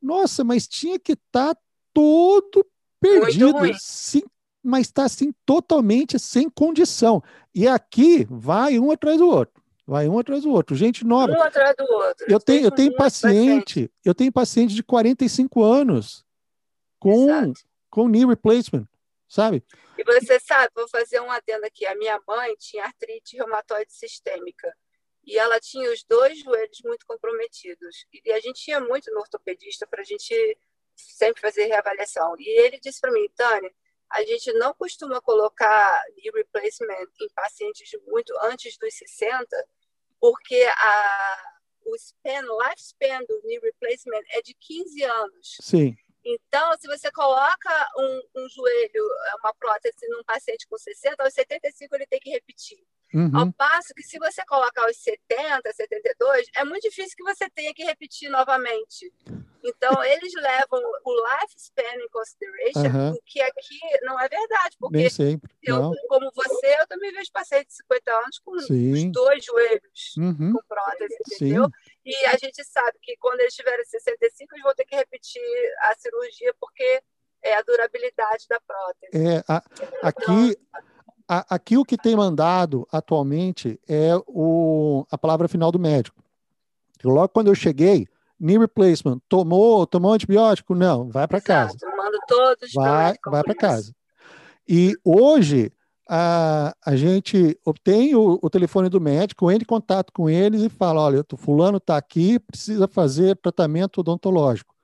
nossa, 0.00 0.44
mas 0.44 0.66
tinha 0.66 0.98
que 0.98 1.12
estar 1.12 1.54
tá 1.54 1.60
todo 1.92 2.64
perdido. 3.00 3.58
Sim, 3.78 4.22
mas 4.62 4.86
está 4.86 5.04
assim 5.04 5.32
totalmente 5.44 6.18
sem 6.18 6.48
condição. 6.48 7.22
E 7.54 7.66
aqui 7.66 8.26
vai 8.30 8.78
um 8.78 8.90
atrás 8.90 9.18
do 9.18 9.28
outro. 9.28 9.60
Vai 9.86 10.06
um 10.08 10.18
atrás 10.18 10.42
do 10.42 10.50
outro. 10.50 10.76
Gente 10.76 11.04
nova. 11.04 11.32
Um 11.32 11.42
atrás 11.42 11.74
do 11.76 11.84
outro. 11.84 12.26
Eu 12.28 12.38
tenho, 12.38 12.64
eu 12.64 12.70
tenho 12.70 12.94
paciente, 12.94 13.90
eu 14.04 14.14
tenho 14.14 14.30
paciente 14.30 14.74
de 14.74 14.82
45 14.82 15.64
anos 15.64 16.24
com, 16.98 17.52
com 17.90 18.06
knee 18.08 18.26
replacement, 18.26 18.86
sabe? 19.28 19.64
E 19.98 20.04
você 20.04 20.38
sabe, 20.38 20.70
vou 20.74 20.88
fazer 20.88 21.20
um 21.20 21.30
adendo 21.30 21.66
aqui. 21.66 21.84
A 21.86 21.96
minha 21.96 22.20
mãe 22.26 22.54
tinha 22.56 22.84
artrite 22.84 23.36
reumatoide 23.36 23.92
sistêmica 23.92 24.72
e 25.24 25.36
ela 25.36 25.58
tinha 25.58 25.90
os 25.92 26.04
dois 26.04 26.38
joelhos 26.38 26.80
muito 26.84 27.04
comprometidos. 27.06 28.06
E 28.24 28.32
a 28.32 28.40
gente 28.40 28.68
ia 28.68 28.80
muito 28.80 29.10
no 29.12 29.20
ortopedista 29.20 29.86
para 29.86 30.02
a 30.02 30.04
gente 30.04 30.56
sempre 31.00 31.40
fazer 31.40 31.66
reavaliação. 31.66 32.34
E 32.38 32.48
ele 32.60 32.78
disse 32.80 33.00
para 33.00 33.12
mim, 33.12 33.28
Tânia, 33.36 33.72
a 34.10 34.22
gente 34.24 34.52
não 34.54 34.74
costuma 34.74 35.20
colocar 35.20 36.02
knee 36.16 36.30
replacement 36.34 37.06
em 37.20 37.28
pacientes 37.34 37.90
muito 38.06 38.32
antes 38.42 38.76
dos 38.76 38.92
60, 38.94 39.46
porque 40.20 40.66
a, 40.76 41.42
o 41.86 41.94
span, 41.96 42.42
lifespan 42.42 43.24
do 43.28 43.40
knee 43.44 43.60
replacement 43.60 44.22
é 44.30 44.42
de 44.42 44.54
15 44.54 45.02
anos. 45.04 45.56
Sim. 45.60 45.96
Então, 46.24 46.76
se 46.78 46.86
você 46.86 47.10
coloca 47.10 47.88
um, 47.96 48.22
um 48.36 48.48
joelho, 48.48 49.04
uma 49.42 49.54
prótese 49.54 50.06
num 50.08 50.22
paciente 50.24 50.66
com 50.68 50.76
60, 50.76 51.22
aos 51.22 51.32
75 51.32 51.94
ele 51.94 52.06
tem 52.06 52.20
que 52.20 52.30
repetir. 52.30 52.78
Uhum. 53.14 53.30
Ao 53.34 53.52
passo 53.52 53.94
que 53.94 54.02
se 54.02 54.18
você 54.18 54.44
colocar 54.44 54.84
aos 54.84 54.96
70, 54.96 55.72
72, 55.72 56.46
é 56.56 56.64
muito 56.64 56.82
difícil 56.82 57.16
que 57.16 57.24
você 57.24 57.48
tenha 57.50 57.72
que 57.72 57.84
repetir 57.84 58.28
novamente. 58.28 59.12
Então, 59.62 60.02
eles 60.04 60.32
levam 60.34 60.80
o 61.04 61.14
lifespan 61.14 62.02
in 62.02 62.08
consideration, 62.10 62.98
uhum. 62.98 63.10
o 63.12 63.22
que 63.24 63.40
aqui 63.40 63.78
não 64.02 64.18
é 64.18 64.28
verdade. 64.28 64.76
Porque 64.78 64.96
Nem 64.96 65.10
sempre. 65.10 65.50
Eu, 65.62 65.92
como 66.08 66.30
você, 66.34 66.80
eu 66.80 66.86
também 66.86 67.12
vejo 67.12 67.30
pacientes 67.32 67.76
de 67.76 67.82
50 67.82 68.12
anos 68.12 68.38
com 68.38 68.58
Sim. 68.60 68.92
os 68.92 69.12
dois 69.12 69.44
joelhos 69.44 70.14
uhum. 70.16 70.52
com 70.52 70.60
prótese, 70.66 71.16
entendeu? 71.26 71.64
Sim. 71.64 71.70
E 72.04 72.26
a 72.26 72.36
gente 72.36 72.64
sabe 72.64 72.98
que 73.02 73.16
quando 73.18 73.40
eles 73.40 73.54
tiverem 73.54 73.84
65, 73.84 74.54
eles 74.54 74.64
vão 74.64 74.74
ter 74.74 74.84
que 74.84 74.96
repetir 74.96 75.42
a 75.82 75.94
cirurgia 75.96 76.54
porque 76.58 77.02
é 77.42 77.54
a 77.54 77.62
durabilidade 77.62 78.46
da 78.48 78.60
prótese. 78.60 79.28
É, 79.28 79.44
a, 79.46 79.62
aqui, 80.02 80.24
então, 80.32 80.82
a, 81.28 81.54
aqui 81.54 81.76
o 81.76 81.84
que 81.84 81.96
tem 81.96 82.16
mandado 82.16 82.86
atualmente 82.90 83.78
é 83.88 84.12
o, 84.26 85.06
a 85.10 85.18
palavra 85.18 85.48
final 85.48 85.70
do 85.70 85.78
médico. 85.78 86.22
Logo 87.02 87.28
quando 87.28 87.48
eu 87.48 87.54
cheguei, 87.54 88.06
knee 88.40 88.58
replacement, 88.58 89.20
tomou, 89.28 89.86
tomou 89.86 90.12
antibiótico? 90.12 90.74
Não, 90.74 91.08
vai 91.08 91.28
para 91.28 91.40
casa. 91.40 91.76
Tomando 91.78 92.18
todos. 92.26 92.72
Vai, 92.72 93.14
vai 93.26 93.42
para 93.42 93.54
casa. 93.54 93.92
E 94.68 94.96
hoje 95.04 95.72
a, 96.08 96.74
a 96.84 96.96
gente 96.96 97.58
obtém 97.64 98.14
o, 98.14 98.38
o, 98.42 98.50
telefone 98.50 98.88
do 98.88 99.00
médico, 99.00 99.50
entra 99.50 99.64
em 99.64 99.66
contato 99.66 100.12
com 100.12 100.28
eles 100.28 100.62
e 100.62 100.68
fala, 100.68 101.02
olha, 101.02 101.24
o 101.32 101.36
fulano 101.36 101.76
está 101.76 101.96
aqui, 101.96 102.38
precisa 102.38 102.88
fazer 102.88 103.36
tratamento 103.36 104.00
odontológico. 104.00 104.74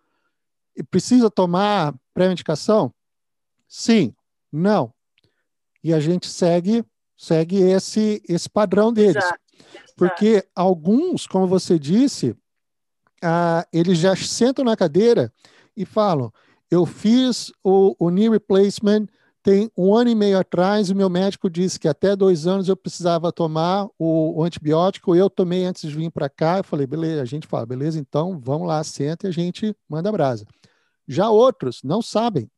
E 0.76 0.82
precisa 0.82 1.30
tomar 1.30 1.94
pré-medicação? 2.12 2.92
Sim. 3.66 4.14
Não 4.52 4.92
e 5.86 5.94
a 5.94 6.00
gente 6.00 6.26
segue 6.26 6.84
segue 7.16 7.62
esse 7.62 8.20
esse 8.28 8.50
padrão 8.50 8.92
deles. 8.92 9.22
Exato, 9.22 9.40
Porque 9.96 10.44
alguns, 10.52 11.28
como 11.28 11.46
você 11.46 11.78
disse, 11.78 12.36
ah, 13.22 13.66
eles 13.72 13.98
já 13.98 14.14
sentam 14.14 14.64
na 14.64 14.76
cadeira 14.76 15.32
e 15.76 15.84
falam: 15.84 16.32
eu 16.70 16.84
fiz 16.86 17.52
o, 17.62 17.94
o 17.98 18.10
knee 18.10 18.28
replacement 18.28 19.06
tem 19.46 19.70
um 19.78 19.94
ano 19.94 20.10
e 20.10 20.14
meio 20.16 20.40
atrás, 20.40 20.90
o 20.90 20.94
meu 20.96 21.08
médico 21.08 21.48
disse 21.48 21.78
que 21.78 21.86
até 21.86 22.16
dois 22.16 22.48
anos 22.48 22.68
eu 22.68 22.76
precisava 22.76 23.30
tomar 23.30 23.86
o, 23.96 24.40
o 24.40 24.42
antibiótico. 24.42 25.14
Eu 25.14 25.30
tomei 25.30 25.64
antes 25.64 25.88
de 25.88 25.96
vir 25.96 26.10
para 26.10 26.28
cá. 26.28 26.58
Eu 26.58 26.64
falei, 26.64 26.84
beleza. 26.84 27.22
A 27.22 27.24
gente 27.24 27.46
fala, 27.46 27.64
beleza, 27.64 27.96
então 27.96 28.40
vamos 28.40 28.66
lá, 28.66 28.82
senta 28.82 29.24
e 29.24 29.30
a 29.30 29.32
gente 29.32 29.72
manda 29.88 30.10
brasa. 30.10 30.44
Já 31.06 31.30
outros 31.30 31.80
não 31.84 32.02
sabem. 32.02 32.50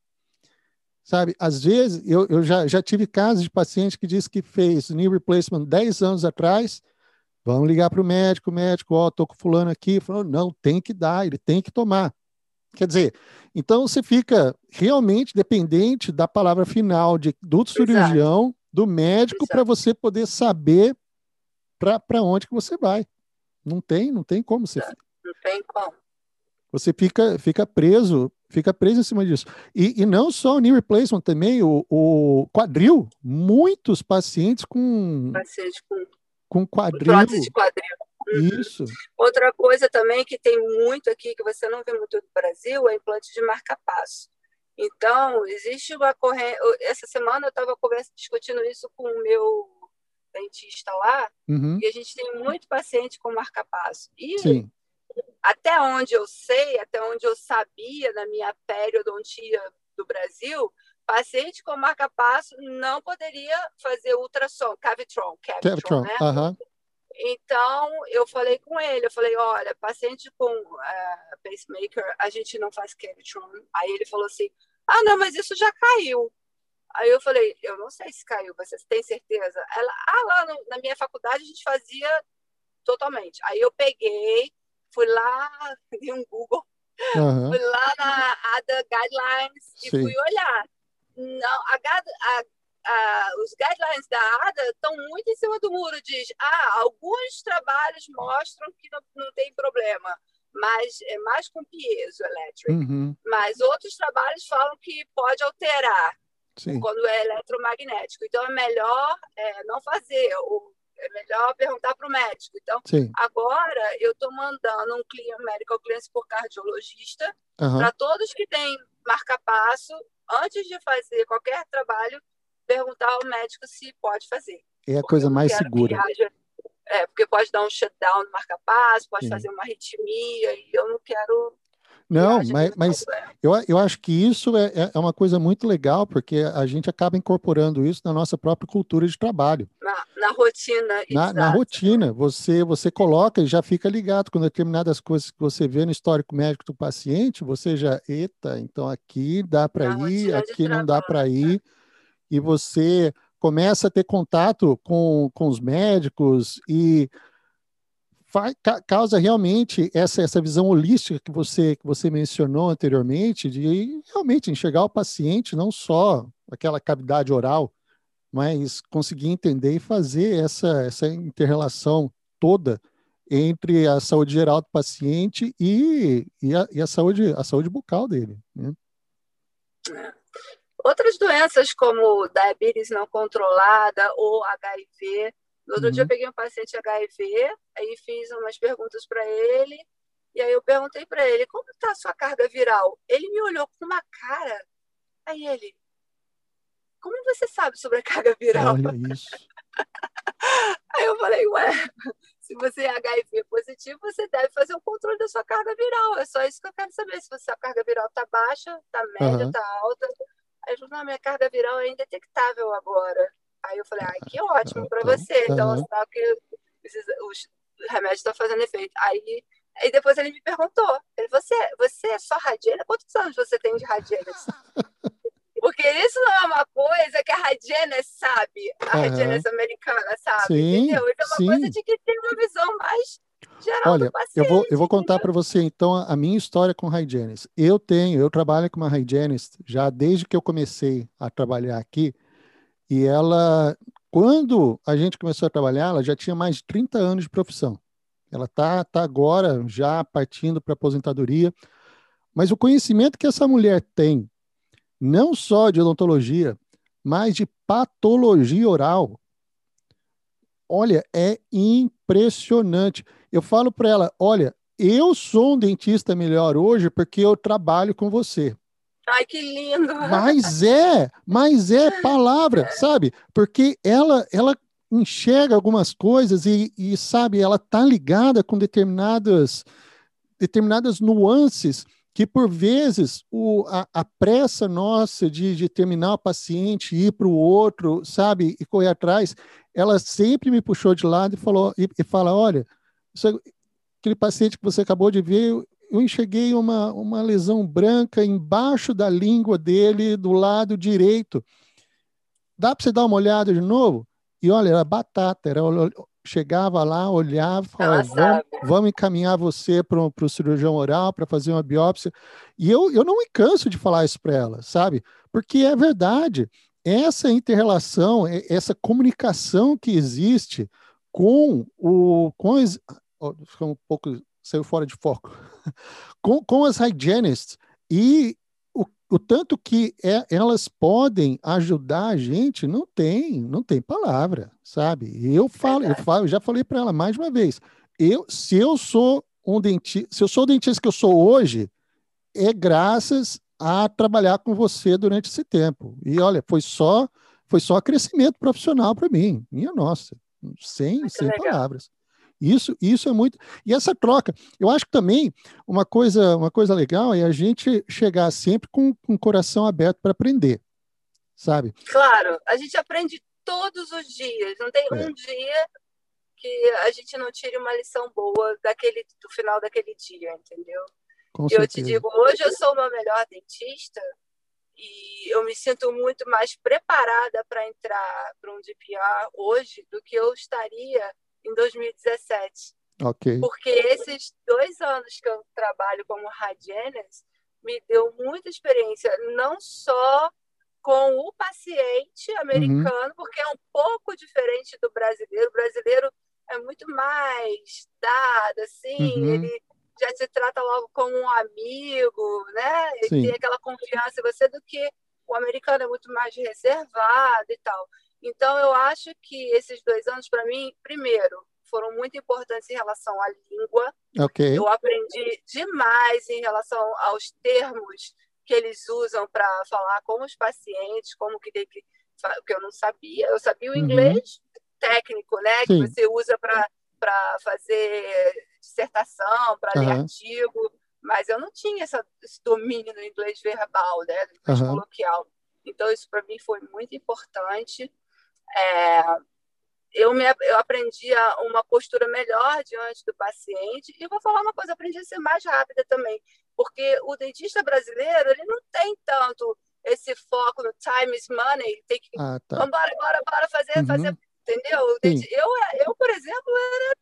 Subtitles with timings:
[1.05, 4.89] Sabe, às vezes, eu, eu já, já tive casos de paciente que disse que fez
[4.89, 6.83] knee replacement 10 anos atrás,
[7.49, 10.55] vamos ligar para o médico, o médico, ó, oh, estou com fulano aqui, falou, não,
[10.61, 12.15] tem que dar, ele tem que tomar.
[12.77, 13.15] Quer dizer,
[13.55, 18.57] então você fica realmente dependente da palavra final de, do cirurgião, Exato.
[18.71, 20.95] do médico, para você poder saber
[21.79, 23.07] para onde que você vai.
[23.65, 24.81] Não tem, não tem como você.
[24.81, 25.95] Não tem como.
[26.71, 29.47] Você fica, fica preso fica preso em cima disso.
[29.75, 33.09] E, e não só o knee replacement, também o, o quadril.
[33.23, 35.31] Muitos pacientes com.
[35.33, 35.97] Paciente com,
[36.49, 37.15] com quadril.
[37.41, 37.97] de quadril.
[38.61, 38.85] Isso.
[39.17, 42.95] Outra coisa também que tem muito aqui, que você não vê muito no Brasil, é
[42.95, 44.29] implante de marca-passo.
[44.77, 46.59] Então, existe uma corrente.
[46.81, 47.77] Essa semana eu estava
[48.15, 49.69] discutindo isso com o meu
[50.33, 51.79] dentista lá, uhum.
[51.81, 54.11] e a gente tem muito paciente com marca-passo.
[54.17, 54.71] E Sim
[55.43, 59.61] até onde eu sei, até onde eu sabia na minha periodontia
[59.97, 60.73] do Brasil,
[61.09, 66.15] paciente com marca-passo não poderia fazer ultrassom, cavitron, cavitron, né?
[66.21, 66.57] Uh -huh.
[67.15, 72.71] Então, eu falei com ele, eu falei, olha, paciente com uh, pacemaker, a gente não
[72.71, 73.51] faz cavitron.
[73.75, 74.51] Aí ele falou assim,
[74.87, 76.31] ah, não, mas isso já caiu.
[76.95, 79.65] Aí eu falei, eu não sei se caiu, você tem certeza?
[79.77, 82.25] Ela, ah, lá no, na minha faculdade a gente fazia
[82.85, 83.41] totalmente.
[83.45, 84.53] Aí eu peguei,
[84.93, 85.51] fui lá,
[85.91, 86.65] dei um Google,
[87.17, 87.49] uhum.
[87.49, 89.87] fui lá na ADA Guidelines Sim.
[89.87, 90.69] e fui olhar.
[91.19, 92.43] Não, a, a,
[92.87, 96.01] a, os guidelines da ADA estão muito em cima do muro.
[96.03, 100.17] Diz, ah, alguns trabalhos mostram que não, não tem problema,
[100.55, 102.73] mas é mais com piezo elétrico.
[102.73, 103.17] Uhum.
[103.27, 106.17] Mas outros trabalhos falam que pode alterar
[106.57, 106.79] Sim.
[106.79, 108.25] quando é eletromagnético.
[108.25, 110.31] Então é melhor é, não fazer.
[111.01, 112.59] É melhor perguntar para o médico.
[112.61, 113.11] Então, Sim.
[113.17, 117.79] agora eu estou mandando um client, medical clearance por cardiologista uhum.
[117.79, 119.95] para todos que têm marca-passo,
[120.43, 122.21] antes de fazer qualquer trabalho,
[122.67, 124.61] perguntar ao médico se pode fazer.
[124.87, 125.99] É a coisa mais segura.
[126.01, 126.33] Haja,
[126.87, 130.99] é, porque pode dar um shutdown no marca-passo, pode fazer uma arritmia, e eu não
[131.05, 131.59] quero
[132.09, 133.05] não, mas, mas
[133.43, 136.89] eu, eu acho que isso é, é, é uma coisa muito legal, porque a gente
[136.89, 139.69] acaba incorporando isso na nossa própria cultura de trabalho.
[139.83, 140.95] Na, na rotina.
[141.11, 142.13] Na, na, rotina.
[142.13, 146.35] Você, você coloca e já fica ligado com determinadas coisas que você vê no histórico
[146.35, 151.29] médico do paciente, você já, eita, então aqui dá para ir, aqui não dá para
[151.29, 151.63] ir.
[152.31, 157.09] E você começa a ter contato com, com os médicos e
[158.29, 158.55] faz,
[158.87, 164.85] causa realmente essa, essa visão holística que você, que você mencionou anteriormente, de realmente enxergar
[164.85, 167.73] o paciente não só aquela cavidade oral,
[168.31, 172.81] mas conseguir entender e fazer essa, essa interrelação toda
[173.31, 178.07] entre a saúde geral do paciente e, e, a, e a, saúde, a saúde bucal
[178.07, 178.39] dele.
[178.55, 178.73] Né?
[180.85, 185.35] Outras doenças como diabetes não controlada ou HIV.
[185.69, 185.93] No outro uhum.
[185.93, 189.79] dia eu peguei um paciente HIV, aí fiz umas perguntas para ele,
[190.35, 192.99] e aí eu perguntei para ele, como está a sua carga viral?
[193.07, 194.67] Ele me olhou com uma cara,
[195.27, 195.77] aí ele,
[197.03, 198.77] como você sabe sobre a carga viral?
[198.77, 199.29] Olha isso.
[200.97, 201.71] aí eu falei, ué,
[202.41, 206.19] se você é HIV positivo, você deve fazer o um controle da sua carga viral.
[206.19, 207.21] É só isso que eu quero saber.
[207.21, 209.89] Se a sua carga viral está baixa, está média, está uhum.
[209.89, 210.07] alta.
[210.67, 213.35] Aí ele falou, não, minha carga viral é indetectável agora.
[213.65, 215.45] Aí eu falei, ai, que ótimo para então, você.
[215.49, 215.85] Então, uhum.
[215.85, 216.39] sinal que
[217.29, 217.49] os
[217.91, 218.93] remédios estão fazendo efeito.
[218.99, 219.45] Aí,
[219.77, 222.85] aí depois ele me perguntou, ele, você, você é só radiana?
[222.87, 224.25] Quantos anos você tem de radiana?
[225.61, 229.53] Porque isso não é uma coisa que a Radienes sabe, a uhum.
[229.53, 231.09] Americana sabe, sim, entendeu?
[231.09, 231.47] Isso é uma sim.
[231.47, 233.21] coisa de que tem uma visão mais
[233.63, 237.49] geral Olha, eu vou, eu vou contar para você então a, minha história com Radienes.
[237.57, 242.15] Eu tenho, eu trabalho com uma Radienes já desde que eu comecei a trabalhar aqui,
[242.91, 243.77] e ela,
[244.11, 247.79] quando a gente começou a trabalhar, ela já tinha mais de 30 anos de profissão.
[248.31, 251.53] Ela está tá agora já partindo para aposentadoria,
[252.35, 254.29] mas o conhecimento que essa mulher tem
[255.01, 256.59] não só de odontologia,
[257.05, 259.19] mas de patologia oral.
[260.69, 263.05] Olha, é impressionante.
[263.33, 268.11] Eu falo para ela: olha, eu sou um dentista melhor hoje porque eu trabalho com
[268.11, 268.57] você.
[269.13, 269.95] Ai, que lindo!
[270.11, 273.13] Mas é, mas é palavra, sabe?
[273.33, 274.57] Porque ela, ela
[274.91, 279.65] enxerga algumas coisas e, e sabe, ela tá ligada com determinadas,
[280.39, 281.85] determinadas nuances
[282.19, 287.29] que por vezes o, a, a pressa nossa de, de, terminar o paciente, ir para
[287.29, 289.37] o outro, sabe, e correr atrás,
[289.73, 292.67] ela sempre me puxou de lado e falou e, e fala, olha,
[293.15, 293.33] isso, é,
[294.01, 299.09] aquele paciente que você acabou de ver, eu, enxerguei uma, uma lesão branca embaixo da
[299.09, 301.45] língua dele, do lado direito.
[302.59, 304.07] Dá para você dar uma olhada de novo?
[304.43, 305.61] E olha, era batata, era
[306.29, 311.63] chegava lá, olhava, falava, vamos, vamos, encaminhar você para o cirurgião oral para fazer uma
[311.63, 312.13] biópsia.
[312.59, 315.03] E eu, eu não me canso de falar isso para ela, sabe?
[315.33, 316.49] Porque é verdade.
[316.85, 320.71] Essa interrelação, essa comunicação que existe
[321.11, 322.33] com o.
[322.37, 322.79] Com as,
[323.61, 325.31] um pouco, saiu fora de foco.
[326.23, 327.57] com, com as hygienists
[327.91, 328.37] e
[329.11, 335.35] o tanto que é, elas podem ajudar a gente, não tem, não tem palavra, sabe?
[335.35, 337.61] Eu falo, eu falo, eu já falei para ela mais uma vez.
[337.99, 341.71] Eu, se eu sou um dentista, se eu sou o dentista que eu sou hoje,
[342.37, 345.97] é graças a trabalhar com você durante esse tempo.
[346.05, 347.09] E olha, foi só,
[347.47, 350.15] foi só crescimento profissional para mim, minha nossa,
[350.61, 351.91] sem, sem palavras.
[352.41, 353.37] Isso, isso é muito.
[353.67, 355.33] E essa troca, eu acho que também
[355.67, 359.99] uma coisa, uma coisa legal é a gente chegar sempre com, com o coração aberto
[360.01, 360.61] para aprender,
[361.35, 361.73] sabe?
[361.87, 364.55] Claro, a gente aprende todos os dias.
[364.61, 364.95] Não tem é.
[364.95, 365.69] um dia
[366.37, 370.85] que a gente não tire uma lição boa daquele do final daquele dia, entendeu?
[371.33, 374.01] Com eu te digo, hoje eu sou uma melhor dentista
[374.77, 380.17] e eu me sinto muito mais preparada para entrar para um DPR hoje do que
[380.17, 381.13] eu estaria
[381.45, 382.75] em 2017.
[383.03, 383.41] Ok.
[383.41, 387.25] Porque esses dois anos que eu trabalho como Radienes
[387.63, 390.31] me deu muita experiência, não só
[390.81, 393.15] com o paciente americano, uhum.
[393.17, 395.49] porque é um pouco diferente do brasileiro.
[395.49, 396.13] O brasileiro
[396.51, 399.35] é muito mais dado, assim, uhum.
[399.35, 399.63] ele
[400.01, 402.91] já se trata logo como um amigo, né?
[402.97, 403.23] Ele Sim.
[403.23, 404.89] tem aquela confiança em você do que
[405.27, 407.89] o americano é muito mais reservado e tal.
[408.23, 413.21] Então, eu acho que esses dois anos, para mim, primeiro, foram muito importantes em relação
[413.23, 413.95] à língua.
[414.19, 414.59] Okay.
[414.59, 418.15] Eu aprendi demais em relação aos termos
[418.45, 423.29] que eles usam para falar com os pacientes, como que, que, que eu não sabia.
[423.29, 423.81] Eu sabia o uhum.
[423.81, 424.41] inglês
[424.79, 425.67] técnico, né, Sim.
[425.67, 429.87] que você usa para fazer dissertação, para uhum.
[429.87, 434.61] ler artigo, mas eu não tinha essa, esse domínio do inglês verbal, né, do inglês
[434.61, 434.69] uhum.
[434.69, 435.27] coloquial.
[435.65, 437.93] Então, isso para mim foi muito importante.
[438.57, 439.03] É,
[439.93, 444.73] eu, me, eu aprendi uma postura melhor diante do paciente e vou falar uma coisa,
[444.73, 446.21] aprendi a ser mais rápida também,
[446.57, 451.99] porque o dentista brasileiro ele não tem tanto esse foco no time is money, tem
[452.01, 452.57] que ah, tá.
[452.57, 453.87] vamos bora, bora, bora fazer, uhum.
[453.87, 454.99] fazer, entendeu?
[455.03, 455.49] Eu,
[455.87, 456.95] eu, por exemplo, era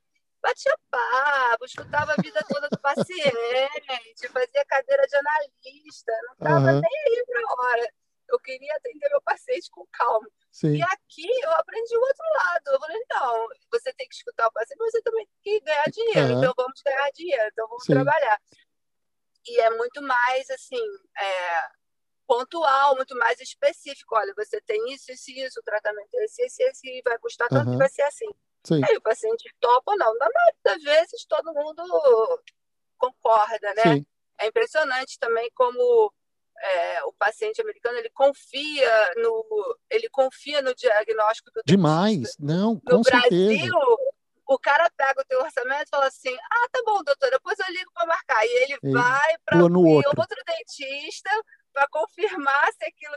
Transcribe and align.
batia 0.42 0.78
papo, 0.90 1.64
escutava 1.64 2.12
a 2.12 2.22
vida 2.22 2.40
toda 2.48 2.68
do 2.68 2.78
paciente, 2.78 4.28
fazia 4.32 4.64
cadeira 4.66 5.06
de 5.06 5.16
analista, 5.16 6.12
não 6.26 6.32
estava 6.34 6.72
uhum. 6.72 6.80
nem 6.80 7.00
aí 7.06 7.24
para 7.26 7.54
hora. 7.54 7.92
Eu 8.28 8.38
queria 8.40 8.74
atender 8.76 9.08
meu 9.08 9.20
paciente 9.22 9.70
com 9.70 9.86
calma. 9.92 10.28
Sim. 10.50 10.74
E 10.74 10.82
aqui 10.82 11.28
eu 11.42 11.50
aprendi 11.52 11.96
o 11.96 12.00
outro 12.00 12.24
lado. 12.34 12.62
Eu 12.66 12.80
falei, 12.80 13.04
não, 13.10 13.48
você 13.70 13.92
tem 13.92 14.08
que 14.08 14.14
escutar 14.14 14.48
o 14.48 14.52
paciente, 14.52 14.78
mas 14.78 14.92
você 14.92 15.02
também 15.02 15.28
tem 15.44 15.58
que 15.58 15.64
ganhar 15.64 15.84
dinheiro. 15.84 16.32
Uhum. 16.32 16.38
Então 16.38 16.54
vamos 16.56 16.82
ganhar 16.82 17.10
dinheiro, 17.12 17.48
então 17.52 17.68
vamos 17.68 17.84
Sim. 17.84 17.92
trabalhar. 17.92 18.40
E 19.46 19.60
é 19.60 19.70
muito 19.70 20.02
mais 20.02 20.50
assim, 20.50 20.82
é, 21.18 21.60
pontual, 22.26 22.96
muito 22.96 23.14
mais 23.16 23.40
específico. 23.40 24.16
Olha, 24.16 24.34
você 24.36 24.60
tem 24.62 24.92
isso, 24.92 25.12
isso, 25.12 25.30
isso, 25.30 25.60
o 25.60 25.62
tratamento 25.62 26.14
é 26.14 26.24
esse, 26.24 26.42
esse, 26.42 26.62
esse, 26.62 27.02
vai 27.04 27.18
custar 27.18 27.48
tanto, 27.48 27.70
uhum. 27.70 27.78
vai 27.78 27.88
ser 27.88 28.02
assim. 28.02 28.28
Sim. 28.64 28.82
Aí 28.84 28.96
o 28.96 29.02
paciente 29.02 29.48
topa 29.60 29.92
ou 29.92 29.98
não. 29.98 30.12
Na 30.18 30.28
maioria 30.28 30.60
das 30.64 30.82
vezes 30.82 31.24
todo 31.26 31.54
mundo 31.54 32.42
concorda, 32.98 33.74
né? 33.74 33.94
Sim. 33.94 34.06
É 34.38 34.46
impressionante 34.48 35.18
também 35.18 35.50
como 35.54 36.12
é, 36.62 37.04
o 37.04 37.12
paciente 37.12 37.60
americano 37.60 37.98
ele 37.98 38.10
confia 38.10 39.14
no 39.16 39.78
ele 39.90 40.08
confia 40.08 40.62
no 40.62 40.74
diagnóstico 40.74 41.50
do 41.52 41.62
demais 41.64 42.16
dentista. 42.16 42.42
não 42.44 42.80
com 42.80 42.98
no 42.98 43.04
certeza. 43.04 43.28
Brasil 43.30 43.74
o 44.48 44.58
cara 44.58 44.88
pega 44.96 45.20
o 45.20 45.24
teu 45.24 45.40
orçamento 45.40 45.86
e 45.86 45.90
fala 45.90 46.06
assim 46.06 46.34
ah 46.34 46.68
tá 46.72 46.82
bom 46.84 47.02
doutor 47.02 47.30
depois 47.30 47.58
eu 47.58 47.72
ligo 47.72 47.90
para 47.92 48.06
marcar 48.06 48.44
e 48.44 48.48
ele, 48.48 48.78
ele 48.82 48.92
vai 48.92 49.36
para 49.44 49.58
outro. 49.58 50.20
outro 50.20 50.42
dentista 50.46 51.30
para 51.72 51.86
confirmar 51.88 52.72
se 52.72 52.84
aquilo 52.84 53.16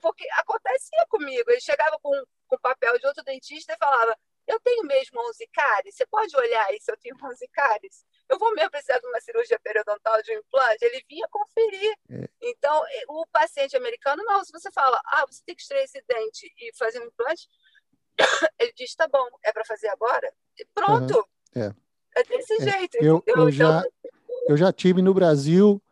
porque 0.00 0.26
acontecia 0.32 1.06
comigo 1.08 1.50
ele 1.50 1.60
chegava 1.60 1.98
com 2.00 2.12
com 2.46 2.58
papel 2.58 2.98
de 2.98 3.06
outro 3.06 3.22
dentista 3.24 3.72
e 3.72 3.78
falava 3.78 4.16
eu 4.46 4.58
tenho 4.60 4.84
mesmo 4.84 5.20
11 5.28 5.48
cáries 5.52 5.94
você 5.94 6.06
pode 6.06 6.34
olhar 6.36 6.66
aí 6.66 6.78
se 6.80 6.90
eu 6.90 6.96
tenho 6.96 7.16
11 7.22 7.48
cáries 7.48 8.04
eu 8.28 8.38
vou 8.38 8.54
mesmo 8.54 8.70
precisar 8.70 8.98
de 8.98 9.06
uma 9.06 9.20
cirurgia 9.20 9.58
periodontal 9.60 10.22
de 10.22 10.32
um 10.32 10.38
implante, 10.38 10.84
ele 10.84 11.04
vinha 11.08 11.26
conferir. 11.30 11.94
É. 12.10 12.28
Então, 12.42 12.82
o 13.08 13.26
paciente 13.32 13.76
americano, 13.76 14.22
não, 14.24 14.44
se 14.44 14.52
você 14.52 14.70
fala, 14.70 15.00
ah, 15.06 15.24
você 15.26 15.42
tem 15.44 15.54
que 15.54 15.62
extrair 15.62 15.84
esse 15.84 16.02
dente 16.06 16.52
e 16.58 16.76
fazer 16.76 17.00
um 17.00 17.06
implante, 17.06 17.48
ele 18.58 18.72
diz, 18.76 18.94
tá 18.94 19.08
bom, 19.08 19.26
é 19.42 19.52
para 19.52 19.64
fazer 19.64 19.88
agora? 19.88 20.32
E 20.58 20.66
pronto. 20.74 21.26
Uhum. 21.54 21.62
É. 21.62 21.74
é. 22.16 22.24
desse 22.24 22.54
é. 22.62 22.70
jeito. 22.70 22.98
Eu, 23.00 23.22
eu, 23.26 23.50
já, 23.50 23.80
então... 23.80 24.12
eu 24.48 24.56
já 24.56 24.72
tive 24.72 25.00
no 25.00 25.14
Brasil, 25.14 25.82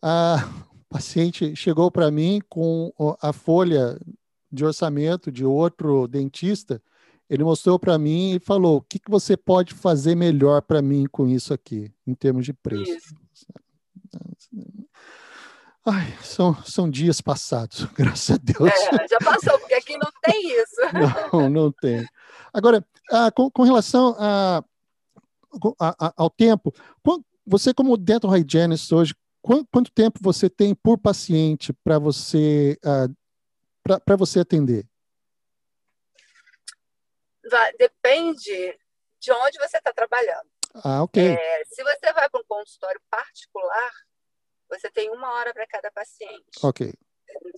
a 0.00 0.36
paciente 0.88 1.56
chegou 1.56 1.90
para 1.90 2.10
mim 2.10 2.40
com 2.48 2.92
a 3.20 3.32
folha 3.32 3.98
de 4.50 4.64
orçamento 4.64 5.32
de 5.32 5.44
outro 5.44 6.06
dentista, 6.06 6.82
ele 7.32 7.44
mostrou 7.44 7.78
para 7.78 7.96
mim 7.96 8.34
e 8.34 8.38
falou: 8.38 8.76
o 8.76 8.82
que, 8.82 8.98
que 8.98 9.10
você 9.10 9.38
pode 9.38 9.72
fazer 9.72 10.14
melhor 10.14 10.60
para 10.60 10.82
mim 10.82 11.06
com 11.10 11.26
isso 11.26 11.54
aqui, 11.54 11.90
em 12.06 12.14
termos 12.14 12.44
de 12.44 12.52
preço. 12.52 13.14
Ai, 15.84 16.14
são, 16.22 16.54
são 16.62 16.88
dias 16.88 17.22
passados, 17.22 17.86
graças 17.96 18.36
a 18.36 18.38
Deus. 18.40 18.70
É, 18.70 19.08
já 19.08 19.18
passou, 19.18 19.58
porque 19.58 19.72
aqui 19.72 19.96
não 19.96 20.10
tem 20.22 20.60
isso. 20.60 20.76
Não, 21.32 21.48
não 21.48 21.72
tem. 21.72 22.06
Agora, 22.52 22.86
ah, 23.10 23.32
com, 23.32 23.50
com, 23.50 23.62
relação 23.62 24.14
a, 24.18 24.62
a, 25.80 26.06
a, 26.06 26.14
ao 26.18 26.30
tempo, 26.30 26.72
você 27.44 27.74
como 27.74 27.96
dental 27.96 28.30
hygienist 28.30 28.92
hoje, 28.92 29.14
quanto, 29.40 29.66
quanto 29.72 29.90
tempo 29.90 30.20
você 30.22 30.48
tem 30.48 30.72
por 30.74 30.98
paciente 30.98 31.72
para 31.72 31.98
você, 31.98 32.78
uh, 32.84 34.00
para 34.04 34.16
você 34.16 34.40
atender? 34.40 34.86
Vai, 37.52 37.72
depende 37.74 38.78
de 39.20 39.32
onde 39.32 39.58
você 39.58 39.78
está 39.78 39.92
trabalhando. 39.92 40.50
Ah, 40.82 41.02
ok. 41.02 41.22
É, 41.22 41.64
se 41.66 41.82
você 41.82 42.12
vai 42.12 42.28
para 42.28 42.40
um 42.40 42.44
consultório 42.44 43.00
particular, 43.10 43.92
você 44.68 44.90
tem 44.90 45.10
uma 45.10 45.32
hora 45.34 45.52
para 45.52 45.66
cada 45.66 45.90
paciente. 45.90 46.58
Ok. 46.62 46.92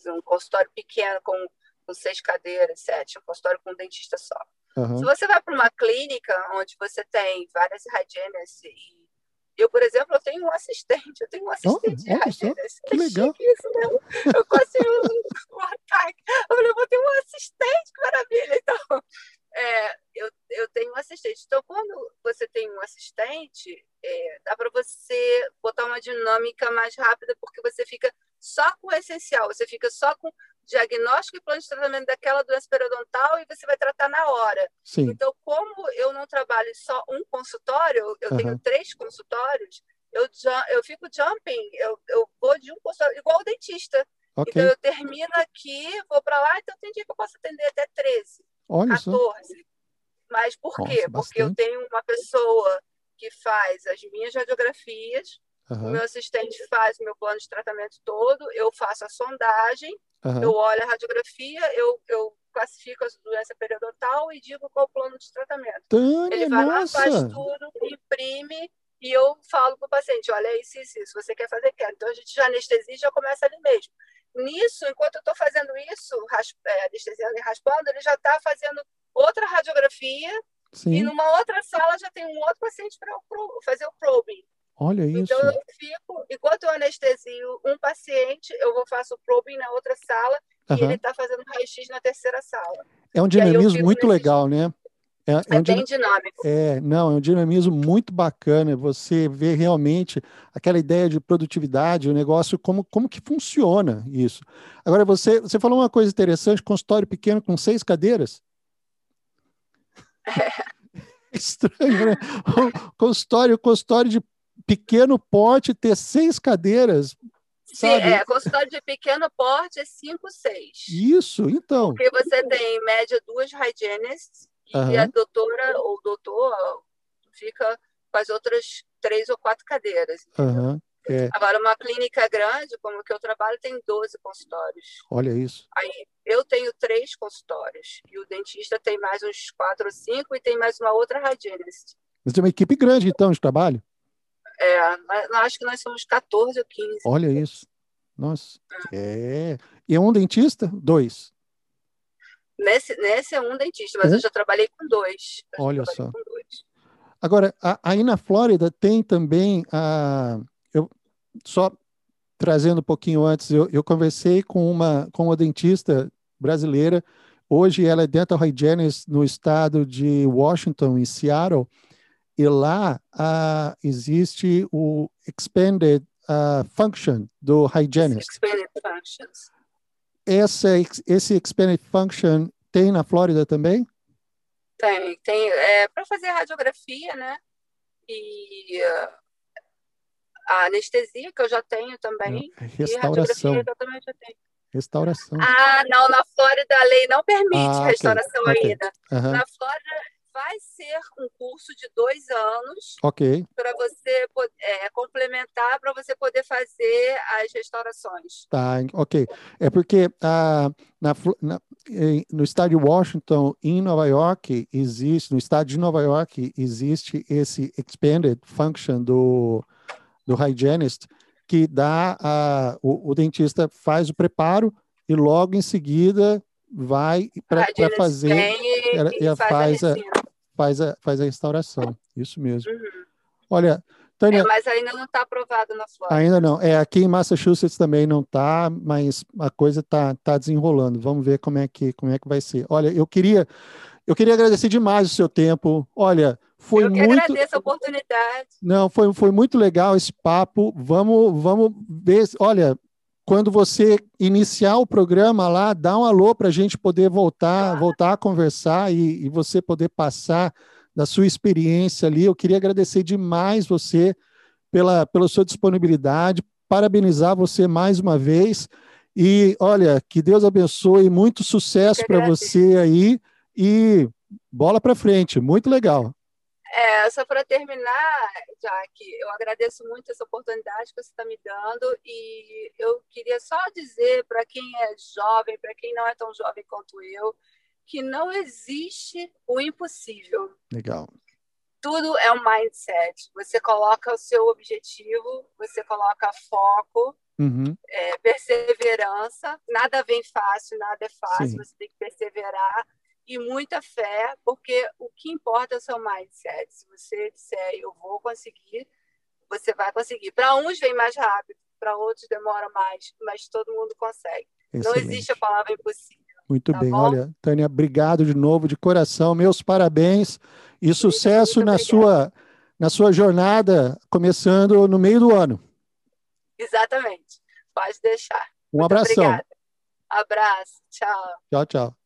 Um 0.06 0.20
consultório 0.22 0.70
pequeno 0.74 1.20
com, 1.22 1.46
com 1.86 1.94
seis 1.94 2.20
cadeiras, 2.20 2.80
sete, 2.80 3.18
um 3.18 3.22
consultório 3.24 3.60
com 3.64 3.70
um 3.70 3.76
dentista 3.76 4.18
só. 4.18 4.38
Uhum. 4.76 4.98
Se 4.98 5.04
você 5.04 5.26
vai 5.26 5.40
para 5.40 5.54
uma 5.54 5.70
clínica 5.70 6.34
onde 6.54 6.76
você 6.78 7.04
tem 7.04 7.48
várias 7.54 7.84
higienas 7.86 8.62
e 8.64 9.04
eu, 9.56 9.70
por 9.70 9.82
exemplo, 9.82 10.14
eu 10.14 10.20
tenho 10.20 10.44
um 10.44 10.52
assistente, 10.52 11.20
eu 11.20 11.28
tenho 11.28 11.44
um 11.44 11.50
assistente 11.50 11.78
oh, 11.86 11.94
de 11.94 12.12
hygienist. 12.12 12.80
Que 12.86 12.96
legal. 12.96 13.32
Isso, 13.38 13.70
né? 13.74 14.34
Eu 14.36 14.44
quase 14.46 14.78
um, 14.82 15.56
um 15.56 15.60
ataque. 15.60 16.22
Eu 16.50 16.56
falei, 16.56 16.70
eu 16.70 16.74
vou 16.74 16.88
ter 16.88 16.98
um 16.98 17.08
assistente, 17.20 17.92
que 17.94 18.02
maravilha. 18.02 18.56
Então, 18.56 19.02
é, 19.54 19.96
eu, 20.16 20.30
eu 20.50 20.68
tenho 20.70 20.92
um 20.92 20.96
assistente. 20.96 21.44
Então, 21.46 21.62
quando 21.66 22.12
você 22.22 22.46
tem 22.48 22.70
um 22.70 22.80
assistente, 22.80 23.86
é, 24.02 24.38
dá 24.44 24.56
para 24.56 24.68
você 24.70 25.48
botar 25.62 25.84
uma 25.86 26.00
dinâmica 26.00 26.70
mais 26.72 26.96
rápida, 26.96 27.36
porque 27.40 27.62
você 27.62 27.86
fica 27.86 28.12
só 28.40 28.64
com 28.80 28.88
o 28.88 28.92
essencial, 28.92 29.46
você 29.46 29.66
fica 29.66 29.90
só 29.90 30.14
com 30.16 30.30
diagnóstico 30.64 31.36
e 31.36 31.40
plano 31.40 31.60
de 31.60 31.68
tratamento 31.68 32.06
daquela 32.06 32.42
doença 32.42 32.66
periodontal 32.68 33.38
e 33.38 33.46
você 33.48 33.66
vai 33.66 33.76
tratar 33.76 34.08
na 34.08 34.26
hora. 34.26 34.70
Sim. 34.82 35.10
Então, 35.10 35.34
como 35.44 35.88
eu 35.92 36.12
não 36.12 36.26
trabalho 36.26 36.70
só 36.74 37.02
um 37.08 37.22
consultório, 37.30 38.16
eu 38.20 38.30
uhum. 38.30 38.36
tenho 38.36 38.58
três 38.58 38.92
consultórios, 38.94 39.82
eu, 40.12 40.28
eu 40.70 40.82
fico 40.82 41.06
jumping, 41.14 41.70
eu, 41.74 42.00
eu 42.08 42.28
vou 42.40 42.58
de 42.58 42.72
um 42.72 42.76
consultório, 42.82 43.18
igual 43.18 43.38
o 43.40 43.44
dentista. 43.44 44.06
Okay. 44.36 44.50
Então, 44.50 44.64
eu 44.64 44.76
termino 44.78 45.32
aqui, 45.34 45.88
vou 46.08 46.20
para 46.22 46.40
lá, 46.40 46.58
então 46.58 46.74
tem 46.80 46.90
dia 46.92 47.04
que 47.04 47.12
eu 47.12 47.16
posso 47.16 47.36
atender 47.36 47.66
até 47.66 47.86
13. 47.94 48.44
Olha 48.68 48.90
14. 48.90 49.02
Só. 49.02 49.34
Mas 50.30 50.56
por 50.56 50.74
Nossa, 50.78 50.90
quê? 50.90 51.08
Bastante. 51.08 51.12
Porque 51.12 51.42
eu 51.42 51.54
tenho 51.54 51.86
uma 51.86 52.02
pessoa 52.02 52.80
que 53.16 53.30
faz 53.42 53.86
as 53.86 54.00
minhas 54.10 54.34
radiografias, 54.34 55.40
uhum. 55.70 55.88
o 55.88 55.90
meu 55.90 56.02
assistente 56.02 56.66
faz 56.68 56.98
o 56.98 57.04
meu 57.04 57.14
plano 57.16 57.38
de 57.38 57.48
tratamento 57.48 57.96
todo, 58.04 58.50
eu 58.52 58.70
faço 58.72 59.04
a 59.04 59.08
sondagem, 59.08 59.96
uhum. 60.24 60.42
eu 60.42 60.52
olho 60.52 60.82
a 60.82 60.86
radiografia, 60.86 61.74
eu, 61.74 62.00
eu 62.08 62.36
classifico 62.52 63.04
a 63.04 63.08
doença 63.22 63.54
periodontal 63.58 64.32
e 64.32 64.40
digo 64.40 64.68
qual 64.70 64.86
o 64.86 64.88
plano 64.88 65.16
de 65.18 65.32
tratamento. 65.32 65.82
Tânia, 65.88 66.34
Ele 66.34 66.48
vai 66.48 66.64
nossa. 66.64 66.98
lá, 66.98 67.04
faz 67.04 67.32
tudo, 67.32 67.70
imprime 67.82 68.70
e 69.00 69.12
eu 69.12 69.36
falo 69.50 69.76
para 69.76 69.86
o 69.86 69.90
paciente, 69.90 70.32
olha, 70.32 70.60
isso, 70.60 70.78
isso, 70.78 70.98
isso, 70.98 71.12
você 71.14 71.34
quer 71.34 71.48
fazer, 71.48 71.72
quer. 71.72 71.90
Então 71.92 72.08
a 72.08 72.14
gente 72.14 72.32
já 72.32 72.46
anestesia 72.46 72.94
e 72.94 72.98
já 72.98 73.10
começa 73.10 73.44
ali 73.44 73.58
mesmo. 73.60 73.92
Nisso, 74.34 74.84
enquanto 74.88 75.16
eu 75.16 75.20
estou 75.20 75.36
fazendo 75.36 75.70
isso, 75.92 76.16
é, 76.66 76.86
anestesiando 76.86 77.36
e 77.36 77.40
raspando, 77.40 77.88
ele 77.88 78.00
já 78.00 78.14
está 78.14 78.38
fazendo 78.42 78.82
outra 79.14 79.46
radiografia 79.46 80.32
Sim. 80.72 80.94
e 80.94 81.02
numa 81.02 81.38
outra 81.38 81.62
sala 81.62 81.96
já 81.98 82.10
tem 82.10 82.26
um 82.26 82.38
outro 82.40 82.58
paciente 82.60 82.98
para 82.98 83.12
fazer 83.64 83.86
o 83.86 83.92
probing. 83.98 84.44
Olha 84.76 85.04
isso. 85.04 85.32
Então 85.32 85.38
eu 85.38 85.62
fico, 85.78 86.26
enquanto 86.28 86.64
eu 86.64 86.70
anestesio 86.70 87.60
um 87.64 87.78
paciente, 87.78 88.52
eu 88.58 88.74
vou 88.74 88.84
faço 88.88 89.14
o 89.14 89.18
probing 89.24 89.56
na 89.56 89.70
outra 89.70 89.94
sala 90.04 90.36
uhum. 90.70 90.76
e 90.76 90.82
ele 90.82 90.94
está 90.94 91.14
fazendo 91.14 91.44
raio-x 91.46 91.88
na 91.88 92.00
terceira 92.00 92.42
sala. 92.42 92.84
É 93.14 93.22
um 93.22 93.28
dinamismo 93.28 93.84
muito 93.84 94.06
legal, 94.06 94.48
né? 94.48 94.72
É, 95.26 95.32
é, 95.32 95.42
é 95.56 95.58
um 95.58 95.62
bem 95.62 95.84
dinâmico. 95.84 96.42
É, 96.46 96.80
não, 96.80 97.12
é 97.12 97.14
um 97.14 97.20
dinamismo 97.20 97.74
muito 97.74 98.12
bacana. 98.12 98.76
Você 98.76 99.26
vê 99.28 99.54
realmente 99.54 100.22
aquela 100.54 100.78
ideia 100.78 101.08
de 101.08 101.18
produtividade, 101.18 102.10
o 102.10 102.12
negócio, 102.12 102.58
como, 102.58 102.84
como 102.84 103.08
que 103.08 103.22
funciona 103.24 104.04
isso. 104.10 104.42
Agora, 104.84 105.04
você, 105.04 105.40
você 105.40 105.58
falou 105.58 105.78
uma 105.78 105.88
coisa 105.88 106.10
interessante: 106.10 106.62
consultório 106.62 107.08
pequeno 107.08 107.40
com 107.40 107.56
seis 107.56 107.82
cadeiras. 107.82 108.42
É. 110.26 110.74
Estranho, 111.32 112.06
né? 112.06 112.16
consultório, 112.96 113.58
consultório 113.58 114.08
de 114.08 114.20
pequeno 114.66 115.18
porte 115.18 115.74
ter 115.74 115.96
seis 115.96 116.38
cadeiras. 116.38 117.16
Sim, 117.64 117.88
é, 117.88 118.24
consultório 118.24 118.70
de 118.70 118.80
pequeno 118.82 119.26
porte 119.36 119.80
é 119.80 119.84
cinco, 119.84 120.30
seis. 120.30 120.86
Isso, 120.88 121.50
então. 121.50 121.92
Porque 121.92 122.08
você 122.10 122.40
tem, 122.44 122.76
em 122.76 122.84
média, 122.84 123.20
duas 123.26 123.50
hygienists 123.50 124.46
uhum. 124.72 124.90
e 124.92 124.96
a 124.96 125.06
doutora 125.06 125.78
ou 125.78 126.00
doutor 126.02 126.82
fica 127.32 127.78
com 128.10 128.18
as 128.18 128.28
outras 128.28 128.84
três 129.00 129.28
ou 129.28 129.36
quatro 129.36 129.64
cadeiras. 129.64 130.24
Uhum. 130.38 130.80
É. 131.08 131.28
Agora, 131.34 131.58
uma 131.58 131.76
clínica 131.76 132.26
grande, 132.28 132.78
como 132.80 133.02
que 133.04 133.12
eu 133.12 133.18
trabalho, 133.18 133.58
tem 133.60 133.78
12 133.86 134.16
consultórios. 134.22 135.02
Olha 135.10 135.32
isso. 135.32 135.66
Aí, 135.76 136.06
eu 136.24 136.42
tenho 136.44 136.72
três 136.78 137.14
consultórios 137.14 138.00
e 138.10 138.18
o 138.18 138.26
dentista 138.26 138.80
tem 138.82 138.98
mais 138.98 139.22
uns 139.22 139.50
quatro 139.50 139.86
ou 139.86 139.92
cinco 139.92 140.34
e 140.34 140.40
tem 140.40 140.56
mais 140.56 140.80
uma 140.80 140.92
outra 140.92 141.18
hygienist. 141.18 141.94
Mas 142.24 142.32
tem 142.32 142.42
uma 142.42 142.48
equipe 142.48 142.74
grande, 142.74 143.08
então, 143.08 143.30
de 143.30 143.38
trabalho? 143.38 143.82
É, 144.58 144.78
acho 145.38 145.58
que 145.58 145.66
nós 145.66 145.80
somos 145.80 146.04
14 146.04 146.58
ou 146.58 146.64
15. 146.64 146.98
Olha 147.04 147.26
isso. 147.28 147.66
Nossa. 148.16 148.58
É. 148.90 149.56
é. 149.56 149.58
E 149.86 149.94
é 149.94 150.00
um 150.00 150.12
dentista? 150.12 150.70
Dois. 150.72 151.33
Nesse, 152.58 152.96
nesse 152.96 153.34
é 153.34 153.40
um 153.40 153.56
dentista, 153.56 153.98
mas 154.02 154.12
eu 154.12 154.20
já 154.20 154.30
trabalhei 154.30 154.68
com 154.68 154.86
dois. 154.86 155.42
Eu 155.58 155.64
Olha 155.64 155.84
só. 155.84 156.04
Dois. 156.04 156.64
Agora, 157.20 157.54
a, 157.62 157.78
aí 157.82 158.02
na 158.02 158.16
Flórida 158.16 158.70
tem 158.70 159.02
também 159.02 159.64
a. 159.72 160.38
Eu, 160.72 160.90
só 161.44 161.72
trazendo 162.38 162.80
um 162.80 162.82
pouquinho 162.84 163.24
antes, 163.24 163.50
eu, 163.50 163.68
eu 163.72 163.82
conversei 163.82 164.42
com 164.42 164.70
uma, 164.70 165.08
com 165.12 165.24
uma 165.24 165.36
dentista 165.36 166.12
brasileira. 166.38 167.02
Hoje 167.48 167.86
ela 167.86 168.02
é 168.02 168.06
dental 168.06 168.38
hygienist 168.38 169.08
no 169.08 169.24
estado 169.24 169.86
de 169.86 170.26
Washington, 170.26 170.98
em 170.98 171.04
Seattle, 171.04 171.66
e 172.36 172.48
lá 172.48 173.00
uh, 173.14 173.76
existe 173.82 174.66
o 174.72 175.08
expanded 175.26 176.02
uh, 176.28 176.68
function 176.68 177.26
do 177.40 177.66
hygienist. 177.66 178.30
Expanded 178.30 178.68
functions. 178.82 179.53
Essa, 180.26 180.68
esse 181.06 181.34
expanded 181.34 181.80
function 181.90 182.48
tem 182.70 182.90
na 182.90 183.04
Flórida 183.04 183.46
também? 183.46 183.86
Tem, 184.78 185.18
tem. 185.22 185.50
É, 185.50 185.88
para 185.88 186.04
fazer 186.06 186.28
radiografia, 186.28 187.14
né? 187.16 187.36
E 188.08 188.82
uh, 188.82 189.08
a 190.48 190.64
anestesia, 190.66 191.32
que 191.32 191.42
eu 191.42 191.48
já 191.48 191.62
tenho 191.62 191.96
também. 191.98 192.50
Restauração. 192.58 193.56
E 193.56 193.64
também 193.64 194.00
já 194.04 194.12
tenho. 194.18 194.36
Restauração. 194.72 195.38
Ah, 195.40 195.84
não, 195.88 196.08
na 196.08 196.24
Flórida 196.34 196.76
a 196.76 196.84
lei 196.84 197.06
não 197.06 197.22
permite 197.22 197.56
ah, 197.56 197.86
restauração 197.86 198.42
okay. 198.42 198.70
ainda. 198.70 198.92
Uhum. 199.12 199.32
Na 199.32 199.44
Flórida 199.46 199.90
vai 200.34 200.58
ser 200.58 200.98
um 201.18 201.28
curso 201.38 201.72
de 201.76 201.88
dois 201.94 202.28
anos 202.28 202.96
ok 203.02 203.46
para 203.54 203.72
você 203.72 204.26
é, 204.60 204.90
complementar 204.90 205.78
para 205.80 205.92
você 205.92 206.14
poder 206.16 206.44
fazer 206.44 207.16
as 207.42 207.52
restaurações. 207.52 208.46
Tá, 208.50 208.76
ok. 208.92 209.26
É 209.60 209.70
porque 209.70 210.10
ah, 210.20 210.70
na, 211.00 211.14
na, 211.40 211.60
no 212.32 212.44
estado 212.44 212.70
de 212.70 212.76
Washington, 212.76 213.54
em 213.62 213.80
Nova 213.80 214.06
York, 214.06 214.68
existe, 214.72 215.32
no 215.32 215.38
estado 215.38 215.66
de 215.66 215.78
Nova 215.78 216.02
York, 216.02 216.52
existe 216.56 217.24
esse 217.28 217.72
expanded 217.76 218.38
function 218.44 219.02
do, 219.02 219.64
do 220.26 220.34
hygienist, 220.34 221.06
que 221.46 221.66
dá 221.66 222.16
a, 222.20 222.78
o, 222.82 223.10
o 223.10 223.14
dentista 223.14 223.68
faz 223.68 224.08
o 224.08 224.14
preparo 224.14 224.74
e 225.08 225.14
logo 225.14 225.54
em 225.54 225.62
seguida 225.62 226.42
vai 226.72 227.30
para 227.46 227.66
fazer 227.96 228.34
e, 228.34 229.24
e 229.24 229.36
faz, 229.36 229.84
a, 229.84 229.94
faz, 230.56 230.80
a, 230.80 230.96
faz 231.00 231.20
a 231.20 231.24
restauração. 231.24 231.96
Isso 232.16 232.40
mesmo. 232.40 232.70
Uhum. 232.70 233.04
Olha, 233.50 233.82
Tânia. 234.18 234.40
É, 234.40 234.42
mas 234.42 234.66
ainda 234.66 234.92
não 234.92 235.04
está 235.04 235.22
aprovado 235.22 235.74
na 235.74 235.84
Flórida. 235.86 236.20
Ainda 236.20 236.40
não. 236.40 236.60
É, 236.60 236.78
aqui 236.78 237.00
em 237.00 237.08
Massachusetts 237.08 237.76
também 237.76 238.06
não 238.06 238.20
está, 238.20 238.70
mas 238.70 239.24
a 239.38 239.50
coisa 239.50 239.80
está 239.80 240.14
tá 240.22 240.38
desenrolando. 240.38 241.00
Vamos 241.00 241.24
ver 241.24 241.38
como 241.38 241.58
é 241.58 241.68
que 241.68 241.92
como 241.92 242.12
é 242.12 242.18
que 242.18 242.28
vai 242.28 242.40
ser. 242.40 242.64
Olha, 242.68 242.92
eu 242.92 243.06
queria 243.06 243.46
eu 244.06 244.14
queria 244.14 244.34
agradecer 244.34 244.68
demais 244.68 245.10
o 245.10 245.14
seu 245.14 245.28
tempo. 245.28 245.86
Olha, 245.96 246.38
foi 246.58 246.84
eu 246.84 246.92
que 246.92 247.02
muito. 247.02 247.20
agradeço 247.20 247.56
a 247.56 247.58
oportunidade. 247.58 248.48
Não, 248.62 248.88
foi, 248.88 249.12
foi 249.12 249.30
muito 249.30 249.58
legal 249.58 249.96
esse 249.96 250.12
papo. 250.12 250.72
Vamos 250.76 251.42
vamos 251.42 251.72
ver. 251.88 252.24
Olha, 252.38 252.78
quando 253.24 253.50
você 253.50 253.98
iniciar 254.20 254.76
o 254.76 254.86
programa 254.86 255.48
lá, 255.48 255.72
dá 255.72 255.98
um 255.98 256.04
alô 256.04 256.34
para 256.34 256.48
a 256.48 256.50
gente 256.50 256.76
poder 256.76 257.08
voltar, 257.08 257.78
voltar 257.78 258.12
a 258.12 258.16
conversar 258.16 258.92
e, 258.92 259.24
e, 259.24 259.28
você 259.28 259.62
poder 259.62 259.88
passar 259.88 260.52
da 260.94 261.06
sua 261.06 261.26
experiência 261.26 262.06
ali. 262.06 262.24
Eu 262.24 262.34
queria 262.34 262.58
agradecer 262.58 263.02
demais 263.02 263.66
você 263.66 264.14
pela, 264.70 265.06
pela 265.06 265.26
sua 265.26 265.44
disponibilidade, 265.44 266.42
parabenizar 266.68 267.34
você 267.34 267.66
mais 267.66 267.98
uma 267.98 268.18
vez. 268.18 268.68
E 269.16 269.56
olha, 269.58 270.02
que 270.08 270.20
Deus 270.20 270.44
abençoe, 270.44 271.08
muito 271.08 271.42
sucesso 271.42 272.04
para 272.06 272.26
você 272.26 272.76
aí 272.76 273.18
e 273.56 274.08
bola 274.52 274.80
para 274.80 274.94
frente, 274.94 275.40
muito 275.40 275.70
legal. 275.70 276.12
É, 276.76 277.08
só 277.08 277.24
para 277.24 277.44
terminar, 277.44 278.32
Jack, 278.60 278.92
eu 279.20 279.30
agradeço 279.30 279.84
muito 279.84 280.10
essa 280.10 280.24
oportunidade 280.24 280.92
que 280.92 281.00
você 281.00 281.08
está 281.08 281.24
me 281.24 281.38
dando 281.44 281.96
e 282.04 282.72
eu 282.76 283.00
queria 283.10 283.38
só 283.38 283.56
dizer 283.72 284.24
para 284.24 284.44
quem 284.44 284.64
é 284.82 284.96
jovem, 285.14 285.56
para 285.60 285.72
quem 285.76 285.94
não 285.94 286.04
é 286.08 286.16
tão 286.16 286.34
jovem 286.34 286.64
quanto 286.66 287.00
eu, 287.00 287.32
que 287.86 288.02
não 288.02 288.32
existe 288.32 289.32
o 289.46 289.60
impossível. 289.60 290.52
Legal. 290.72 291.08
Tudo 291.80 292.18
é 292.18 292.32
um 292.32 292.42
mindset. 292.42 293.30
Você 293.34 293.60
coloca 293.60 294.12
o 294.12 294.18
seu 294.18 294.44
objetivo, 294.48 295.48
você 295.56 295.84
coloca 295.84 296.32
foco, 296.50 297.16
uhum. 297.38 297.76
é, 297.86 298.18
perseverança. 298.18 299.60
Nada 299.68 300.02
vem 300.02 300.24
fácil, 300.24 300.76
nada 300.78 301.06
é 301.06 301.08
fácil. 301.08 301.50
Sim. 301.50 301.56
Você 301.58 301.76
tem 301.78 301.88
que 301.88 301.96
perseverar 302.00 302.84
e 303.26 303.38
muita 303.38 303.80
fé, 303.80 304.34
porque 304.44 304.88
o 304.98 305.08
que 305.16 305.30
importa 305.30 305.74
é 305.74 305.78
o 305.78 305.80
seu 305.80 305.98
mindset. 305.98 306.66
Se 306.68 306.86
você 306.86 307.30
disser 307.30 307.74
eu 307.74 307.94
vou 308.02 308.20
conseguir, 308.20 308.86
você 309.48 309.74
vai 309.74 309.92
conseguir. 309.92 310.32
Para 310.32 310.56
uns 310.56 310.78
vem 310.78 310.94
mais 310.94 311.16
rápido, 311.16 311.58
para 311.78 311.96
outros 311.96 312.26
demora 312.28 312.68
mais, 312.70 313.14
mas 313.22 313.48
todo 313.48 313.72
mundo 313.72 313.94
consegue. 313.96 314.48
Excelente. 314.72 314.84
Não 314.84 315.12
existe 315.12 315.32
a 315.32 315.36
palavra 315.36 315.72
impossível. 315.72 316.24
Muito 316.48 316.72
tá 316.72 316.78
bem, 316.78 316.90
bom? 316.90 316.98
olha, 316.98 317.34
Tânia, 317.40 317.66
obrigado 317.66 318.24
de 318.24 318.34
novo, 318.34 318.68
de 318.68 318.76
coração, 318.76 319.34
meus 319.34 319.62
parabéns 319.62 320.38
e 320.80 320.86
muito, 320.86 320.96
sucesso 320.96 321.60
muito 321.60 321.70
na 321.70 321.78
sua 321.78 322.32
na 322.78 322.90
sua 322.90 323.12
jornada, 323.12 323.98
começando 324.10 324.86
no 324.88 324.98
meio 324.98 325.20
do 325.20 325.34
ano. 325.34 325.62
Exatamente, 326.58 327.40
pode 327.72 327.98
deixar. 328.02 328.46
Um 328.72 328.80
muito 328.80 328.92
abração. 328.92 329.24
Obrigada. 329.24 329.46
Abraço, 330.10 330.82
tchau. 330.90 331.24
Tchau, 331.50 331.66
tchau. 331.66 332.03